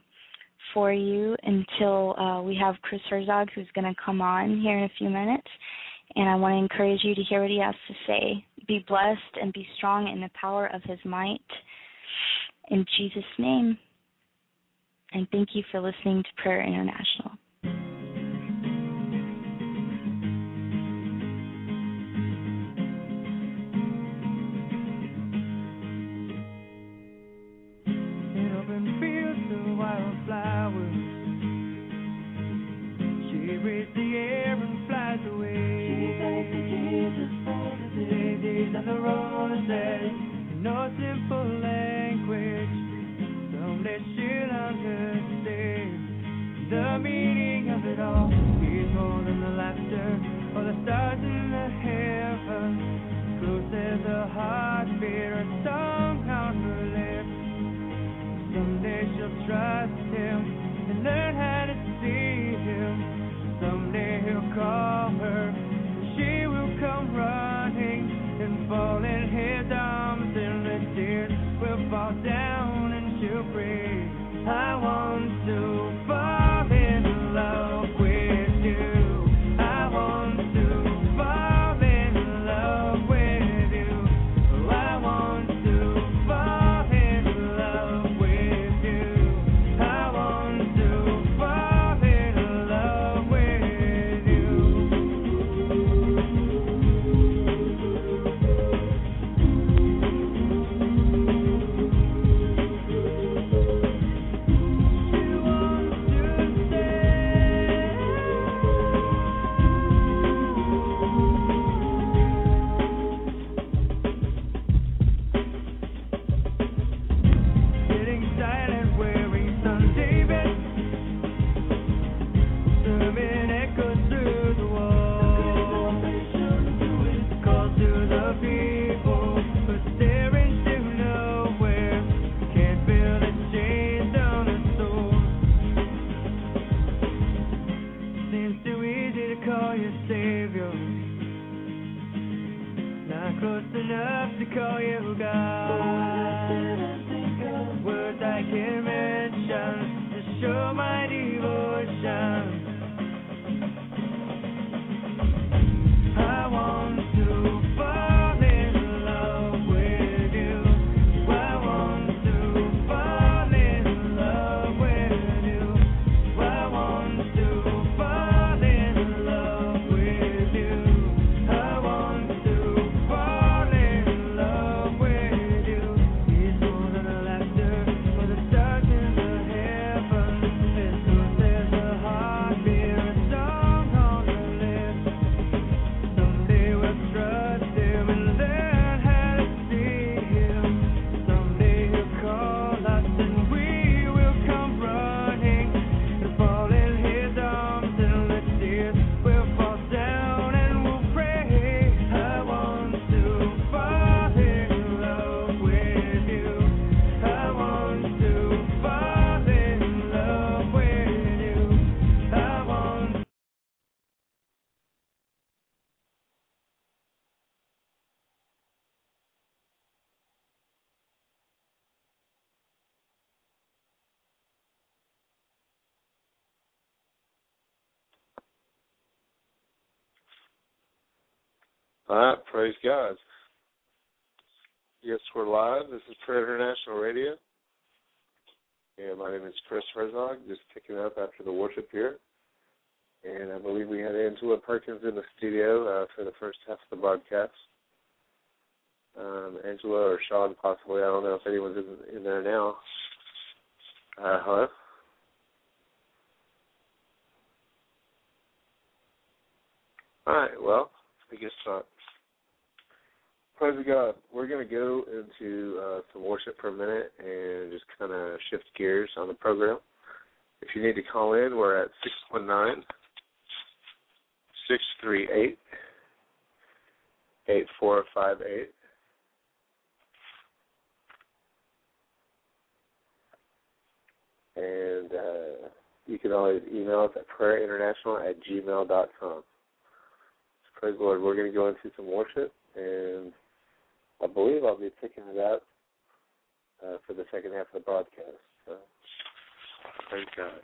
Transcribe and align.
for 0.74 0.94
you 0.94 1.36
until 1.44 2.18
uh, 2.18 2.42
we 2.42 2.56
have 2.56 2.76
Chris 2.82 3.02
Herzog, 3.10 3.50
who's 3.54 3.68
going 3.76 3.86
to 3.86 4.02
come 4.04 4.22
on 4.22 4.62
here 4.62 4.78
in 4.78 4.86
a 4.86 4.92
few 4.98 5.10
minutes. 5.10 5.48
And 6.16 6.30
I 6.30 6.36
want 6.36 6.54
to 6.54 6.58
encourage 6.58 7.02
you 7.04 7.16
to 7.16 7.24
hear 7.24 7.42
what 7.42 7.50
he 7.50 7.60
has 7.60 7.76
to 7.88 7.94
say. 8.08 8.46
Be 8.68 8.86
blessed 8.88 9.20
and 9.42 9.52
be 9.52 9.68
strong 9.78 10.08
in 10.08 10.22
the 10.22 10.30
power 10.40 10.68
of 10.68 10.82
his 10.84 11.00
might. 11.06 11.42
In 12.70 12.86
Jesus' 12.98 13.24
name. 13.38 13.78
And 15.12 15.28
thank 15.32 15.50
you 15.54 15.64
for 15.72 15.82
listening 15.82 16.24
to 16.24 16.42
Prayer 16.42 16.62
International. 16.66 17.38
All 232.14 232.20
right, 232.20 232.46
praise 232.46 232.76
God. 232.84 233.16
Yes, 235.02 235.18
we're 235.36 235.50
live. 235.50 235.90
This 235.90 236.02
is 236.08 236.16
Prayer 236.24 236.44
International 236.44 236.98
Radio. 236.98 237.32
And 239.00 239.18
my 239.18 239.32
name 239.32 239.48
is 239.48 239.54
Chris 239.68 239.82
Herzog, 239.96 240.38
just 240.48 240.62
picking 240.76 241.00
up 241.00 241.14
after 241.20 241.44
the 241.44 241.52
worship 241.52 241.90
here. 241.92 242.18
And 243.24 243.52
I 243.52 243.58
believe 243.58 243.88
we 243.88 244.02
had 244.02 244.16
Angela 244.16 244.60
Perkins 244.60 245.00
in 245.02 245.16
the 245.16 245.24
studio 245.40 246.04
uh, 246.04 246.06
for 246.16 246.24
the 246.24 246.34
first 246.40 246.60
half 246.68 246.78
of 246.78 246.90
the 246.92 246.98
broadcast. 246.98 247.52
Um, 249.20 249.58
Angela 249.68 250.12
or 250.12 250.20
Sean, 250.30 250.54
possibly. 250.62 251.02
I 251.02 251.06
don't 251.06 251.24
know 251.24 251.34
if 251.34 251.48
anyone's 251.48 251.78
in, 251.78 252.18
in 252.18 252.24
there 252.24 252.44
now. 252.44 252.76
Uh, 254.24 254.40
hello? 254.44 254.68
All 260.28 260.36
right, 260.36 260.62
well, 260.62 260.92
I 261.32 261.38
guess 261.38 261.50
not. 261.66 261.88
Praise 263.58 263.86
God. 263.86 264.16
We're 264.34 264.48
going 264.48 264.68
to 264.68 264.74
go 264.74 265.04
into 265.08 265.80
uh, 265.80 266.00
some 266.12 266.24
worship 266.24 266.56
for 266.60 266.70
a 266.70 266.72
minute 266.72 267.14
and 267.20 267.72
just 267.72 267.86
kind 267.98 268.12
of 268.12 268.40
shift 268.50 268.66
gears 268.78 269.10
on 269.18 269.28
the 269.28 269.34
program. 269.36 269.78
If 270.62 270.70
you 270.76 270.82
need 270.82 270.96
to 270.96 271.04
call 271.04 271.34
in, 271.34 271.56
we're 271.56 271.82
at 271.84 271.90
619 272.04 272.84
638 274.68 275.58
8458. 277.48 278.70
And 284.56 285.12
uh, 285.12 285.68
you 286.08 286.20
can 286.20 286.32
always 286.32 286.62
email 286.74 287.02
us 287.02 287.12
at 287.16 287.26
prayerinternational 287.28 288.30
at 288.30 288.36
gmail.com. 288.44 289.44
Praise 290.80 290.96
the 290.98 291.04
Lord. 291.04 291.22
We're 291.22 291.36
going 291.36 291.52
to 291.52 291.56
go 291.56 291.68
into 291.68 291.92
some 291.96 292.12
worship, 292.12 292.54
and 292.76 293.32
I 294.24 294.28
believe 294.28 294.64
I'll 294.64 294.80
be 294.80 294.90
picking 295.02 295.24
it 295.28 295.40
up 295.40 295.64
uh, 296.84 296.98
for 297.06 297.14
the 297.14 297.26
second 297.32 297.54
half 297.54 297.68
of 297.68 297.74
the 297.74 297.80
broadcast. 297.82 298.40
So, 298.66 298.76
praise 300.10 300.28
God. 300.38 300.62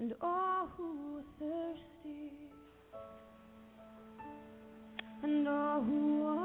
And 0.00 0.14
all 0.22 0.66
who 0.78 1.18
are 1.18 1.24
thirsty, 1.38 2.32
and 5.22 5.46
all 5.46 5.82
who 5.82 6.24
are 6.24 6.39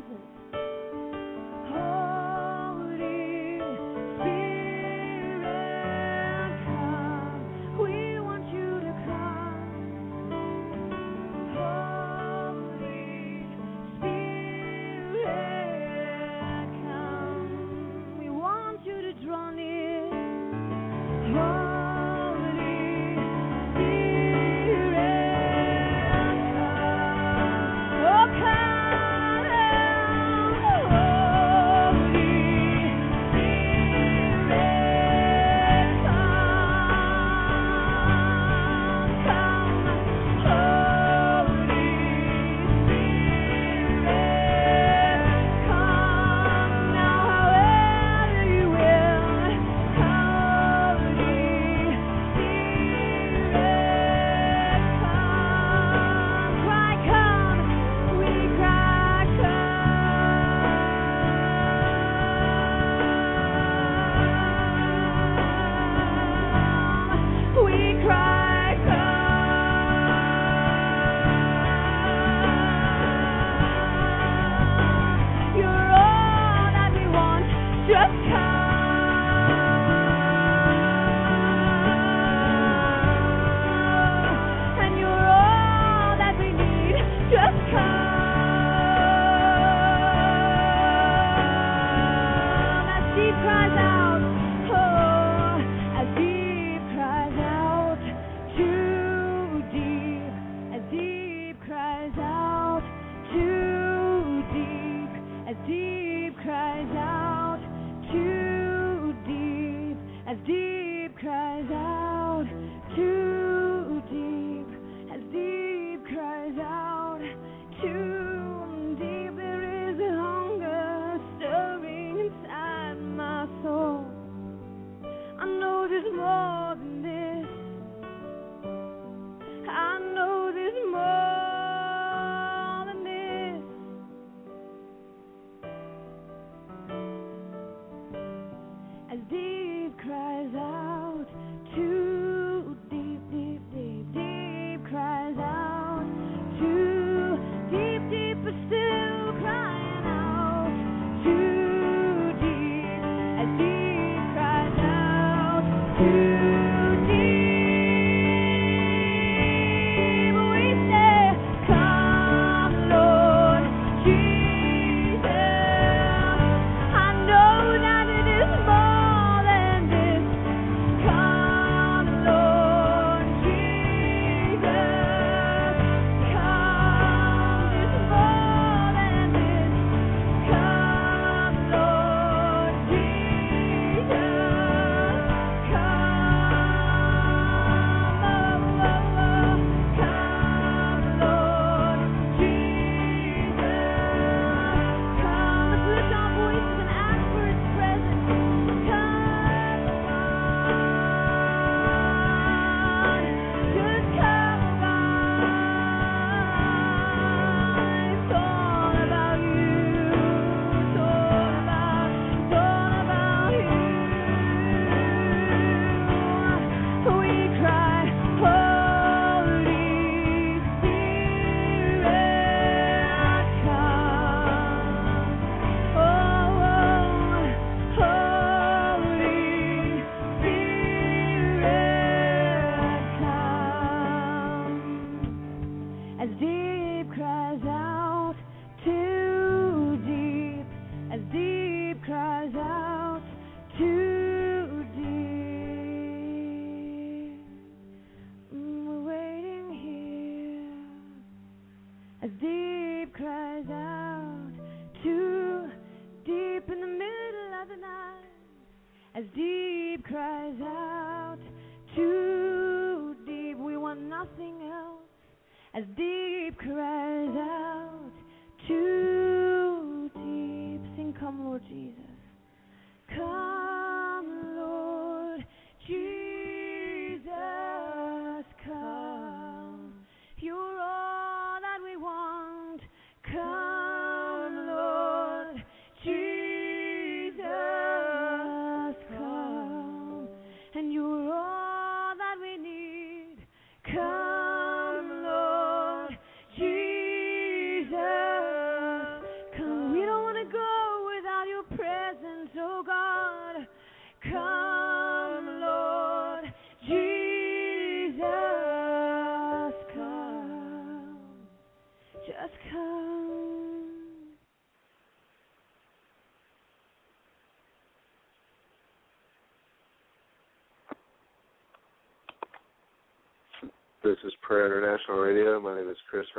presence 0.00 0.49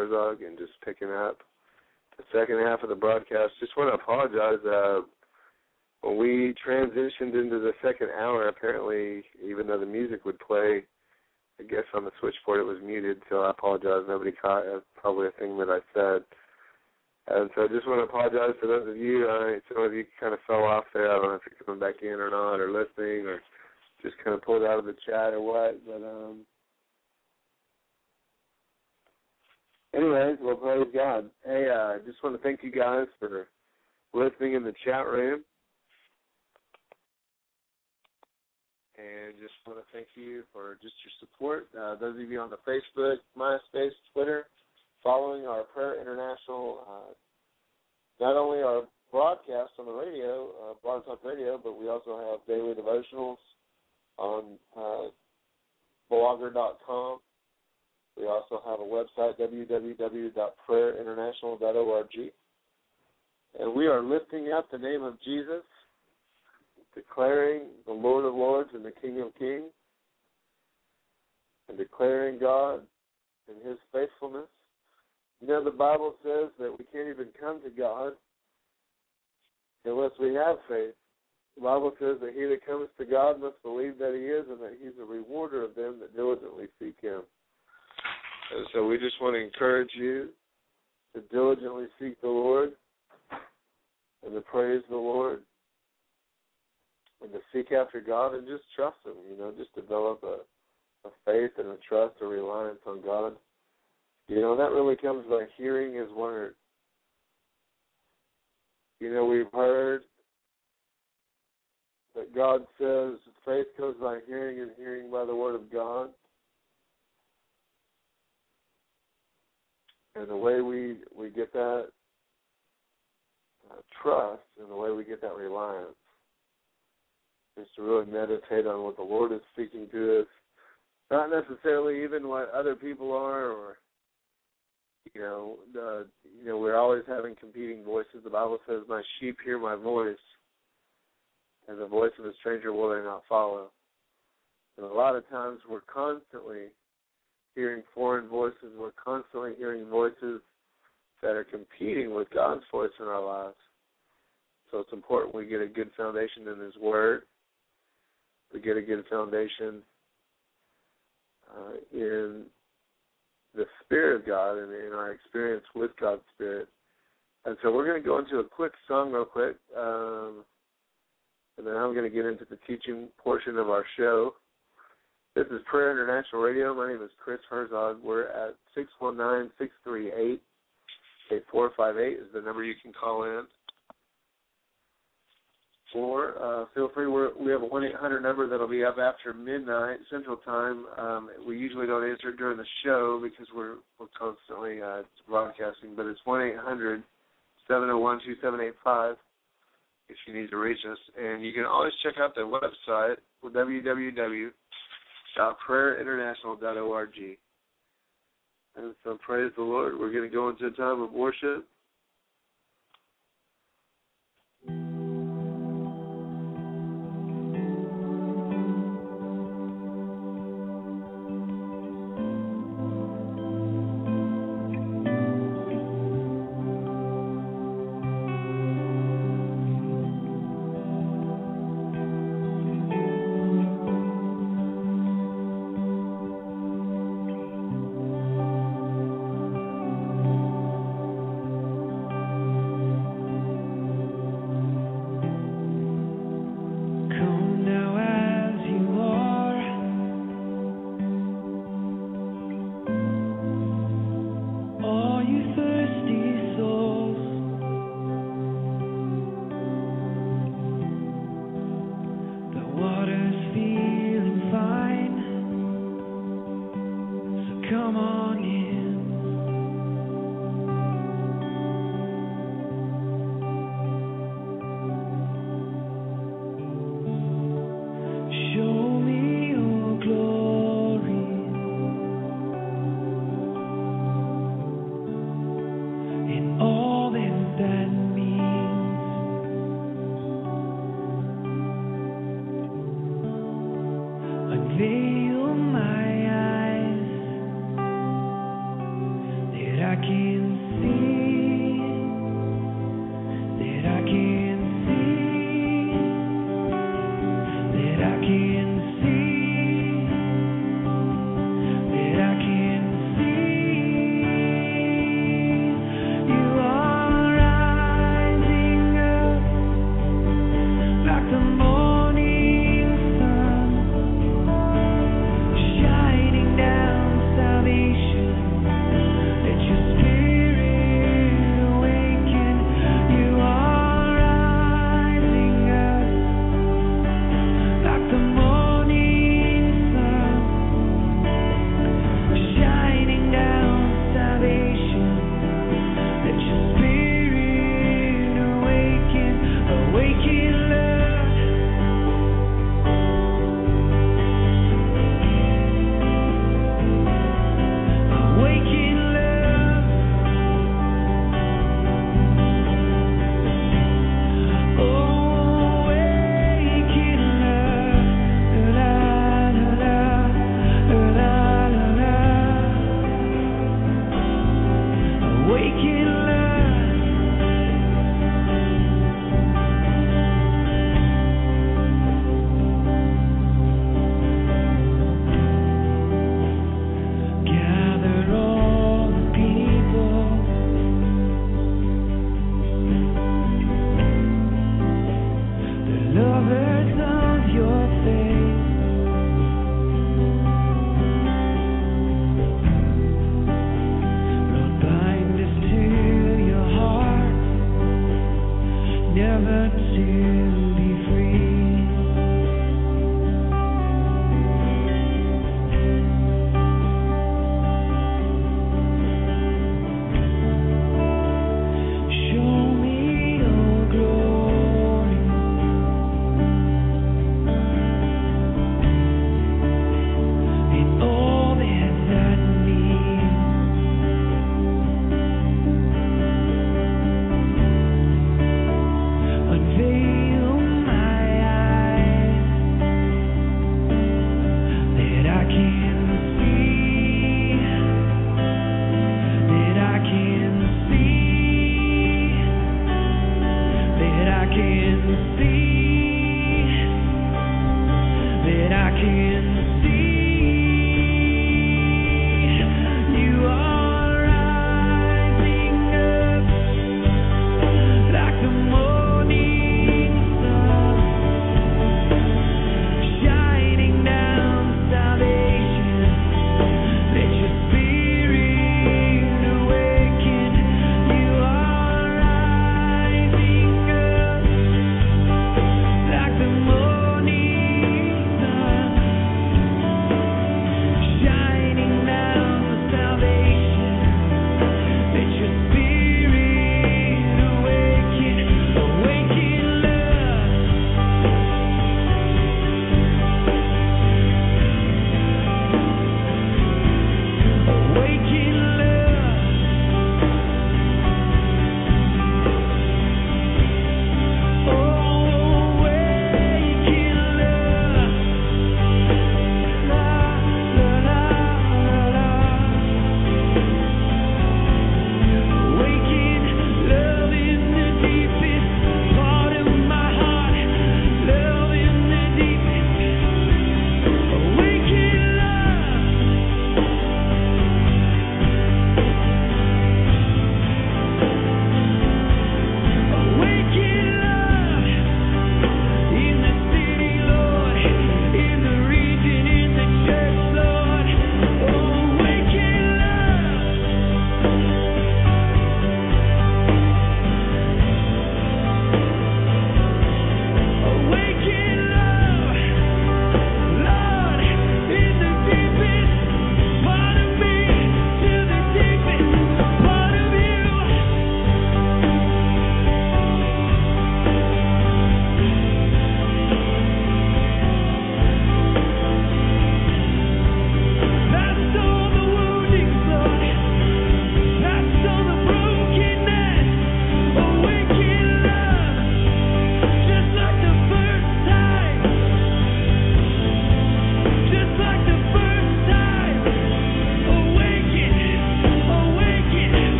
Herzog, 0.00 0.42
and 0.42 0.58
just 0.58 0.72
picking 0.84 1.10
up 1.10 1.38
the 2.16 2.24
second 2.32 2.58
half 2.58 2.82
of 2.82 2.88
the 2.88 2.94
broadcast. 2.94 3.52
Just 3.60 3.76
want 3.76 3.90
to 3.90 4.02
apologize. 4.02 4.64
Uh, 4.64 5.00
when 6.02 6.16
we 6.16 6.54
transitioned 6.66 7.34
into 7.34 7.58
the 7.60 7.72
second 7.82 8.08
hour, 8.18 8.48
apparently, 8.48 9.22
even 9.44 9.66
though 9.66 9.78
the 9.78 9.86
music 9.86 10.24
would 10.24 10.38
play, 10.38 10.84
I 11.58 11.62
guess 11.64 11.84
on 11.92 12.04
the 12.04 12.10
switchboard 12.20 12.60
it 12.60 12.64
was 12.64 12.78
muted. 12.82 13.22
So 13.28 13.42
I 13.42 13.50
apologize. 13.50 14.04
Nobody 14.08 14.32
caught 14.32 14.66
uh, 14.66 14.80
probably 14.96 15.28
a 15.28 15.32
thing 15.32 15.58
that 15.58 15.68
I 15.68 15.80
said. 15.92 16.22
And 17.28 17.50
so 17.54 17.64
I 17.64 17.68
just 17.68 17.86
want 17.86 18.00
to 18.00 18.08
apologize 18.08 18.56
to 18.60 18.66
those 18.66 18.88
of 18.88 18.96
you. 18.96 19.28
Uh, 19.28 19.60
some 19.68 19.84
of 19.84 19.92
you 19.92 20.04
kind 20.18 20.32
of 20.32 20.40
fell 20.46 20.64
off 20.64 20.84
there. 20.94 21.10
I 21.12 21.16
don't 21.16 21.28
know 21.28 21.34
if 21.34 21.42
you're 21.44 21.64
coming 21.64 21.80
back 21.80 22.02
in 22.02 22.18
or 22.18 22.30
not, 22.30 22.60
or 22.60 22.72
listening, 22.72 23.26
or 23.26 23.40
just 24.02 24.16
kind 24.24 24.34
of 24.34 24.42
pulled 24.42 24.64
out 24.64 24.78
of 24.78 24.86
the 24.86 24.96
chat 25.06 25.34
or 25.34 25.40
what. 25.40 25.78
But 25.86 26.02
um, 26.02 26.40
anyways, 29.94 30.38
well, 30.40 30.79
praise 30.90 31.02
God. 31.02 31.30
Hey, 31.44 31.68
uh, 31.68 31.98
just 32.06 32.22
want 32.22 32.36
to 32.36 32.42
thank 32.42 32.62
you 32.62 32.70
guys 32.70 33.06
for 33.18 33.48
listening 34.12 34.54
in 34.54 34.62
the 34.62 34.74
chat 34.84 35.06
room. 35.06 35.42
And 38.98 39.34
just 39.40 39.54
want 39.66 39.78
to 39.78 39.84
thank 39.92 40.08
you 40.14 40.42
for 40.52 40.76
just 40.82 40.94
your 41.04 41.12
support. 41.20 41.68
Uh, 41.78 41.96
those 41.96 42.20
of 42.22 42.30
you 42.30 42.40
on 42.40 42.50
the 42.50 42.58
Facebook, 42.68 43.16
MySpace, 43.38 43.92
Twitter, 44.12 44.46
following 45.02 45.46
our 45.46 45.62
Prayer 45.62 46.00
International, 46.00 46.80
uh, 46.88 47.12
not 48.20 48.36
only 48.36 48.62
our 48.62 48.82
broadcast 49.10 49.72
on 49.78 49.86
the 49.86 49.92
radio, 49.92 50.48
uh, 50.62 50.74
Blog 50.82 51.06
Talk 51.06 51.24
Radio, 51.24 51.58
but 51.62 51.80
we 51.80 51.88
also 51.88 52.18
have 52.18 52.46
daily 52.46 52.74
devotionals 52.74 53.38
on 54.18 54.58
uh, 54.76 55.08
blogger.com. 56.12 57.20
We 58.20 58.26
also 58.26 58.60
have 58.66 58.80
a 58.80 58.82
website, 58.82 59.38
www.prayerinternational.org. 59.40 62.32
And 63.58 63.74
we 63.74 63.86
are 63.86 64.02
lifting 64.02 64.52
up 64.52 64.70
the 64.70 64.76
name 64.76 65.02
of 65.02 65.18
Jesus, 65.24 65.62
declaring 66.94 67.68
the 67.86 67.92
Lord 67.92 68.26
of 68.26 68.34
Lords 68.34 68.68
and 68.74 68.84
the 68.84 68.92
King 68.92 69.22
of 69.22 69.34
Kings, 69.38 69.72
and 71.68 71.78
declaring 71.78 72.38
God 72.38 72.82
and 73.48 73.56
His 73.66 73.78
faithfulness. 73.92 74.48
You 75.40 75.48
know, 75.48 75.64
the 75.64 75.70
Bible 75.70 76.14
says 76.22 76.50
that 76.58 76.78
we 76.78 76.84
can't 76.92 77.08
even 77.08 77.28
come 77.40 77.62
to 77.62 77.70
God 77.70 78.12
unless 79.86 80.12
we 80.20 80.34
have 80.34 80.58
faith. 80.68 80.92
The 81.56 81.62
Bible 81.62 81.94
says 81.98 82.18
that 82.20 82.34
he 82.34 82.44
that 82.44 82.66
comes 82.66 82.90
to 82.98 83.06
God 83.06 83.40
must 83.40 83.62
believe 83.62 83.96
that 83.98 84.14
He 84.14 84.26
is 84.26 84.44
and 84.50 84.60
that 84.60 84.76
He's 84.80 84.98
a 85.00 85.04
rewarder 85.04 85.64
of 85.64 85.74
them 85.74 85.98
that 86.00 86.14
diligently 86.14 86.66
seek 86.78 87.00
Him. 87.00 87.22
And 88.56 88.66
so 88.74 88.86
we 88.86 88.98
just 88.98 89.20
want 89.20 89.34
to 89.34 89.40
encourage 89.40 89.90
you 89.94 90.28
to 91.14 91.22
diligently 91.32 91.86
seek 92.00 92.20
the 92.20 92.28
Lord 92.28 92.72
and 94.24 94.34
to 94.34 94.40
praise 94.40 94.82
the 94.90 94.96
Lord 94.96 95.40
and 97.22 97.32
to 97.32 97.38
seek 97.52 97.72
after 97.72 98.00
God 98.00 98.34
and 98.34 98.46
just 98.46 98.64
trust 98.74 98.96
Him. 99.04 99.14
You 99.30 99.38
know, 99.38 99.52
just 99.56 99.74
develop 99.74 100.22
a, 100.22 100.38
a 101.06 101.10
faith 101.24 101.52
and 101.58 101.68
a 101.68 101.76
trust, 101.88 102.16
a 102.20 102.26
reliance 102.26 102.80
on 102.86 103.02
God. 103.02 103.34
You 104.28 104.40
know, 104.40 104.56
that 104.56 104.72
really 104.72 104.96
comes 104.96 105.26
by 105.28 105.44
hearing 105.56 105.94
His 105.94 106.10
Word. 106.10 106.54
You 109.00 109.12
know, 109.12 109.24
we've 109.24 109.50
heard 109.52 110.02
that 112.14 112.34
God 112.34 112.62
says 112.78 113.18
faith 113.44 113.66
comes 113.76 113.96
by 114.00 114.18
hearing 114.26 114.60
and 114.60 114.70
hearing 114.76 115.10
by 115.10 115.24
the 115.24 115.34
Word 115.34 115.54
of 115.54 115.72
God. 115.72 116.10
And 120.16 120.28
the 120.28 120.36
way 120.36 120.60
we, 120.60 120.96
we 121.16 121.30
get 121.30 121.52
that 121.52 121.86
uh, 123.70 123.76
trust 124.02 124.42
and 124.60 124.70
the 124.70 124.76
way 124.76 124.90
we 124.90 125.04
get 125.04 125.20
that 125.22 125.34
reliance 125.34 125.94
is 127.56 127.66
to 127.76 127.82
really 127.82 128.06
meditate 128.06 128.66
on 128.66 128.82
what 128.82 128.96
the 128.96 129.02
Lord 129.02 129.32
is 129.32 129.40
speaking 129.52 129.86
to 129.92 130.20
us, 130.20 130.26
not 131.10 131.30
necessarily 131.30 132.02
even 132.02 132.28
what 132.28 132.50
other 132.50 132.74
people 132.74 133.12
are 133.12 133.50
or 133.50 133.76
you 135.14 135.20
know, 135.20 135.56
the 135.72 136.06
you 136.40 136.48
know, 136.48 136.58
we're 136.58 136.76
always 136.76 137.02
having 137.06 137.34
competing 137.34 137.82
voices. 137.82 138.22
The 138.22 138.30
Bible 138.30 138.58
says, 138.68 138.82
My 138.88 139.02
sheep 139.18 139.38
hear 139.44 139.58
my 139.58 139.74
voice 139.74 140.16
and 141.68 141.80
the 141.80 141.86
voice 141.86 142.12
of 142.18 142.26
a 142.26 142.32
stranger 142.40 142.72
will 142.72 142.90
they 142.90 143.04
not 143.04 143.22
follow. 143.28 143.70
And 144.76 144.86
a 144.86 144.92
lot 144.92 145.16
of 145.16 145.28
times 145.28 145.60
we're 145.68 145.82
constantly 145.82 146.66
hearing 147.54 147.82
foreign 147.94 148.28
voices, 148.28 148.72
we're 148.78 148.92
constantly 148.92 149.52
hearing 149.56 149.88
voices 149.88 150.40
that 151.22 151.32
are 151.32 151.44
competing 151.44 152.14
with 152.14 152.30
God's 152.30 152.62
voice 152.70 152.90
in 152.98 153.06
our 153.06 153.24
lives. 153.24 153.56
So 154.70 154.78
it's 154.78 154.92
important 154.92 155.34
we 155.34 155.46
get 155.46 155.60
a 155.60 155.66
good 155.66 155.90
foundation 155.96 156.48
in 156.48 156.60
His 156.60 156.76
Word. 156.76 157.22
We 158.52 158.60
get 158.60 158.76
a 158.76 158.82
good 158.82 159.04
foundation 159.10 159.82
uh, 161.50 161.72
in 161.92 162.44
the 163.54 163.64
Spirit 163.84 164.20
of 164.20 164.26
God 164.26 164.58
and 164.58 164.72
in 164.72 164.92
our 164.92 165.12
experience 165.12 165.64
with 165.74 165.90
God's 166.00 166.22
Spirit. 166.34 166.68
And 167.44 167.56
so 167.62 167.72
we're 167.72 167.86
going 167.86 168.00
to 168.00 168.06
go 168.06 168.18
into 168.18 168.38
a 168.38 168.44
quick 168.44 168.72
song 168.86 169.12
real 169.12 169.24
quick. 169.24 169.56
Um, 169.76 170.44
and 171.58 171.66
then 171.66 171.76
I'm 171.76 171.94
going 171.94 172.08
to 172.08 172.14
get 172.14 172.26
into 172.26 172.46
the 172.48 172.58
teaching 172.66 173.08
portion 173.22 173.58
of 173.58 173.68
our 173.68 173.84
show. 173.96 174.34
This 175.36 175.46
is 175.46 175.60
Prayer 175.70 175.92
International 175.92 176.42
Radio. 176.42 176.74
My 176.74 176.88
name 176.88 177.02
is 177.04 177.10
Chris 177.22 177.38
Herzog. 177.48 178.02
We're 178.02 178.26
at 178.30 178.56
619 178.74 179.52
638 179.58 180.42
8458 181.30 182.18
is 182.18 182.26
the 182.34 182.40
number 182.40 182.64
you 182.64 182.74
can 182.82 182.92
call 182.92 183.22
in. 183.22 183.46
Or 185.94 186.34
uh, 186.34 186.64
feel 186.74 186.90
free, 186.92 187.06
we're, 187.06 187.30
we 187.38 187.52
have 187.52 187.62
a 187.62 187.66
1 187.66 187.84
800 187.84 188.20
number 188.20 188.48
that'll 188.48 188.66
be 188.66 188.84
up 188.84 188.98
after 188.98 189.32
midnight 189.32 189.98
Central 190.10 190.36
Time. 190.38 190.86
Um, 190.98 191.30
we 191.46 191.56
usually 191.56 191.86
don't 191.86 192.10
answer 192.10 192.30
it 192.30 192.36
during 192.36 192.58
the 192.58 192.66
show 192.84 193.20
because 193.22 193.46
we're, 193.54 193.76
we're 194.00 194.10
constantly 194.18 194.82
uh, 194.82 195.02
broadcasting, 195.28 195.94
but 195.94 196.06
it's 196.06 196.20
1 196.24 196.42
800 196.42 197.04
701 197.68 198.18
2785 198.26 199.14
if 200.08 200.16
you 200.26 200.34
need 200.34 200.50
to 200.50 200.56
reach 200.56 200.84
us. 200.90 200.98
And 201.16 201.44
you 201.44 201.52
can 201.52 201.66
always 201.66 201.92
check 202.02 202.14
out 202.18 202.34
the 202.34 202.40
website 202.40 203.18
www.prayerinternational.org. 205.38 207.08
And 208.76 208.94
so 209.02 209.18
praise 209.24 209.50
the 209.56 209.62
Lord. 209.62 209.98
We're 209.98 210.12
going 210.12 210.28
to 210.28 210.34
go 210.34 210.48
into 210.48 210.66
a 210.66 210.70
time 210.70 211.02
of 211.02 211.12
worship. 211.12 211.66
Come 267.70 267.96
on 267.96 268.42
in. 268.42 268.69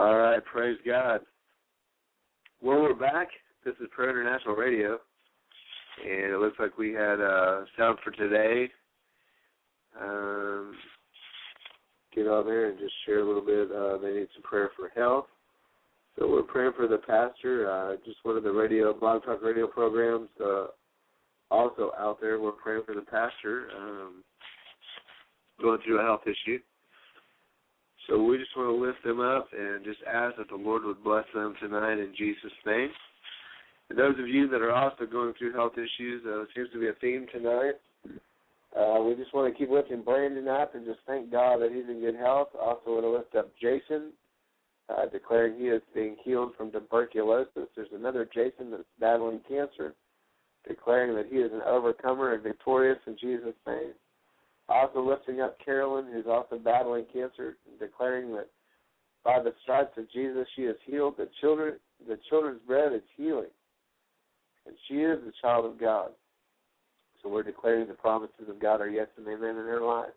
All 0.00 0.16
right, 0.16 0.42
praise 0.42 0.78
God. 0.86 1.20
Well, 2.62 2.80
we're 2.80 2.94
back. 2.94 3.28
This 3.66 3.74
is 3.82 3.88
Prayer 3.94 4.18
International 4.18 4.54
Radio, 4.54 4.98
and 6.02 6.32
it 6.32 6.40
looks 6.40 6.58
like 6.58 6.78
we 6.78 6.94
had 6.94 7.20
uh, 7.20 7.64
sound 7.76 7.98
for 8.02 8.10
today. 8.12 8.70
Um, 10.00 10.72
get 12.14 12.26
on 12.26 12.46
there 12.46 12.70
and 12.70 12.78
just 12.78 12.94
share 13.04 13.20
a 13.20 13.26
little 13.26 13.44
bit. 13.44 13.70
Uh, 13.70 13.98
they 13.98 14.20
need 14.20 14.28
some 14.32 14.42
prayer 14.42 14.70
for 14.74 14.88
health. 14.98 15.26
So 16.18 16.26
we're 16.26 16.44
praying 16.44 16.72
for 16.78 16.88
the 16.88 16.96
pastor. 16.96 17.70
Uh, 17.70 17.96
just 18.02 18.20
one 18.22 18.38
of 18.38 18.42
the 18.42 18.52
radio, 18.52 18.98
blog 18.98 19.22
talk 19.26 19.42
radio 19.42 19.66
programs. 19.66 20.30
Uh, 20.42 20.68
also 21.50 21.92
out 21.98 22.22
there, 22.22 22.40
we're 22.40 22.52
praying 22.52 22.84
for 22.86 22.94
the 22.94 23.02
pastor 23.02 23.68
um, 23.78 24.24
going 25.60 25.78
through 25.84 26.00
a 26.00 26.02
health 26.02 26.22
issue. 26.24 26.58
So 28.08 28.22
we 28.22 28.38
just 28.38 28.56
want 28.56 28.68
to 28.76 28.86
lift 28.86 29.04
them 29.04 29.20
up 29.20 29.48
and 29.56 29.84
just 29.84 30.00
ask 30.10 30.36
that 30.36 30.48
the 30.48 30.56
Lord 30.56 30.84
would 30.84 31.04
bless 31.04 31.24
them 31.34 31.54
tonight 31.60 31.98
in 31.98 32.12
Jesus' 32.16 32.52
name. 32.66 32.90
And 33.88 33.98
those 33.98 34.18
of 34.18 34.28
you 34.28 34.48
that 34.48 34.62
are 34.62 34.72
also 34.72 35.04
going 35.04 35.34
through 35.38 35.52
health 35.52 35.74
issues, 35.74 36.24
uh, 36.24 36.44
seems 36.54 36.70
to 36.72 36.80
be 36.80 36.88
a 36.88 36.92
theme 37.00 37.26
tonight. 37.32 37.74
Uh, 38.76 39.02
we 39.02 39.16
just 39.16 39.34
want 39.34 39.52
to 39.52 39.58
keep 39.58 39.68
lifting 39.68 40.02
Brandon 40.02 40.46
up 40.46 40.74
and 40.74 40.86
just 40.86 41.00
thank 41.06 41.30
God 41.30 41.60
that 41.60 41.72
he's 41.72 41.88
in 41.88 42.00
good 42.00 42.14
health. 42.14 42.48
Also 42.58 42.92
want 42.92 43.02
to 43.04 43.10
lift 43.10 43.34
up 43.34 43.50
Jason, 43.60 44.12
uh, 44.88 45.06
declaring 45.12 45.58
he 45.58 45.66
is 45.66 45.82
being 45.92 46.16
healed 46.22 46.52
from 46.56 46.70
tuberculosis. 46.70 47.68
There's 47.74 47.88
another 47.92 48.28
Jason 48.32 48.70
that's 48.70 48.84
battling 49.00 49.40
cancer, 49.48 49.94
declaring 50.66 51.16
that 51.16 51.26
he 51.30 51.38
is 51.38 51.52
an 51.52 51.62
overcomer 51.66 52.34
and 52.34 52.42
victorious 52.42 52.98
in 53.06 53.16
Jesus' 53.20 53.54
name. 53.66 53.92
Also 54.70 55.02
lifting 55.02 55.40
up 55.40 55.58
Carolyn, 55.64 56.06
who's 56.12 56.26
also 56.28 56.56
battling 56.56 57.04
cancer, 57.12 57.56
declaring 57.80 58.32
that 58.34 58.48
by 59.24 59.42
the 59.42 59.52
stripes 59.62 59.98
of 59.98 60.10
Jesus 60.12 60.46
she 60.54 60.62
is 60.62 60.76
healed. 60.86 61.16
The 61.18 61.28
children, 61.40 61.74
the 62.06 62.18
children's 62.28 62.60
bread 62.66 62.92
is 62.92 63.02
healing, 63.16 63.50
and 64.66 64.76
she 64.86 64.94
is 64.94 65.18
the 65.24 65.32
child 65.42 65.66
of 65.66 65.78
God. 65.78 66.10
So 67.20 67.28
we're 67.28 67.42
declaring 67.42 67.88
the 67.88 67.94
promises 67.94 68.48
of 68.48 68.60
God 68.60 68.80
are 68.80 68.88
yes 68.88 69.08
and 69.16 69.26
amen 69.26 69.50
in 69.50 69.66
her 69.66 69.82
life. 69.82 70.10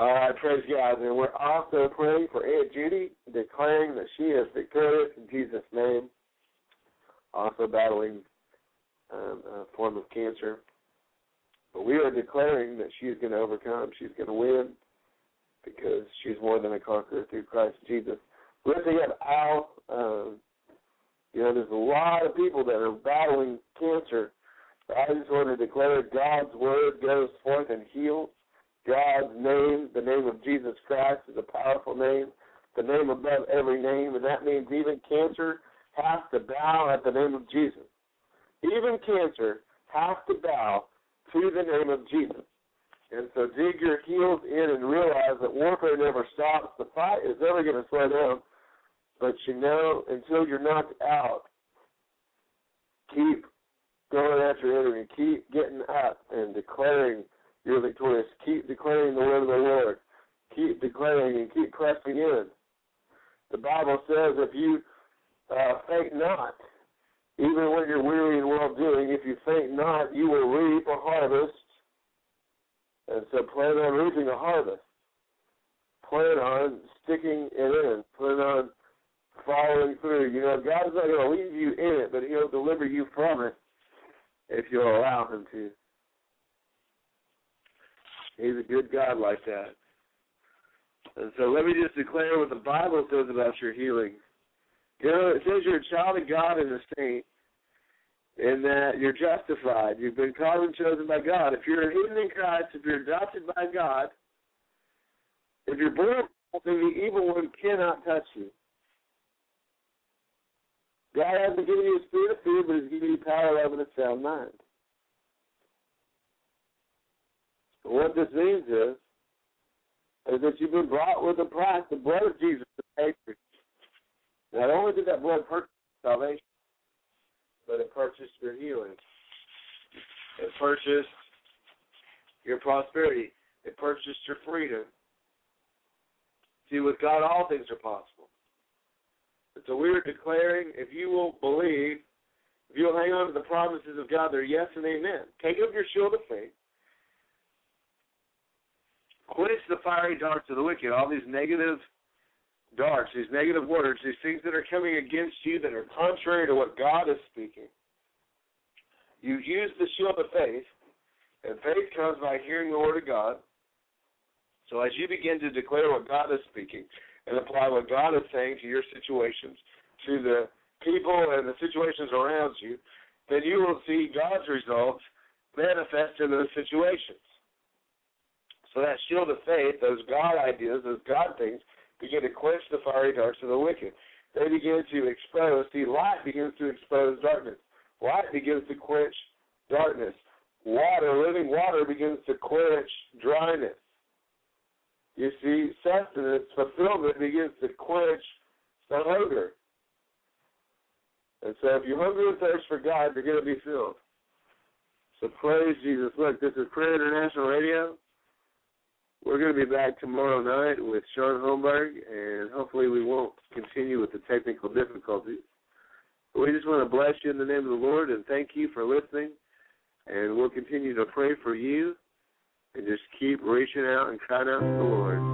All 0.00 0.12
right, 0.12 0.36
praise 0.36 0.64
God. 0.68 1.00
And 1.00 1.16
we're 1.16 1.32
also 1.34 1.88
praying 1.94 2.26
for 2.32 2.44
Aunt 2.44 2.72
Judy, 2.72 3.10
declaring 3.32 3.94
that 3.94 4.06
she 4.16 4.24
is 4.24 4.48
victorious 4.54 5.12
in 5.16 5.28
Jesus' 5.30 5.62
name. 5.72 6.08
Also 7.32 7.66
battling 7.66 8.18
um, 9.12 9.42
a 9.46 9.64
form 9.76 9.96
of 9.96 10.08
cancer. 10.10 10.58
But 11.72 11.84
we 11.84 11.94
are 11.94 12.10
declaring 12.10 12.76
that 12.78 12.88
she 12.98 13.06
is 13.06 13.18
going 13.20 13.32
to 13.32 13.38
overcome. 13.38 13.90
She's 13.98 14.10
going 14.16 14.28
to 14.28 14.32
win 14.32 14.70
because 15.64 16.04
she's 16.22 16.36
more 16.42 16.60
than 16.60 16.72
a 16.72 16.80
conqueror 16.80 17.26
through 17.30 17.44
Christ 17.44 17.76
Jesus. 17.86 18.16
Lifting 18.64 18.98
up 19.02 19.18
Al, 19.26 19.68
um, 19.88 20.36
you 21.32 21.42
know, 21.42 21.54
there's 21.54 21.70
a 21.70 21.74
lot 21.74 22.24
of 22.24 22.36
people 22.36 22.64
that 22.64 22.74
are 22.74 22.92
battling 22.92 23.58
cancer. 23.78 24.32
But 24.86 24.98
I 24.98 25.14
just 25.14 25.30
want 25.30 25.48
to 25.48 25.56
declare 25.56 26.02
God's 26.02 26.54
word 26.54 26.94
goes 27.00 27.28
forth 27.42 27.70
and 27.70 27.82
heals. 27.92 28.30
God's 28.86 29.32
name, 29.36 29.88
the 29.94 30.00
name 30.00 30.26
of 30.26 30.42
Jesus 30.44 30.74
Christ, 30.86 31.22
is 31.30 31.36
a 31.38 31.42
powerful 31.42 31.96
name, 31.96 32.26
the 32.76 32.82
name 32.82 33.10
above 33.10 33.48
every 33.52 33.80
name, 33.80 34.14
and 34.14 34.24
that 34.24 34.44
means 34.44 34.66
even 34.70 35.00
cancer 35.08 35.60
has 35.92 36.20
to 36.32 36.40
bow 36.40 36.90
at 36.92 37.04
the 37.04 37.10
name 37.10 37.34
of 37.34 37.48
Jesus. 37.50 37.86
Even 38.62 38.98
cancer 39.06 39.60
has 39.92 40.16
to 40.28 40.34
bow 40.42 40.84
to 41.32 41.50
the 41.54 41.62
name 41.62 41.88
of 41.88 42.08
Jesus. 42.10 42.42
And 43.12 43.28
so 43.34 43.46
dig 43.46 43.80
your 43.80 44.00
heels 44.06 44.40
in 44.50 44.70
and 44.70 44.84
realize 44.84 45.38
that 45.40 45.54
warfare 45.54 45.96
never 45.96 46.26
stops. 46.34 46.74
The 46.78 46.86
fight 46.94 47.20
is 47.24 47.36
never 47.40 47.62
going 47.62 47.76
to 47.76 47.88
slow 47.88 48.08
down. 48.08 48.40
But 49.20 49.34
you 49.46 49.54
know, 49.54 50.04
until 50.10 50.46
you're 50.46 50.58
knocked 50.58 51.00
out, 51.02 51.42
keep 53.14 53.44
going 54.10 54.42
after 54.42 54.66
your 54.66 54.80
enemy. 54.80 55.06
Keep 55.16 55.50
getting 55.52 55.82
up 55.88 56.18
and 56.32 56.54
declaring 56.54 57.22
you're 57.64 57.80
victorious. 57.80 58.26
Keep 58.44 58.68
declaring 58.68 59.14
the 59.14 59.20
word 59.20 59.42
of 59.42 59.48
the 59.48 59.54
Lord. 59.54 59.98
Keep 60.54 60.80
declaring 60.80 61.38
and 61.38 61.52
keep 61.52 61.72
pressing 61.72 62.18
in. 62.18 62.46
The 63.50 63.58
Bible 63.58 63.98
says 64.06 64.34
if 64.36 64.54
you 64.54 64.82
uh, 65.50 65.74
faint 65.88 66.14
not, 66.14 66.54
even 67.38 67.72
when 67.72 67.88
you're 67.88 68.02
weary 68.02 68.38
and 68.38 68.48
well 68.48 68.74
doing, 68.74 69.10
if 69.10 69.20
you 69.24 69.36
faint 69.44 69.72
not, 69.72 70.14
you 70.14 70.28
will 70.28 70.48
reap 70.48 70.86
a 70.86 70.96
harvest. 70.96 71.54
And 73.08 73.24
so 73.32 73.42
plan 73.42 73.72
on 73.72 73.94
reaping 73.94 74.28
a 74.28 74.36
harvest. 74.36 74.82
Plan 76.08 76.38
on 76.38 76.78
sticking 77.02 77.48
it 77.52 77.84
in. 77.86 78.04
Plan 78.16 78.38
on 78.38 78.70
following 79.44 79.96
through. 80.00 80.30
You 80.32 80.40
know, 80.42 80.62
God's 80.64 80.94
not 80.94 81.06
going 81.06 81.36
to 81.36 81.42
leave 81.42 81.54
you 81.54 81.72
in 81.72 82.00
it, 82.02 82.12
but 82.12 82.22
He'll 82.22 82.48
deliver 82.48 82.86
you 82.86 83.06
from 83.14 83.42
it 83.42 83.56
if 84.48 84.66
you'll 84.70 84.96
allow 84.96 85.28
Him 85.30 85.44
to. 85.52 85.70
He's 88.36 88.56
a 88.58 88.62
good 88.62 88.90
God 88.90 89.18
like 89.18 89.44
that. 89.46 89.74
And 91.16 91.32
so 91.38 91.44
let 91.44 91.64
me 91.64 91.74
just 91.80 91.94
declare 91.94 92.38
what 92.38 92.48
the 92.48 92.56
Bible 92.56 93.06
says 93.10 93.26
about 93.30 93.54
your 93.60 93.72
healing. 93.72 94.14
You 95.00 95.10
know, 95.10 95.28
it 95.28 95.42
says 95.44 95.62
you're 95.64 95.76
a 95.76 95.90
child 95.90 96.20
of 96.20 96.28
God 96.28 96.58
and 96.58 96.72
a 96.72 96.78
saint, 96.96 97.24
and 98.38 98.64
that 98.64 98.98
you're 98.98 99.12
justified. 99.12 99.96
You've 99.98 100.16
been 100.16 100.32
called 100.32 100.64
and 100.64 100.74
chosen 100.74 101.06
by 101.06 101.20
God. 101.20 101.52
If 101.52 101.60
you're 101.66 101.90
hidden 101.90 102.16
in 102.18 102.30
Christ, 102.30 102.68
if 102.74 102.84
you're 102.84 103.02
adopted 103.02 103.46
by 103.54 103.66
God, 103.72 104.08
if 105.66 105.78
you're 105.78 105.90
born, 105.90 106.24
then 106.64 106.80
the 106.80 107.06
evil 107.06 107.34
one 107.34 107.50
cannot 107.60 108.04
touch 108.04 108.24
you. 108.34 108.46
God 111.14 111.38
hasn't 111.40 111.66
given 111.66 111.84
you 111.84 112.00
a 112.02 112.06
spirit 112.08 112.30
of 112.32 112.42
fear, 112.42 112.62
but 112.66 112.82
He's 112.82 112.90
given 112.90 113.10
you 113.10 113.18
power, 113.18 113.62
love, 113.62 113.72
and 113.72 113.82
a 113.82 113.86
sound 113.96 114.22
mind. 114.22 114.50
What 117.84 118.14
this 118.14 118.28
means 118.34 118.64
is, 118.66 118.96
is 120.32 120.40
that 120.40 120.54
you've 120.58 120.72
been 120.72 120.88
brought 120.88 121.24
with 121.24 121.38
a 121.38 121.44
price, 121.44 121.82
the 121.90 121.96
blood 121.96 122.22
of 122.22 122.40
Jesus 122.40 122.66
to 122.76 122.82
pay 122.96 123.12
for 123.24 123.32
you. 123.32 124.58
Not 124.58 124.70
only 124.70 124.92
did 124.92 125.06
that 125.06 125.22
blood 125.22 125.46
purchase 125.48 125.68
salvation, 126.02 126.38
but 127.68 127.80
it 127.80 127.94
purchased 127.94 128.32
your 128.40 128.56
healing. 128.56 128.94
It 130.42 130.50
purchased 130.58 131.08
your 132.44 132.58
prosperity. 132.58 133.32
It 133.64 133.76
purchased 133.76 134.20
your 134.26 134.38
freedom. 134.46 134.84
See, 136.70 136.80
with 136.80 136.96
God, 137.00 137.22
all 137.22 137.46
things 137.48 137.66
are 137.70 137.76
possible. 137.76 138.28
And 139.54 139.64
so 139.66 139.76
we 139.76 139.90
are 139.90 140.00
declaring, 140.00 140.72
if 140.74 140.88
you 140.92 141.10
will 141.10 141.36
believe, 141.40 141.98
if 142.70 142.76
you'll 142.76 142.96
hang 142.96 143.12
on 143.12 143.26
to 143.26 143.32
the 143.32 143.40
promises 143.40 143.98
of 143.98 144.10
God, 144.10 144.32
they're 144.32 144.42
yes 144.42 144.68
and 144.74 144.84
amen. 144.84 145.20
Take 145.42 145.56
up 145.62 145.72
your 145.72 145.84
shield 145.92 146.14
of 146.14 146.20
faith 146.28 146.50
quench 149.34 149.60
the 149.68 149.76
fiery 149.82 150.16
darts 150.18 150.48
of 150.48 150.56
the 150.56 150.62
wicked, 150.62 150.92
all 150.92 151.08
these 151.08 151.26
negative 151.26 151.78
darts, 152.76 153.10
these 153.14 153.26
negative 153.32 153.66
words, 153.66 154.00
these 154.04 154.14
things 154.22 154.40
that 154.44 154.54
are 154.54 154.66
coming 154.70 154.96
against 154.96 155.36
you 155.44 155.58
that 155.60 155.72
are 155.72 155.86
contrary 155.96 156.46
to 156.46 156.54
what 156.54 156.78
God 156.78 157.08
is 157.08 157.16
speaking. 157.32 157.68
You 159.20 159.38
use 159.38 159.70
the 159.78 159.86
shield 159.96 160.18
of 160.18 160.26
faith, 160.32 160.64
and 161.44 161.56
faith 161.64 161.88
comes 161.96 162.18
by 162.20 162.38
hearing 162.44 162.70
the 162.70 162.78
word 162.78 162.98
of 163.02 163.06
God. 163.06 163.36
So 164.70 164.80
as 164.80 164.92
you 164.96 165.08
begin 165.08 165.40
to 165.40 165.50
declare 165.50 165.90
what 165.90 166.08
God 166.08 166.32
is 166.32 166.40
speaking 166.50 166.84
and 167.26 167.38
apply 167.38 167.68
what 167.68 167.88
God 167.88 168.14
is 168.14 168.22
saying 168.32 168.58
to 168.60 168.66
your 168.66 168.82
situations, 168.92 169.56
to 170.06 170.22
the 170.22 170.48
people 170.82 171.32
and 171.32 171.48
the 171.48 171.54
situations 171.60 172.10
around 172.12 172.54
you, 172.60 172.76
then 173.30 173.42
you 173.44 173.60
will 173.60 173.80
see 173.86 174.12
God's 174.12 174.48
results 174.48 175.02
manifest 175.56 176.20
in 176.20 176.30
those 176.30 176.48
situations. 176.54 177.23
So 178.74 178.80
that 178.80 178.96
shield 179.08 179.30
of 179.30 179.38
faith, 179.46 179.76
those 179.80 180.00
God 180.08 180.36
ideas, 180.36 180.82
those 180.84 181.00
God 181.06 181.38
things, 181.38 181.60
begin 182.00 182.22
to 182.22 182.28
quench 182.28 182.62
the 182.70 182.78
fiery 182.84 183.14
darts 183.14 183.38
of 183.42 183.48
the 183.48 183.58
wicked. 183.58 183.92
They 184.34 184.48
begin 184.48 184.82
to 184.90 185.08
expose. 185.08 185.66
See, 185.72 185.86
light 185.86 186.24
begins 186.24 186.52
to 186.58 186.66
expose 186.66 187.20
darkness. 187.22 187.54
Light 188.02 188.32
begins 188.32 188.62
to 188.68 188.74
quench 188.74 189.14
darkness. 189.70 190.14
Water, 190.64 191.24
living 191.24 191.50
water, 191.50 191.84
begins 191.86 192.18
to 192.26 192.34
quench 192.34 192.90
dryness. 193.22 193.76
You 195.16 195.30
see, 195.40 195.70
sustenance, 195.84 196.44
fulfillment 196.56 197.20
begins 197.20 197.52
to 197.60 197.68
quench 197.68 198.22
the 198.90 198.98
hunger. 199.04 199.52
And 201.44 201.54
so 201.62 201.76
if 201.76 201.84
you 201.86 201.96
hunger 201.96 202.30
and 202.30 202.38
thirst 202.38 202.64
for 202.66 202.78
God, 202.78 203.10
you're 203.14 203.22
going 203.22 203.38
to 203.38 203.44
be 203.44 203.60
filled. 203.64 203.94
So 205.20 205.28
praise 205.28 205.76
Jesus. 205.84 206.10
Look, 206.18 206.40
this 206.40 206.52
is 206.56 206.66
Prayer 206.72 206.94
International 206.94 207.46
Radio. 207.46 207.94
We're 209.24 209.38
going 209.38 209.54
to 209.54 209.66
be 209.66 209.70
back 209.70 209.98
tomorrow 210.00 210.42
night 210.42 210.84
with 210.84 211.02
Sean 211.14 211.40
Holmberg, 211.40 211.92
and 212.10 212.50
hopefully 212.50 212.88
we 212.88 213.02
won't 213.02 213.32
continue 213.54 214.00
with 214.00 214.12
the 214.12 214.20
technical 214.30 214.68
difficulties. 214.68 215.38
We 216.34 216.52
just 216.52 216.66
want 216.66 216.84
to 216.84 216.96
bless 216.96 217.14
you 217.22 217.30
in 217.30 217.38
the 217.38 217.44
name 217.44 217.58
of 217.58 217.64
the 217.80 217.86
Lord 217.86 218.10
and 218.10 218.26
thank 218.26 218.50
you 218.54 218.68
for 218.74 218.84
listening. 218.84 219.30
And 220.06 220.36
we'll 220.36 220.50
continue 220.50 220.94
to 220.94 221.06
pray 221.06 221.30
for 221.42 221.54
you 221.54 221.94
and 222.74 222.86
just 222.86 223.02
keep 223.18 223.40
reaching 223.42 223.84
out 223.84 224.08
and 224.10 224.20
crying 224.20 224.48
out 224.48 224.60
to 224.60 224.66
the 224.66 224.82
Lord. 224.82 225.33